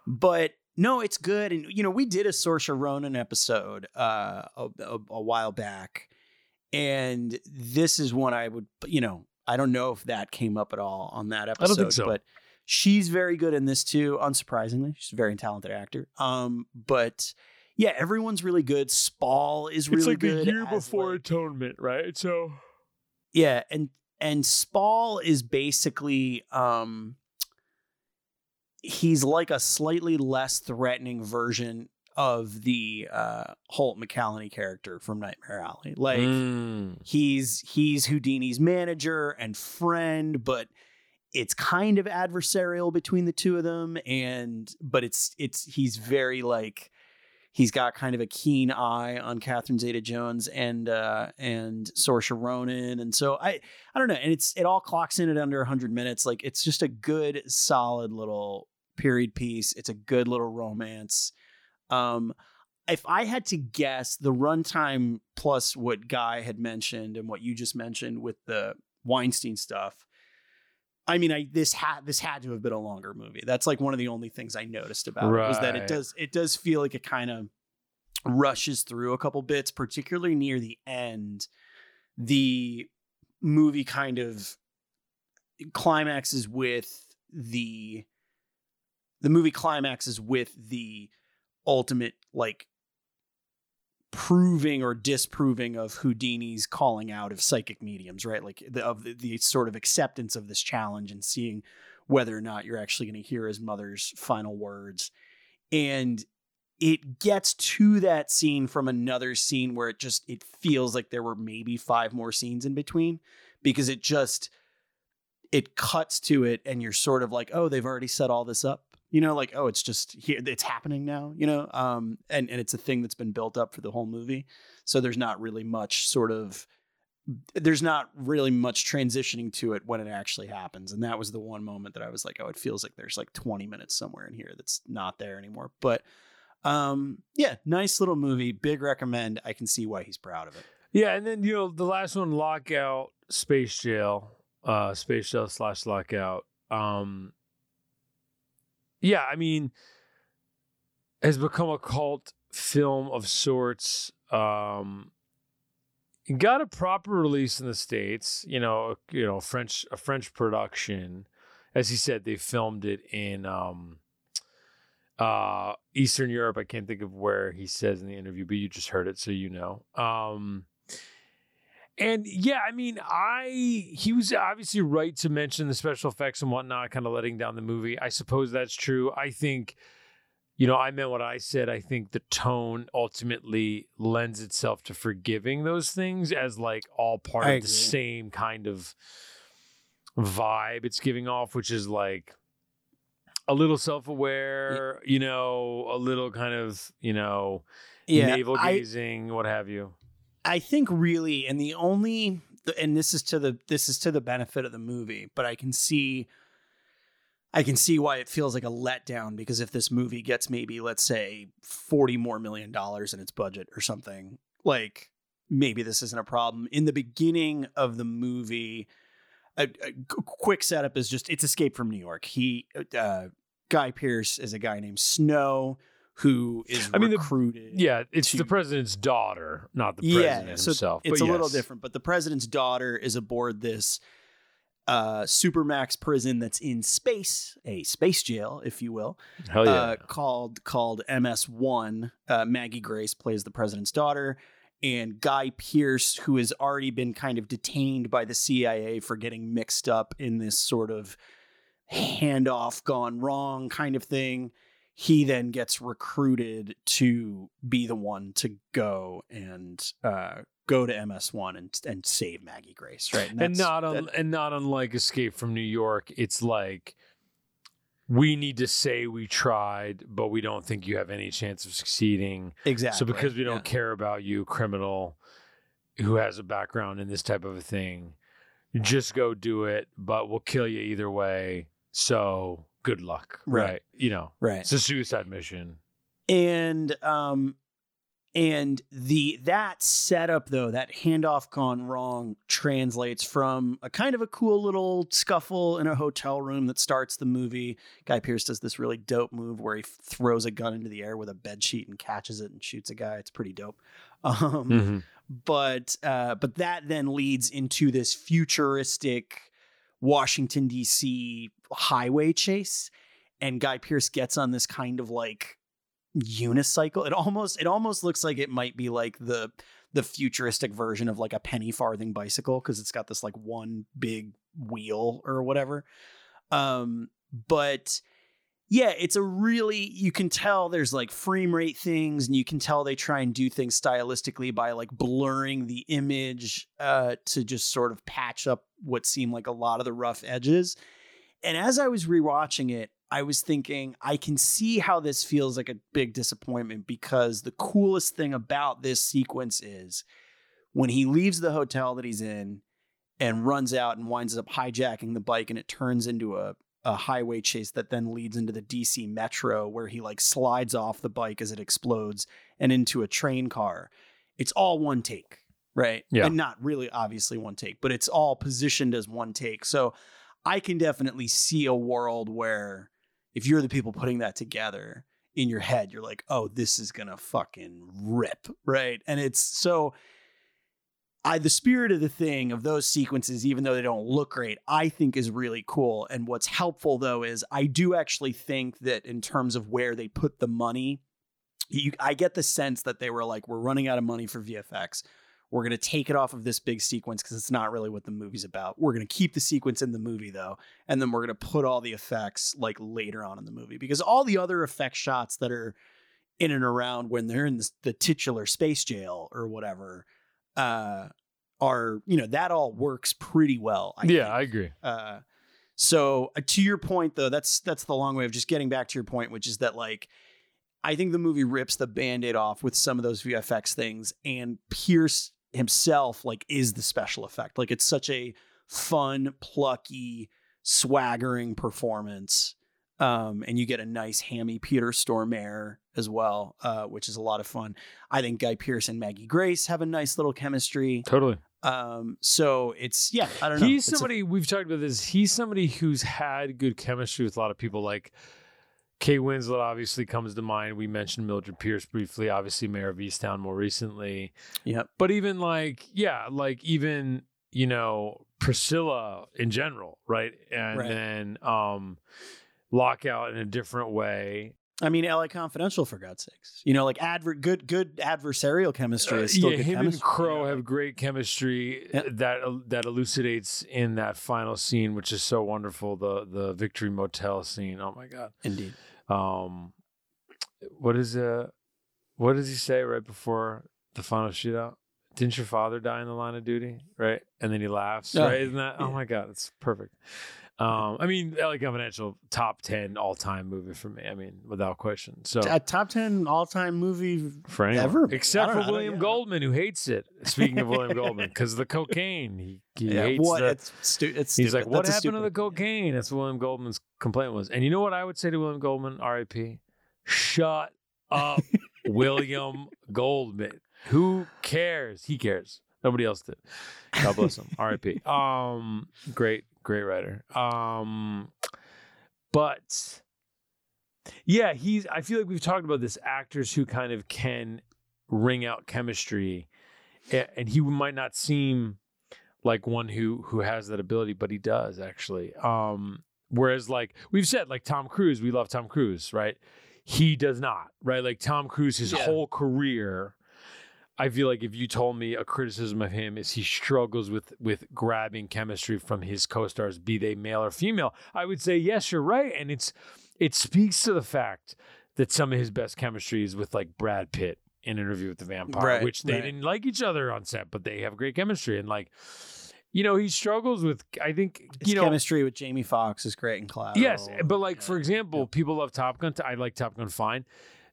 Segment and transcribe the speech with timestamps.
[0.07, 1.51] But no, it's good.
[1.51, 6.09] And you know, we did a Saoirse Ronan episode uh, a, a, a while back,
[6.73, 10.73] and this is one I would, you know, I don't know if that came up
[10.73, 11.63] at all on that episode.
[11.63, 12.05] I don't think so.
[12.05, 12.21] But
[12.65, 14.95] She's very good in this too, unsurprisingly.
[14.97, 16.07] She's a very talented actor.
[16.17, 17.34] Um, but
[17.78, 18.89] yeah, everyone's really good.
[18.89, 20.47] Spall is really it's like good.
[20.47, 22.17] a year before like, Atonement, right?
[22.17, 22.53] So
[23.34, 27.17] yeah, and and Spall is basically um
[28.86, 35.59] he's like a slightly less threatening version of the uh, Holt McCallany character from Nightmare
[35.59, 35.93] Alley.
[35.95, 36.97] Like mm.
[37.03, 40.67] he's he's Houdini's manager and friend, but
[41.33, 46.41] it's kind of adversarial between the two of them and but it's it's he's very
[46.41, 46.89] like
[47.51, 52.31] he's got kind of a keen eye on Catherine Zeta Jones and uh and Saoirse
[52.33, 53.59] Ronan and so I
[53.93, 56.63] I don't know and it's it all clocks in at under 100 minutes like it's
[56.63, 61.32] just a good solid little period piece it's a good little romance
[61.89, 62.34] um
[62.88, 67.56] if I had to guess the runtime plus what Guy had mentioned and what you
[67.56, 70.06] just mentioned with the Weinstein stuff
[71.08, 73.43] I mean, I this had this had to have been a longer movie.
[73.46, 75.46] That's like one of the only things I noticed about right.
[75.46, 77.48] it was that it does it does feel like it kind of
[78.26, 81.48] rushes through a couple bits, particularly near the end.
[82.18, 82.88] The
[83.41, 84.58] movie kind of
[85.74, 88.04] climaxes with the
[89.26, 91.09] the movie climaxes with the
[91.65, 92.67] ultimate like
[94.11, 98.43] proving or disproving of Houdini's calling out of psychic mediums, right?
[98.43, 101.63] Like the, of the, the sort of acceptance of this challenge and seeing
[102.05, 105.09] whether or not you're actually going to hear his mother's final words.
[105.71, 106.23] And
[106.80, 111.23] it gets to that scene from another scene where it just it feels like there
[111.23, 113.19] were maybe five more scenes in between
[113.63, 114.51] because it just
[115.51, 118.63] it cuts to it and you're sort of like, "Oh, they've already set all this
[118.63, 122.49] up." You know like oh it's just here it's happening now you know um and
[122.49, 124.45] and it's a thing that's been built up for the whole movie.
[124.84, 126.68] So there's not really much sort of
[127.53, 130.91] there's not really much transitioning to it when it actually happens.
[130.91, 133.18] And that was the one moment that i was like oh it feels like there's
[133.18, 135.72] like 20 minutes somewhere in here that's not there anymore.
[135.80, 136.01] But
[136.66, 139.39] um yeah nice little movie big recommend.
[139.45, 140.66] I can see why he's proud of it.
[140.91, 144.32] Yeah and then you know the last one lockout space jail
[144.66, 147.32] uh space jail slash lockout um
[149.06, 149.72] yeah, I mean,
[151.22, 154.12] has become a cult film of sorts.
[154.32, 155.12] Um,
[156.38, 158.43] got a proper release in the states.
[158.47, 161.28] You know, you know, French a French production.
[161.76, 163.99] As he said, they filmed it in um,
[165.20, 166.58] uh, Eastern Europe.
[166.58, 169.20] I can't think of where he says in the interview, but you just heard it,
[169.20, 169.84] so you know.
[169.95, 170.66] Um,
[171.98, 173.48] and yeah, I mean, I
[173.93, 177.56] he was obviously right to mention the special effects and whatnot, kind of letting down
[177.56, 177.98] the movie.
[178.00, 179.12] I suppose that's true.
[179.16, 179.76] I think,
[180.58, 181.70] you know, I meant what I said.
[181.70, 187.46] I think the tone ultimately lends itself to forgiving those things as like all part
[187.46, 187.62] I of agree.
[187.62, 188.93] the same kind of
[190.18, 192.34] vibe it's giving off, which is like
[193.48, 195.14] a little self-aware, yeah.
[195.14, 197.64] you know, a little kind of, you know,
[198.08, 199.93] yeah, navel gazing, I, what have you.
[200.46, 202.42] I think really, and the only,
[202.80, 205.55] and this is to the this is to the benefit of the movie, but I
[205.55, 206.28] can see,
[207.54, 210.80] I can see why it feels like a letdown because if this movie gets maybe
[210.80, 215.09] let's say forty more million dollars in its budget or something, like
[215.50, 216.67] maybe this isn't a problem.
[216.72, 218.88] In the beginning of the movie,
[219.58, 222.26] a, a quick setup is just it's Escape from New York.
[222.26, 222.67] He,
[222.97, 223.28] uh,
[223.70, 225.78] Guy Pearce, is a guy named Snow
[226.20, 227.79] who is I mean, the- recruited.
[227.79, 231.01] Yeah, it's to- the president's daughter, not the Yeah, president so himself.
[231.04, 231.82] it's a little different.
[231.82, 234.00] But the president's daughter is aboard this
[234.87, 239.17] uh, supermax prison that's in space, a space jail, if you will,
[239.50, 239.71] Hell yeah.
[239.74, 242.12] uh, called called MS1.
[242.29, 244.37] Uh, Maggie Grace plays the president's daughter,
[244.83, 249.54] and Guy Pearce, who has already been kind of detained by the CIA for getting
[249.55, 251.17] mixed up in this sort of
[251.92, 254.51] handoff gone wrong kind of thing.
[254.97, 261.58] He then gets recruited to be the one to go and uh, go to MS1
[261.58, 263.30] and and save Maggie Grace, right?
[263.30, 266.96] and that's- not un- that- and not unlike Escape from New York, it's like
[268.08, 271.74] we need to say we tried, but we don't think you have any chance of
[271.74, 272.54] succeeding.
[272.63, 273.00] exactly.
[273.00, 273.72] So because we don't yeah.
[273.72, 275.17] care about you, criminal
[275.97, 278.13] who has a background in this type of a thing,
[278.82, 281.67] just go do it, but we'll kill you either way.
[281.92, 283.41] So good luck.
[283.45, 283.63] Right.
[283.71, 283.82] Right.
[283.93, 284.59] You know, right.
[284.62, 285.78] it's a suicide mission.
[286.29, 287.55] and um
[288.33, 294.28] and the that setup though that handoff gone wrong translates from a kind of a
[294.28, 298.78] cool little scuffle in a hotel room that starts the movie guy pearce does this
[298.78, 301.63] really dope move where he f- throws a gun into the air with a bed
[301.63, 303.79] sheet and catches it and shoots a guy it's pretty dope
[304.25, 304.33] um
[304.70, 305.03] Mhm.
[305.45, 309.41] but uh, but that then leads into this futuristic
[310.05, 311.51] Washington D.C.
[311.71, 312.91] highway chase,
[313.41, 315.57] and Guy Pearce gets on this kind of like
[316.17, 317.05] unicycle.
[317.05, 319.51] It almost it almost looks like it might be like the
[319.93, 323.86] the futuristic version of like a penny farthing bicycle because it's got this like one
[323.97, 325.86] big wheel or whatever.
[326.51, 327.09] Um,
[327.47, 328.01] but
[328.67, 332.58] yeah, it's a really you can tell there's like frame rate things, and you can
[332.58, 337.71] tell they try and do things stylistically by like blurring the image uh, to just
[337.71, 340.75] sort of patch up what seem like a lot of the rough edges.
[341.43, 345.58] And as I was rewatching it, I was thinking I can see how this feels
[345.58, 350.04] like a big disappointment because the coolest thing about this sequence is
[350.74, 352.62] when he leaves the hotel that he's in
[353.20, 356.55] and runs out and winds up hijacking the bike and it turns into a
[356.86, 361.01] a highway chase that then leads into the DC Metro where he like slides off
[361.01, 362.28] the bike as it explodes
[362.59, 363.89] and into a train car.
[364.37, 365.39] It's all one take,
[365.74, 366.05] right?
[366.12, 366.28] Yeah.
[366.28, 369.66] And not really obviously one take, but it's all positioned as one take.
[369.66, 369.95] So
[370.45, 372.91] I can definitely see a world where
[373.33, 375.05] if you're the people putting that together
[375.36, 379.01] in your head, you're like, oh, this is gonna fucking rip, right?
[379.07, 379.95] And it's so
[381.26, 384.60] I the spirit of the thing of those sequences, even though they don't look great,
[384.68, 386.08] I think is really cool.
[386.12, 390.08] And what's helpful though is I do actually think that in terms of where they
[390.08, 391.02] put the money,
[391.68, 394.39] you, I get the sense that they were like, we're running out of money for
[394.39, 395.02] VFX.
[395.50, 398.04] We're going to take it off of this big sequence because it's not really what
[398.04, 398.80] the movie's about.
[398.80, 401.47] We're going to keep the sequence in the movie though, and then we're going to
[401.47, 404.96] put all the effects like later on in the movie because all the other effect
[404.96, 405.74] shots that are
[406.38, 410.06] in and around when they're in the, the titular space jail or whatever
[410.57, 411.07] uh,
[411.61, 413.93] are you know that all works pretty well.
[413.97, 414.29] I yeah, think.
[414.29, 414.69] I agree.
[414.83, 415.19] Uh,
[415.75, 418.87] so uh, to your point though, that's that's the long way of just getting back
[418.89, 420.07] to your point, which is that like
[420.83, 424.57] I think the movie rips the band-aid off with some of those VFX things, and
[424.69, 427.57] Pearce himself like is the special effect.
[427.57, 428.33] Like it's such a
[428.67, 430.29] fun, plucky,
[430.63, 432.55] swaggering performance.
[433.00, 437.22] Um, and you get a nice hammy Peter Stormare as well, uh, which is a
[437.22, 437.76] lot of fun.
[438.09, 441.04] I think Guy Pearce and Maggie Grace have a nice little chemistry.
[441.05, 441.38] Totally.
[441.63, 443.67] Um, so it's yeah, I don't know.
[443.67, 445.04] He's It's a- somebody we've talked about this.
[445.04, 447.82] He's somebody who's had good chemistry with a lot of people.
[447.84, 448.12] Like
[449.00, 450.78] Kate Winslet obviously comes to mind.
[450.78, 452.30] We mentioned Mildred Pierce briefly.
[452.30, 454.32] Obviously, Mare of Easttown more recently.
[454.63, 454.84] Yeah.
[454.97, 460.32] But even like yeah, like even you know Priscilla in general, right?
[460.51, 460.88] And Right.
[460.89, 461.97] then um
[462.76, 464.54] Lockout in a different way.
[464.82, 466.62] I mean, LA Confidential for God's sakes.
[466.66, 469.96] You know, like adver- good good adversarial chemistry is still Uh, yeah, good him chemistry.
[469.96, 472.02] and Crowe know, have great chemistry Yeah.
[472.12, 475.96] that that elucidates in that final scene, which is so wonderful.
[475.96, 477.80] The the Victory Motel scene.
[477.80, 478.32] Oh my god.
[478.43, 478.74] indeed.
[479.08, 479.72] Um,
[480.78, 481.47] what is uh,
[482.18, 484.76] what does he say right before the final shootout?
[485.16, 486.80] Didn't your father die in the line of duty?
[486.97, 488.14] Right, and then he laughs.
[488.18, 488.76] Oh, right, isn't that?
[488.80, 489.93] Oh my god, it's perfect.
[490.57, 494.03] Um, I mean, LA Confidential, top ten all time movie for me.
[494.09, 495.25] I mean, without question.
[495.25, 497.29] So A top ten all time movie.
[497.47, 497.83] for anyone.
[497.86, 498.07] Ever.
[498.13, 498.99] except for know, William yeah.
[499.01, 500.07] Goldman, who hates it.
[500.23, 503.39] Speaking of William Goldman, because the cocaine, he, he Yeah, hates what?
[503.39, 503.47] the.
[503.49, 504.65] it's stu- it's He's stupid.
[504.67, 505.93] like, what That's happened to the cocaine?
[505.93, 507.49] That's what William Goldman's complaint was.
[507.49, 509.59] And you know what I would say to William Goldman, R.I.P.
[510.05, 510.71] Shut
[511.11, 511.41] up,
[511.86, 513.59] William Goldman.
[513.87, 515.03] Who cares?
[515.03, 515.59] He cares.
[515.83, 516.37] Nobody else did.
[517.03, 517.47] God bless him.
[517.59, 518.01] R.I.P.
[518.05, 520.24] Um, great, great writer.
[520.33, 521.33] Um,
[522.32, 523.01] but
[524.25, 524.87] yeah, he's.
[524.87, 527.62] I feel like we've talked about this actors who kind of can
[528.09, 529.50] ring out chemistry,
[530.12, 531.78] and he might not seem
[532.43, 535.36] like one who who has that ability, but he does actually.
[535.36, 539.37] Um, whereas, like we've said, like Tom Cruise, we love Tom Cruise, right?
[539.83, 541.04] He does not, right?
[541.04, 542.05] Like Tom Cruise, his Yeah.
[542.05, 543.14] whole career.
[543.97, 547.34] I feel like if you told me a criticism of him is he struggles with
[547.39, 551.92] with grabbing chemistry from his co-stars, be they male or female, I would say yes,
[551.92, 552.74] you're right, and it's
[553.20, 554.55] it speaks to the fact
[554.96, 558.26] that some of his best chemistry is with like Brad Pitt in Interview with the
[558.26, 559.24] Vampire, Right, which they right.
[559.24, 561.89] didn't like each other on set, but they have great chemistry, and like
[562.74, 566.16] you know he struggles with I think His you know chemistry with Jamie Foxx is
[566.16, 566.84] great in Collateral.
[566.84, 567.62] Yes, but like Yeah.
[567.63, 569.13] for example, people love Top Gun.
[569.24, 570.26] I like Top Gun fine.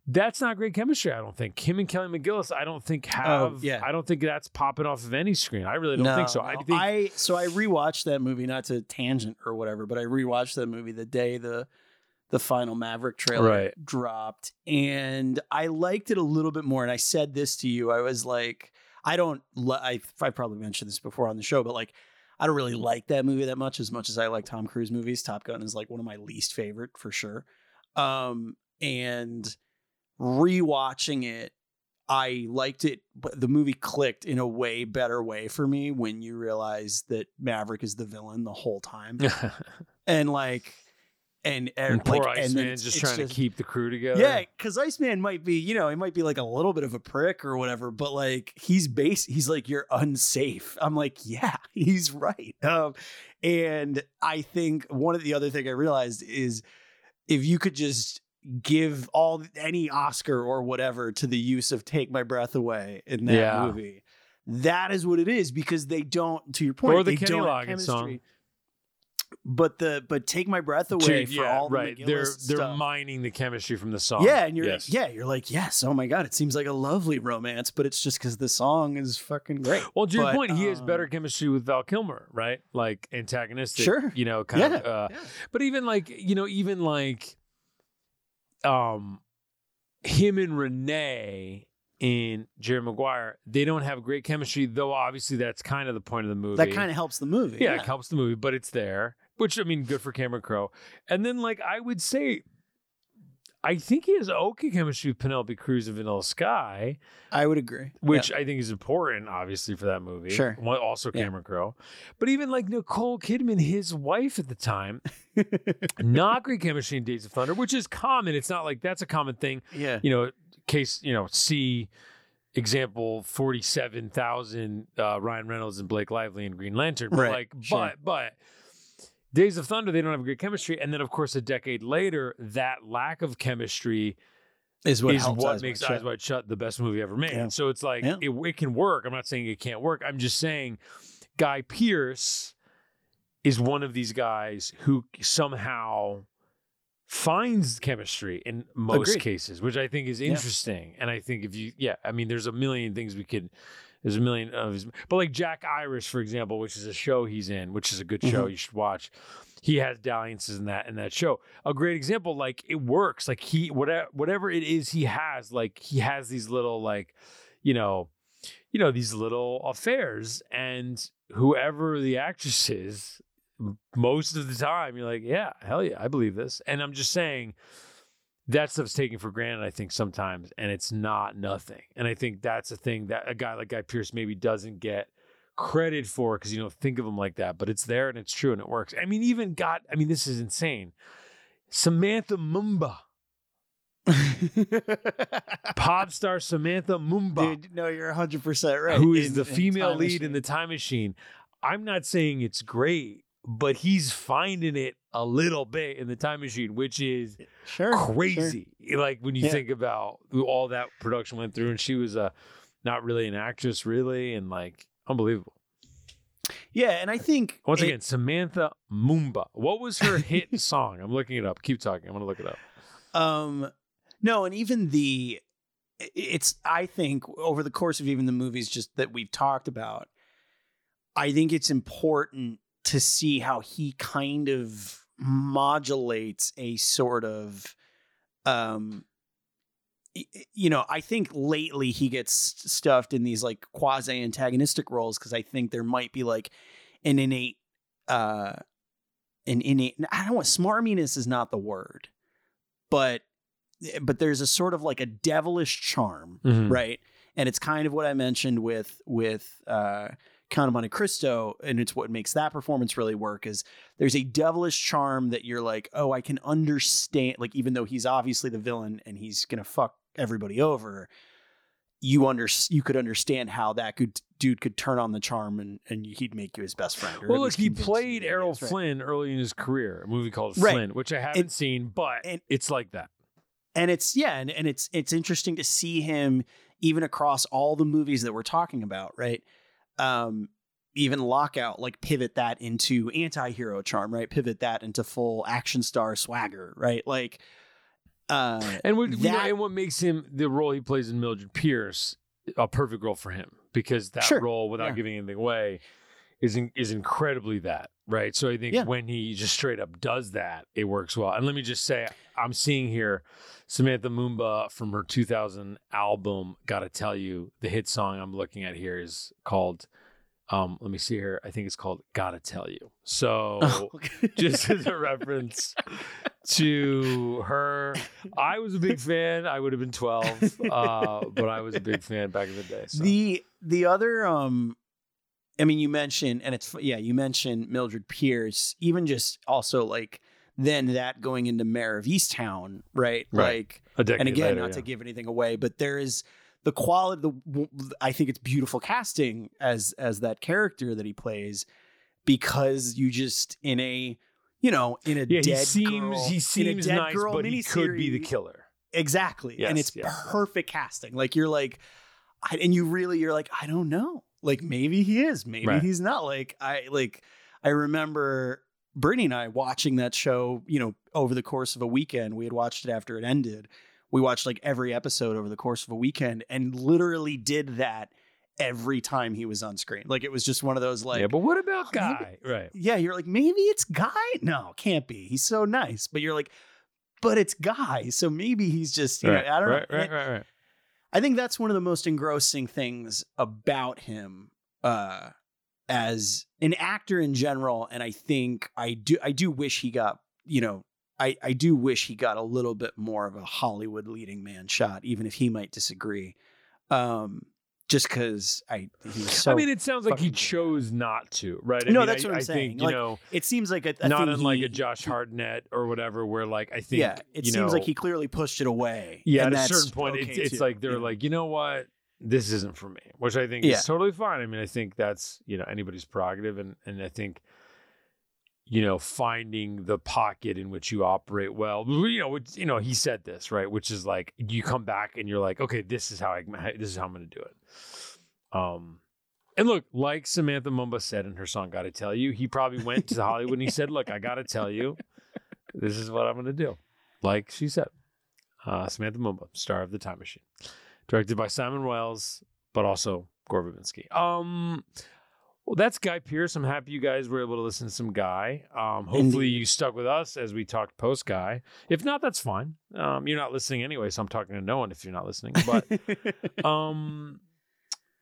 [0.06, 1.12] That's not great chemistry.
[1.12, 2.52] I don't think him and Kelly McGillis.
[2.52, 3.52] I don't think have.
[3.54, 3.80] Oh, yeah.
[3.84, 5.64] I don't think that's popping off of any screen.
[5.64, 6.40] I really don't no, think so.
[6.40, 10.02] I think I so I rewatched that movie, not to tangent or whatever, but I
[10.04, 11.68] rewatched that movie the day the
[12.30, 13.84] the final Maverick trailer Right.
[13.84, 16.82] dropped, and I liked it a little bit more.
[16.82, 18.72] And I said this to you, I was like,
[19.04, 21.92] I don't, li- I I probably mentioned this before on the show, but like.
[22.40, 24.90] I don't really like that movie that much as much as I like Tom Cruise
[24.90, 25.22] movies.
[25.22, 27.44] Top Gun is like one of my least favorite for sure.
[27.94, 29.54] Um, and
[30.20, 31.52] rewatching it,
[32.08, 36.20] I liked it, but the movie clicked in a way better way for me when
[36.20, 39.18] you realize that Maverick is the villain the whole time,
[40.06, 40.74] and like,
[41.44, 44.20] and and like, poor and then just trying to keep the crew together.
[44.20, 46.94] yeah, because Iceman might be, you know, he might be like a little bit of
[46.94, 50.76] a prick or whatever, but like he's base, he's like you're unsafe.
[50.80, 52.54] I'm like, yeah, he's right.
[52.62, 52.94] Um,
[53.42, 56.62] and I think one of the other thing I realized is
[57.28, 58.21] if you could just
[58.62, 63.24] give all any Oscar or whatever to the use of "Take My Breath Away" in
[63.26, 63.66] that Yeah.
[63.66, 64.02] movie,
[64.46, 66.52] that is what it is because they don't.
[66.54, 67.98] To your point, Or the they Kenny don't have Loggins song.
[68.06, 68.20] chemistry.
[69.46, 71.96] But the but take my breath away To- for yeah, all the right.
[71.96, 72.76] McGillis They're they're stuff.
[72.76, 74.24] mining the chemistry from the song.
[74.24, 74.90] Yeah, and you're Yes.
[74.90, 78.02] yeah, you're like, yes, oh my god, it seems like a lovely romance, but it's
[78.02, 79.82] just because the song is fucking great.
[79.94, 82.60] Well, to your But, point, he has um, better chemistry with Val Kilmer, right?
[82.74, 84.12] Like antagonistic, Sure.
[84.14, 84.84] you know, kind Yeah, of.
[84.86, 85.16] Uh, yeah.
[85.50, 87.36] But even like, you know, even like,
[88.64, 89.20] um,
[90.02, 91.66] him and Renee
[92.00, 94.92] in Jerry Maguire, they don't have great chemistry, though.
[94.92, 96.56] Obviously, that's kind of the point of the movie.
[96.56, 97.58] That kind of helps the movie.
[97.60, 99.16] yeah, it helps the movie, but it's there.
[99.36, 100.70] Which I mean, good for Cameron Crowe.
[101.08, 102.42] And then, like, I would say,
[103.64, 106.98] I think he has okay chemistry with Penelope Cruz and Vanilla Sky
[107.30, 107.92] I would agree.
[108.00, 110.30] which I think is important, obviously, for that movie.
[110.30, 110.56] Sure.
[110.66, 111.22] Also, Yeah.
[111.22, 111.74] Cameron Crowe,
[112.18, 115.00] but even like Nicole Kidman, his wife at the time,
[116.00, 118.34] not great chemistry in Days of Thunder, which is common.
[118.34, 119.62] It's not like that's a common thing.
[119.72, 120.00] yeah.
[120.02, 120.30] You know,
[120.66, 121.88] case you know, see
[122.54, 127.10] example forty seven thousand uh, Ryan Reynolds and Blake Lively in Green Lantern.
[127.10, 127.78] Right, like, sure.
[127.78, 128.32] but but.
[129.34, 132.34] Days of Thunder, they don't have great chemistry, and then of course, a decade later,
[132.38, 134.16] that lack of chemistry
[134.84, 135.90] Is what is what Eyes makes Shut.
[135.92, 137.32] Eyes Wide Shut the best movie ever made.
[137.32, 137.48] Yeah.
[137.48, 138.16] So it's like Yeah.
[138.20, 139.04] it, it can work.
[139.06, 140.02] I'm not saying it can't work.
[140.06, 140.78] I'm just saying
[141.36, 142.54] Guy Pearce
[143.44, 146.24] is one of these guys who somehow
[147.06, 149.20] finds chemistry in most Agreed.
[149.22, 150.28] cases, which I think is Yeah.
[150.30, 150.94] interesting.
[150.98, 153.50] And I think if you, yeah, I mean, there's a million things we could.
[154.02, 157.24] There's a million of his, but like Jack Irish, for example, which is a show
[157.24, 158.50] he's in, which is a good show Mhm.
[158.50, 159.10] you should watch.
[159.60, 161.38] He has dalliances in that in that show.
[161.64, 163.28] A great example, like it works.
[163.28, 167.14] Like he whatever whatever it is he has, like he has these little like,
[167.62, 168.08] you know,
[168.72, 173.20] you know these little affairs, and whoever the actress is,
[173.94, 176.60] most of the time you're like, yeah, hell yeah, I believe this.
[176.66, 177.54] And I'm just saying
[178.48, 181.82] that stuff's taken for granted, I think, sometimes, and it's not nothing.
[181.96, 185.08] And I think that's a thing that a guy like Guy Pearce maybe doesn't get
[185.56, 188.32] credit for because you don't think of him like that, but it's there and it's
[188.32, 188.94] true and it works.
[189.00, 190.92] I mean, even got, I mean, this is insane.
[191.70, 192.96] Samantha Mumba,
[195.76, 198.98] pop star Samantha Mumba Dude, no, you're 100 percent right.
[198.98, 201.14] who is In- the female lead in the time machine.
[201.62, 206.40] I'm not saying it's great, but he's finding it a little bit in the time
[206.40, 207.36] machine, which is
[207.66, 208.14] sure sure.
[208.14, 208.68] crazy.
[208.94, 209.50] Like when you Yeah.
[209.52, 212.32] think about all that production went through, and she was a
[212.84, 215.54] not really an actress, really, and like unbelievable.
[216.72, 219.46] Yeah, and I think Once it- again, Samantha Mumba.
[219.52, 221.00] What was her hit song?
[221.00, 221.62] I'm looking it up.
[221.62, 222.08] Keep talking.
[222.08, 222.58] I'm gonna look it up.
[223.20, 223.70] Um,
[224.22, 225.40] no, and even the
[226.14, 230.08] it's I think over the course of even the movies just that we've talked about,
[231.14, 237.74] I think it's important to see how he kind of modulates a sort of
[238.44, 239.04] um
[240.52, 242.32] you know, I think lately he gets
[242.70, 246.50] stuffed in these like quasi antagonistic roles because I think there might be like
[247.02, 247.56] an innate
[248.08, 248.52] uh
[249.46, 252.08] an innate I don't want smarminess is not the word
[252.90, 253.22] but
[254.02, 256.70] but there's a sort of like a devilish charm, Mhm.
[256.70, 257.00] right?
[257.34, 260.08] And it's kind of what I mentioned with with uh,
[260.52, 263.46] Count of Monte Cristo, and it's what makes that performance really work.
[263.46, 263.64] Is
[263.98, 267.36] there's a devilish charm that you're like, oh, I can understand.
[267.40, 271.08] Like even though he's obviously the villain and he's gonna fuck everybody over,
[272.00, 275.78] you under you could understand how that good dude could turn on the charm and
[275.88, 277.16] and he'd make you his best friend.
[277.22, 278.68] or Well, look, he played Errol is, right?
[278.68, 280.72] Flynn early in his career, a movie called Right.
[280.72, 283.10] Flynn, which I haven't And- seen, but and- it's like that.
[283.74, 286.44] and it's yeah and, and it's it's interesting to see him
[286.80, 289.42] even across all the movies that we're talking about right
[290.02, 290.48] um
[290.94, 296.14] even lockout like pivot that into anti-hero charm right pivot that into full action star
[296.16, 297.38] swagger right like
[298.28, 301.52] uh And what, you know, and what makes him the role he plays in Mildred
[301.52, 302.16] Pierce
[302.56, 304.40] a perfect role for him because that Sure.
[304.40, 304.94] role, without Yeah.
[304.94, 305.80] giving anything away,
[306.42, 308.34] is in, is incredibly that right.
[308.36, 308.84] So I think Yeah.
[308.84, 311.32] when he just straight up does that, it works well.
[311.32, 312.06] And let me just say,
[312.36, 313.22] I'm seeing here
[313.68, 316.56] Samantha Mumba from her 2000 album.
[316.66, 319.86] Got to tell you, the hit song I'm looking at here is called.
[320.50, 321.40] Um, let me see here.
[321.44, 323.60] I think it's called "Gotta Tell You." So
[324.36, 325.74] just as a reference
[326.48, 327.94] to her.
[328.36, 329.46] I was a big fan.
[329.46, 332.62] I would have been 12, uh, but I was a big fan back in the
[332.64, 332.84] day.
[332.88, 333.02] So.
[333.02, 334.76] The the other um
[335.62, 340.20] I mean you mentioned and it's yeah, you mentioned Mildred Pierce, even just also like
[340.58, 343.26] then that going into Mare of Easttown, right?
[343.32, 343.80] Right.
[343.96, 344.74] Like and again, later, not yeah.
[344.74, 346.24] to give anything away, but there is
[346.64, 347.68] the quality the
[348.00, 351.64] I think it's beautiful casting as as that character that he plays
[352.24, 354.18] because you just in a
[354.62, 357.62] you know, in a yeah, he dead seems girl, he seems nice, girl but he
[357.62, 358.64] could be the killer.
[358.92, 359.64] Exactly.
[359.64, 360.26] and it's yes.
[360.28, 361.14] perfect casting.
[361.14, 361.78] Like you're like,
[362.42, 364.24] I, and you really, you're like, I don't know.
[364.42, 365.82] Like maybe he is, maybe Right.
[365.82, 366.24] he's not.
[366.24, 367.22] Like I, like
[367.62, 368.62] I remember
[368.94, 372.34] Brittany and I watching that show, you know, over the course of a weekend.
[372.34, 373.68] We had watched it after it ended.
[374.10, 378.10] We watched like every episode over the course of a weekend and literally did that
[378.58, 380.02] every time he was on screen.
[380.06, 382.38] Like it was just one of those like, yeah, but what about oh, maybe- Guy?
[382.44, 382.70] Right.
[382.74, 384.10] yeah, you're like, maybe it's Guy.
[384.42, 385.26] No, can't be.
[385.28, 386.06] He's so nice.
[386.08, 386.50] But you're like,
[387.22, 388.10] but it's Guy.
[388.10, 389.46] So maybe he's just, you right.
[389.46, 389.96] know, I don't right, know.
[389.98, 390.42] right, right, right.
[391.12, 394.50] I think that's one of the most engrossing things about him
[394.82, 395.30] uh,
[395.88, 397.88] as an actor in general.
[397.90, 400.82] And I think I do, I do wish he got, you know,
[401.18, 404.66] I, I do wish he got a little bit more of a Hollywood leading man
[404.68, 406.34] shot, even if he might disagree.
[406.90, 407.42] Um,
[407.88, 409.52] just because I, he was so.
[409.52, 410.36] I mean, it sounds like he fucking good.
[410.38, 411.82] chose not to, right?
[411.86, 412.70] I No, mean, that's I, what I'm I saying.
[412.70, 415.04] Think, you Like, know, it seems like a, a not thing unlike he- a Josh
[415.04, 418.28] Hartnett or whatever, where like I think, yeah, it you seems know, like he clearly
[418.28, 419.22] pushed it away.
[419.26, 421.02] Yeah, and at a certain point, it's, okay it's too, like they're you know?
[421.02, 421.86] like, you know what,
[422.20, 423.76] this isn't for me, which I think Yeah.
[423.78, 424.40] is totally fine.
[424.40, 427.40] I mean, I think that's you know anybody's prerogative, and and I think
[428.66, 431.84] you know finding the pocket in which you operate well.
[431.86, 435.28] You know, you know, he said this right, which is like you come back and
[435.28, 436.42] you're like, okay, this is how I
[436.78, 437.56] this is how I'm going to do it.
[438.52, 438.98] Um.
[439.54, 443.08] And look, like Samantha Mumba said in her song "Gotta Tell You," he probably went
[443.08, 444.96] to Hollywood and he said, "Look, I gotta tell you,
[445.74, 446.78] this is what I'm going to do."
[447.22, 447.88] Like she said,
[448.64, 450.42] uh, Samantha Mumba, star of The Time Machine,
[451.06, 454.10] directed by Simon Wells, but also Gore Verbinski.
[454.16, 454.84] Um,
[455.66, 456.56] well, that's Guy Pearce.
[456.56, 458.64] I'm happy you guys were able to listen to some Guy.
[458.76, 461.62] Um, hopefully you stuck with us as we talked post Guy.
[461.88, 462.74] If not, that's fine.
[462.94, 465.54] Um, you're not listening anyway, so I'm talking to no one if you're not listening.
[465.64, 467.40] But um,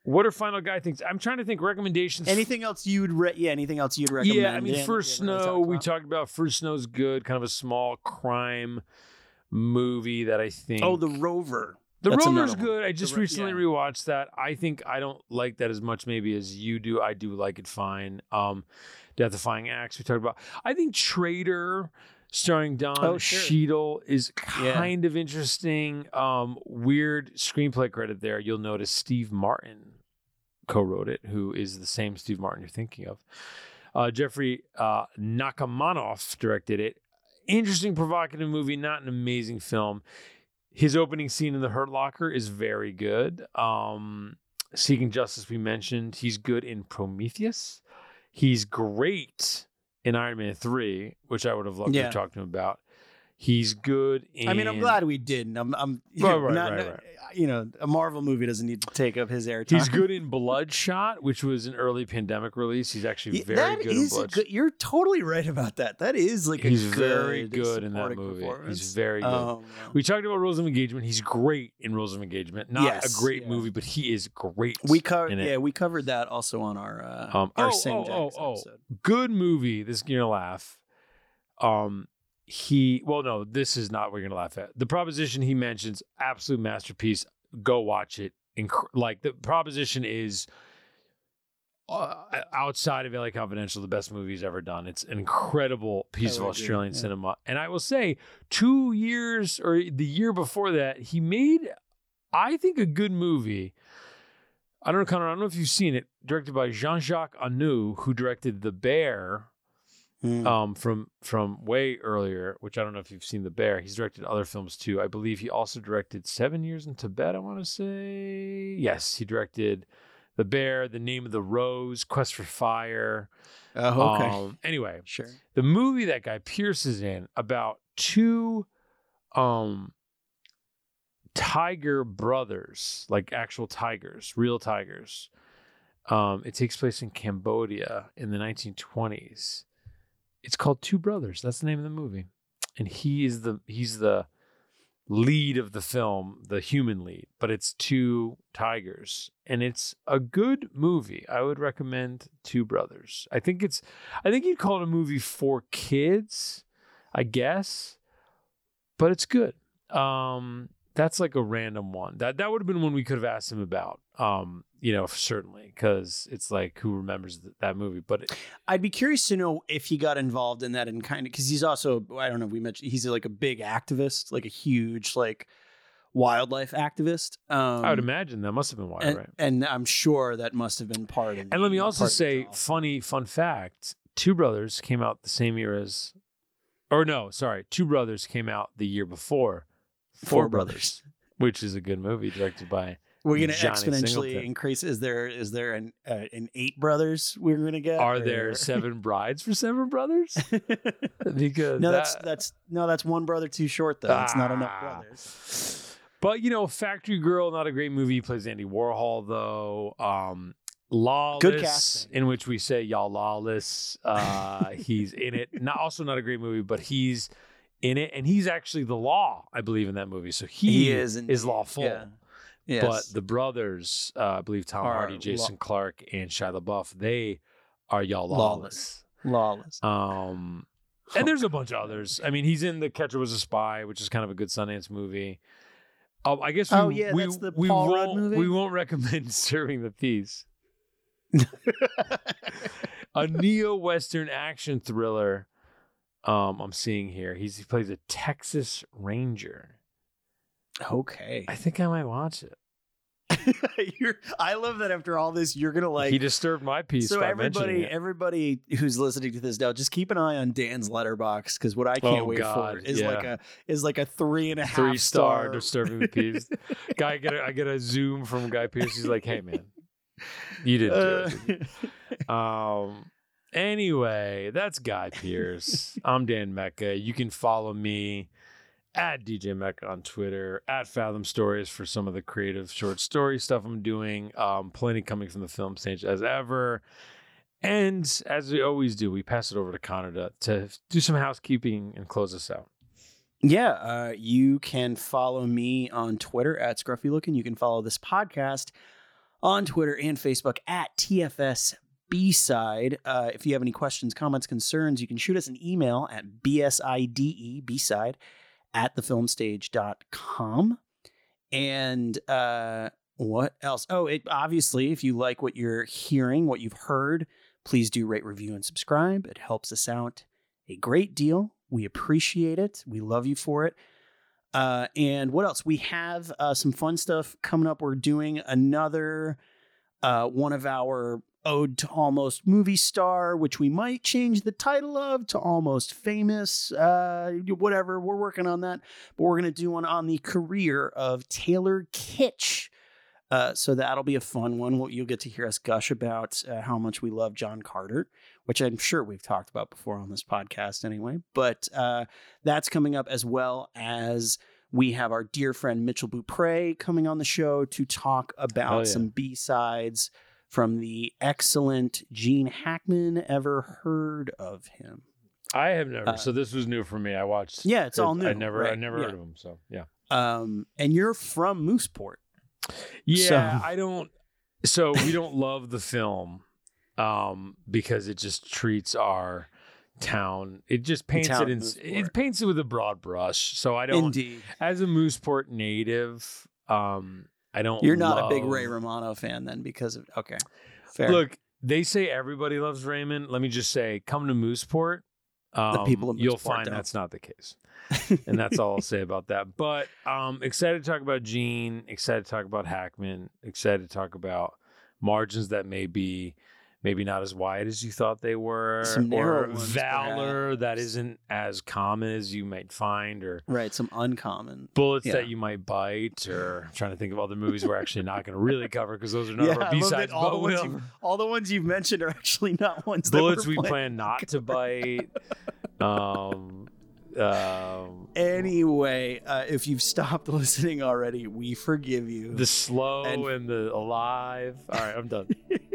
[0.03, 1.03] what are final Guy things?
[1.09, 2.29] I'm trying to think recommendations.
[2.29, 4.41] anything else you'd re- yeah anything else you'd recommend?
[4.41, 7.43] Yeah, I mean, Dan, First Snow, really we talked about First Snow's good, kind of
[7.43, 8.83] a small crime
[9.51, 10.83] movie that I think.
[10.83, 12.83] oh the Rover The that's Rover's good.
[12.85, 13.57] I just Ro- recently yeah.
[13.59, 14.29] rewatched that.
[14.37, 17.01] I think I don't like that as much maybe as you do.
[17.01, 18.23] I do like it fine.
[18.33, 18.65] Um,
[19.17, 20.39] Death Defying Acts we talked about.
[20.65, 21.91] I think Traitor
[22.33, 23.41] starring Don Oh, sure.
[23.41, 24.33] Cheadle is
[24.63, 24.73] Yeah.
[24.73, 26.07] kind of interesting.
[26.15, 28.39] Um, weird screenplay credit there.
[28.39, 29.93] You'll notice Steve Martin
[30.69, 33.19] co-wrote it, who is the same Steve Martin you're thinking of.
[33.95, 36.99] Uh, Jeffrey uh, Nachmanoff directed it.
[37.49, 40.03] Interesting, provocative movie, not an amazing film.
[40.73, 43.45] His opening scene in the Hurt Locker is very good.
[43.55, 44.37] Um,
[44.75, 46.17] Seeking Justice, we mentioned.
[46.17, 47.83] He's good in Prometheus.
[48.31, 49.67] He's great
[50.05, 52.05] in Iron Man 3, which I would have loved to Yeah.
[52.05, 52.79] have talked to him about.
[53.43, 54.51] He's good in.
[54.51, 55.57] I mean, I'm glad we didn't.
[55.57, 57.01] I'm, I'm you Right, know, right, not, right, right.
[57.35, 59.71] you know, a Marvel movie doesn't need to take up his airtime.
[59.79, 62.93] He's good in Bloodshot, which was an early pandemic release.
[62.93, 64.33] He's actually Yeah, very good in is Bloodshot.
[64.35, 64.49] good.
[64.51, 66.01] You're totally right about that.
[66.01, 68.47] That is like He's a very good good in that movie.
[68.69, 69.27] He's very good.
[69.33, 69.65] Um,
[69.95, 71.07] We talked about Rules of Engagement.
[71.07, 72.71] He's great in Rules of Engagement.
[72.71, 73.49] Not Yes, a great yeah.
[73.49, 74.77] movie, but he is great.
[74.85, 75.39] we covered.
[75.39, 78.53] Yeah, we covered that also on our uh, Um, our oh, oh, oh, oh.
[78.53, 78.79] episode.
[79.03, 79.83] good movie.
[79.83, 80.79] This you're gonna laugh.
[81.59, 82.07] Um,
[82.51, 86.03] he well no this is not what you're gonna laugh at the proposition he mentions
[86.19, 87.25] absolute masterpiece
[87.63, 90.47] go watch it Inc- like the proposition is
[91.89, 92.15] uh,
[92.53, 94.87] outside of LA Confidential, the best movie he's ever done.
[94.87, 97.01] It's an incredible piece of Australian yeah.
[97.01, 97.37] cinema.
[97.47, 98.17] And I will say,
[98.49, 101.69] two years or the year before that, he made,
[102.33, 103.75] I think, a good movie.
[104.85, 107.37] I don't know, Conor, I don't know if you've seen it, directed by Jean Jacques
[107.43, 109.47] Annaud, who directed The Bear
[110.23, 110.47] Hmm.
[110.47, 113.81] um, from from way earlier, which I don't know if you've seen The Bear.
[113.81, 115.01] He's directed other films too.
[115.01, 117.35] I believe he also directed Seven Years in Tibet.
[117.35, 119.87] I want to say yes, he directed
[120.37, 123.31] The Bear, The Name of the Rose, Quest for Fire.
[123.75, 124.29] oh, okay.
[124.29, 125.29] Um, anyway, sure.
[125.55, 128.67] the movie that guy Pearce is in about two
[129.35, 129.93] um
[131.35, 135.31] tiger brothers, like actual tigers, real tigers.
[136.11, 139.65] Um, it takes place in Cambodia in the 1920s.
[140.43, 141.43] It's called Two Brothers.
[141.43, 142.27] That's the name of the movie,
[142.79, 144.27] and he is the he's the
[145.09, 147.27] lead of the film, the human lead.
[147.39, 151.27] But it's two tigers, and it's a good movie.
[151.29, 153.29] I would recommend Two Brothers.
[153.31, 153.83] I think it's
[154.25, 156.65] I think you'd call it a movie for kids,
[157.15, 157.99] I guess,
[158.99, 159.55] but it's good.
[159.91, 160.71] Um,
[161.01, 162.19] that's like a random one.
[162.19, 164.01] That that would have been one we could have asked him about.
[164.19, 168.01] Um, you know, certainly because it's like who remembers th- that movie.
[168.01, 168.33] But it,
[168.69, 171.49] I'd be curious to know if he got involved in that and kind of because
[171.49, 175.17] he's also I don't know we mentioned he's like a big activist, like a huge
[175.17, 175.47] like
[176.13, 177.39] wildlife activist.
[177.49, 179.31] Um, I would imagine that must have been why, and, right?
[179.39, 181.47] and I'm sure that must have been part of.
[181.51, 185.23] And let me also part of the say, funny fun fact: Two Brothers came out
[185.23, 186.13] the same year as,
[186.91, 189.67] or no, sorry, Two Brothers came out the year before,
[190.25, 191.03] Four Brothers.
[191.39, 192.99] which is a good movie directed by.
[193.25, 194.43] we're gonna Johnny exponentially Singleton.
[194.45, 194.83] increase.
[194.83, 197.99] Is there is there an uh, an eight brothers we're gonna get?
[198.01, 200.37] Are or- there seven brides for seven brothers?
[201.35, 204.21] Because no, that's that- that's no, that's one brother too short though.
[204.23, 204.81] It's not enough Ah.
[205.01, 205.97] brothers.
[206.21, 208.15] But you know, Factory Girl, not a great movie.
[208.15, 209.95] He plays Andy Warhol though.
[209.99, 210.55] Um,
[210.93, 212.13] Lawless, Good casting.
[212.13, 213.97] in which we say y'all lawless.
[214.05, 215.49] Uh, he's in it.
[215.63, 217.31] Not also not a great movie, but he's
[217.83, 220.33] in it, and he's actually the law, I believe, in that movie.
[220.33, 221.85] So he, He is is lawful.
[221.85, 222.05] yeah.
[222.67, 222.85] Yes.
[222.87, 226.93] But the brothers, uh, I believe Tom Are Hardy, law- Jason Clarke, and Shia LaBeouf,
[226.93, 227.41] they
[227.89, 229.03] are y'all lawless.
[229.25, 229.81] Lawless.
[229.83, 230.31] lawless.
[230.31, 230.67] Um,
[231.17, 232.21] and there's a bunch of others.
[232.23, 234.49] I mean, he's in The Catcher Was a Spy, which is kind of a good
[234.49, 235.41] Sundance movie.
[236.25, 237.27] Um, I guess we, Oh, yeah, we,
[237.57, 240.45] we won't we won't recommend serving the peace.
[243.15, 245.47] a neo western action thriller.
[246.25, 247.35] Um, I'm seeing here.
[247.35, 249.77] He's he plays a Texas Ranger.
[250.93, 251.45] okay.
[251.49, 252.55] I think I might watch it.
[254.01, 256.13] you're, I love that after all this, you're gonna like.
[256.13, 260.19] he disturbed my peace so everybody, everybody who's listening to this now, just keep an
[260.19, 263.09] eye on Dan's Letterboxd because what I can't Oh, wait God, for is yeah.
[263.09, 263.39] like a
[263.69, 265.49] is like a three and a half Three star star.
[265.53, 266.49] disturbing the peace.
[266.99, 268.95] Guy, I get a, I get a zoom from Guy Pearce.
[268.97, 269.63] He's like, "Hey, man,
[270.65, 271.69] you didn't do Uh, it." did
[272.29, 273.11] you?" Um.
[273.53, 275.99] Anyway, that's Guy Pearce.
[276.05, 276.97] I'm Dan Mecca.
[276.97, 278.29] You can follow me
[278.95, 283.39] at DJ Mecca on Twitter, at Fathom Stories for some of the creative short story
[283.41, 284.31] stuff I'm doing.
[284.37, 286.83] Um, plenty coming from the film stage as ever.
[287.63, 291.17] And as we always do, we pass it over to Conor to, to do some
[291.17, 292.71] housekeeping and close us out.
[293.43, 297.35] Yeah, uh, you can follow me on Twitter at Scruffy Looking.
[297.35, 298.71] You can follow this podcast
[299.43, 301.75] on Twitter and Facebook at TFS
[302.11, 302.99] B-side.
[303.05, 306.25] Uh, if you have any questions, comments, concerns, you can shoot us an email at
[306.43, 308.19] bside b-side
[308.75, 310.79] at thefilmstage.com.
[311.53, 313.87] And uh, what else?
[313.91, 317.27] Oh, it obviously, if you like what you're hearing, what you've heard,
[317.65, 319.27] please do rate, review, and subscribe.
[319.27, 320.25] It helps us out
[320.69, 321.55] a great deal.
[321.69, 322.85] We appreciate it.
[322.87, 323.75] We love you for it.
[324.53, 325.65] Uh, and what else?
[325.65, 327.83] We have uh, some fun stuff coming up.
[327.83, 329.37] We're doing another
[330.03, 334.97] uh, one of our ode to almost movie star, which we might change the title
[334.97, 336.73] of to almost famous.
[336.73, 338.01] Uh, whatever.
[338.01, 338.81] We're working on that.
[339.17, 342.69] But we're going to do one on the career of Taylor Kitsch.
[343.31, 344.91] Uh, so that'll be a fun one.
[344.91, 348.09] You'll get to hear us gush about uh, how much we love John Carter,
[348.45, 351.19] which I'm sure we've talked about before on this podcast anyway.
[351.33, 352.07] But uh,
[352.43, 354.39] that's coming up as well as
[354.73, 358.79] we have our dear friend Mitchell Beaupre coming on the show to talk about Hell
[358.79, 358.85] yeah.
[358.85, 360.11] some B sides
[360.51, 363.25] from the excellent Gene Hackman.
[363.29, 365.03] Ever heard of him?
[365.55, 366.11] I have never.
[366.11, 367.15] Uh, so this was new for me.
[367.15, 367.65] I watched.
[367.65, 368.29] Yeah, it's all new.
[368.29, 368.69] I never.
[368.69, 369.05] I never yeah.
[369.05, 369.35] heard of him.
[369.37, 369.85] So yeah.
[370.11, 372.17] Um, and you're from Mooseport.
[373.07, 374.11] Yeah, So- I don't.
[374.65, 376.43] So we don't love the film,
[376.99, 379.49] um, because it just treats our
[380.01, 380.63] town.
[380.69, 381.79] It just paints it in Mooseport.
[381.83, 383.57] it paints it with a broad brush.
[383.57, 384.43] So I don't Indeed.
[384.61, 389.63] as a Mooseport native, um I don't You're not a big Ray Romano fan then
[389.63, 390.39] because of okay.
[390.95, 391.11] Fair.
[391.11, 393.29] Look, they say everybody loves Raymond.
[393.29, 395.01] Let me just say, come to Mooseport.
[395.53, 396.75] Um, people of you'll Mooseport find don't.
[396.75, 397.57] that's not the case.
[398.27, 399.57] and that's all I'll say about that.
[399.57, 404.15] But um excited to talk about Gene, excited to talk about Hackman, excited to talk
[404.15, 404.55] about
[405.01, 406.35] margins that may be
[406.83, 410.77] maybe not as wide as you thought they were, Some narrow or ones, valor that
[410.77, 410.81] perhaps.
[410.81, 414.69] isn't as common as you might find, or right, some uncommon.
[414.75, 415.13] bullets Yeah.
[415.15, 418.25] that you might bite, or I'm trying to think of other movies we're actually not
[418.25, 420.11] going to really cover because those are none of Yeah, our B sides.
[420.13, 423.45] all the But ones we'll, All the ones you've mentioned are actually not ones bullets
[423.45, 425.11] that we plan not to bite.
[425.81, 426.69] Um,
[427.19, 432.35] um, Anyway, uh, if you've stopped listening already, we forgive you.
[432.35, 434.57] the slow And- and, the alive.
[434.69, 435.29] All right, I'm done.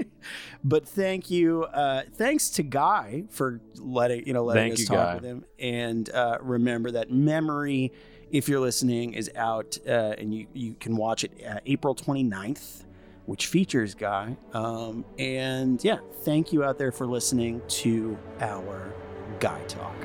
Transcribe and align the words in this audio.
but 0.64 0.88
thank 0.88 1.30
you, 1.30 1.64
uh, 1.65 2.03
thanks 2.14 2.49
to 2.52 2.64
Guy 2.64 3.23
for 3.30 3.61
letting 3.77 4.26
you 4.27 4.34
know 4.34 4.43
letting 4.43 4.64
Thank 4.64 4.73
us 4.73 4.80
you, 4.81 4.85
talk 4.88 4.95
Guy. 4.97 5.15
with 5.15 5.23
him. 5.23 5.45
And 5.60 6.10
uh, 6.10 6.38
remember 6.41 6.91
that 6.91 7.11
Memory, 7.11 7.91
if 8.31 8.49
you're 8.49 8.60
listening, 8.60 9.14
is 9.14 9.31
out 9.35 9.77
uh, 9.88 10.15
and 10.18 10.34
you 10.34 10.47
you 10.53 10.76
can 10.80 10.95
watch 10.95 11.23
it 11.23 11.31
uh, 11.47 11.60
April 11.65 11.95
29th, 11.95 12.84
which 13.26 13.47
features 13.47 13.93
Guy. 13.95 14.35
Um, 14.53 15.06
and 15.19 15.84
yeah, 15.84 15.99
thank 16.23 16.52
you 16.52 16.64
out 16.64 16.77
there 16.77 16.91
for 16.91 17.06
listening 17.07 17.61
to 17.68 18.18
our 18.39 18.93
Guy 19.39 19.61
Talk. 19.68 19.95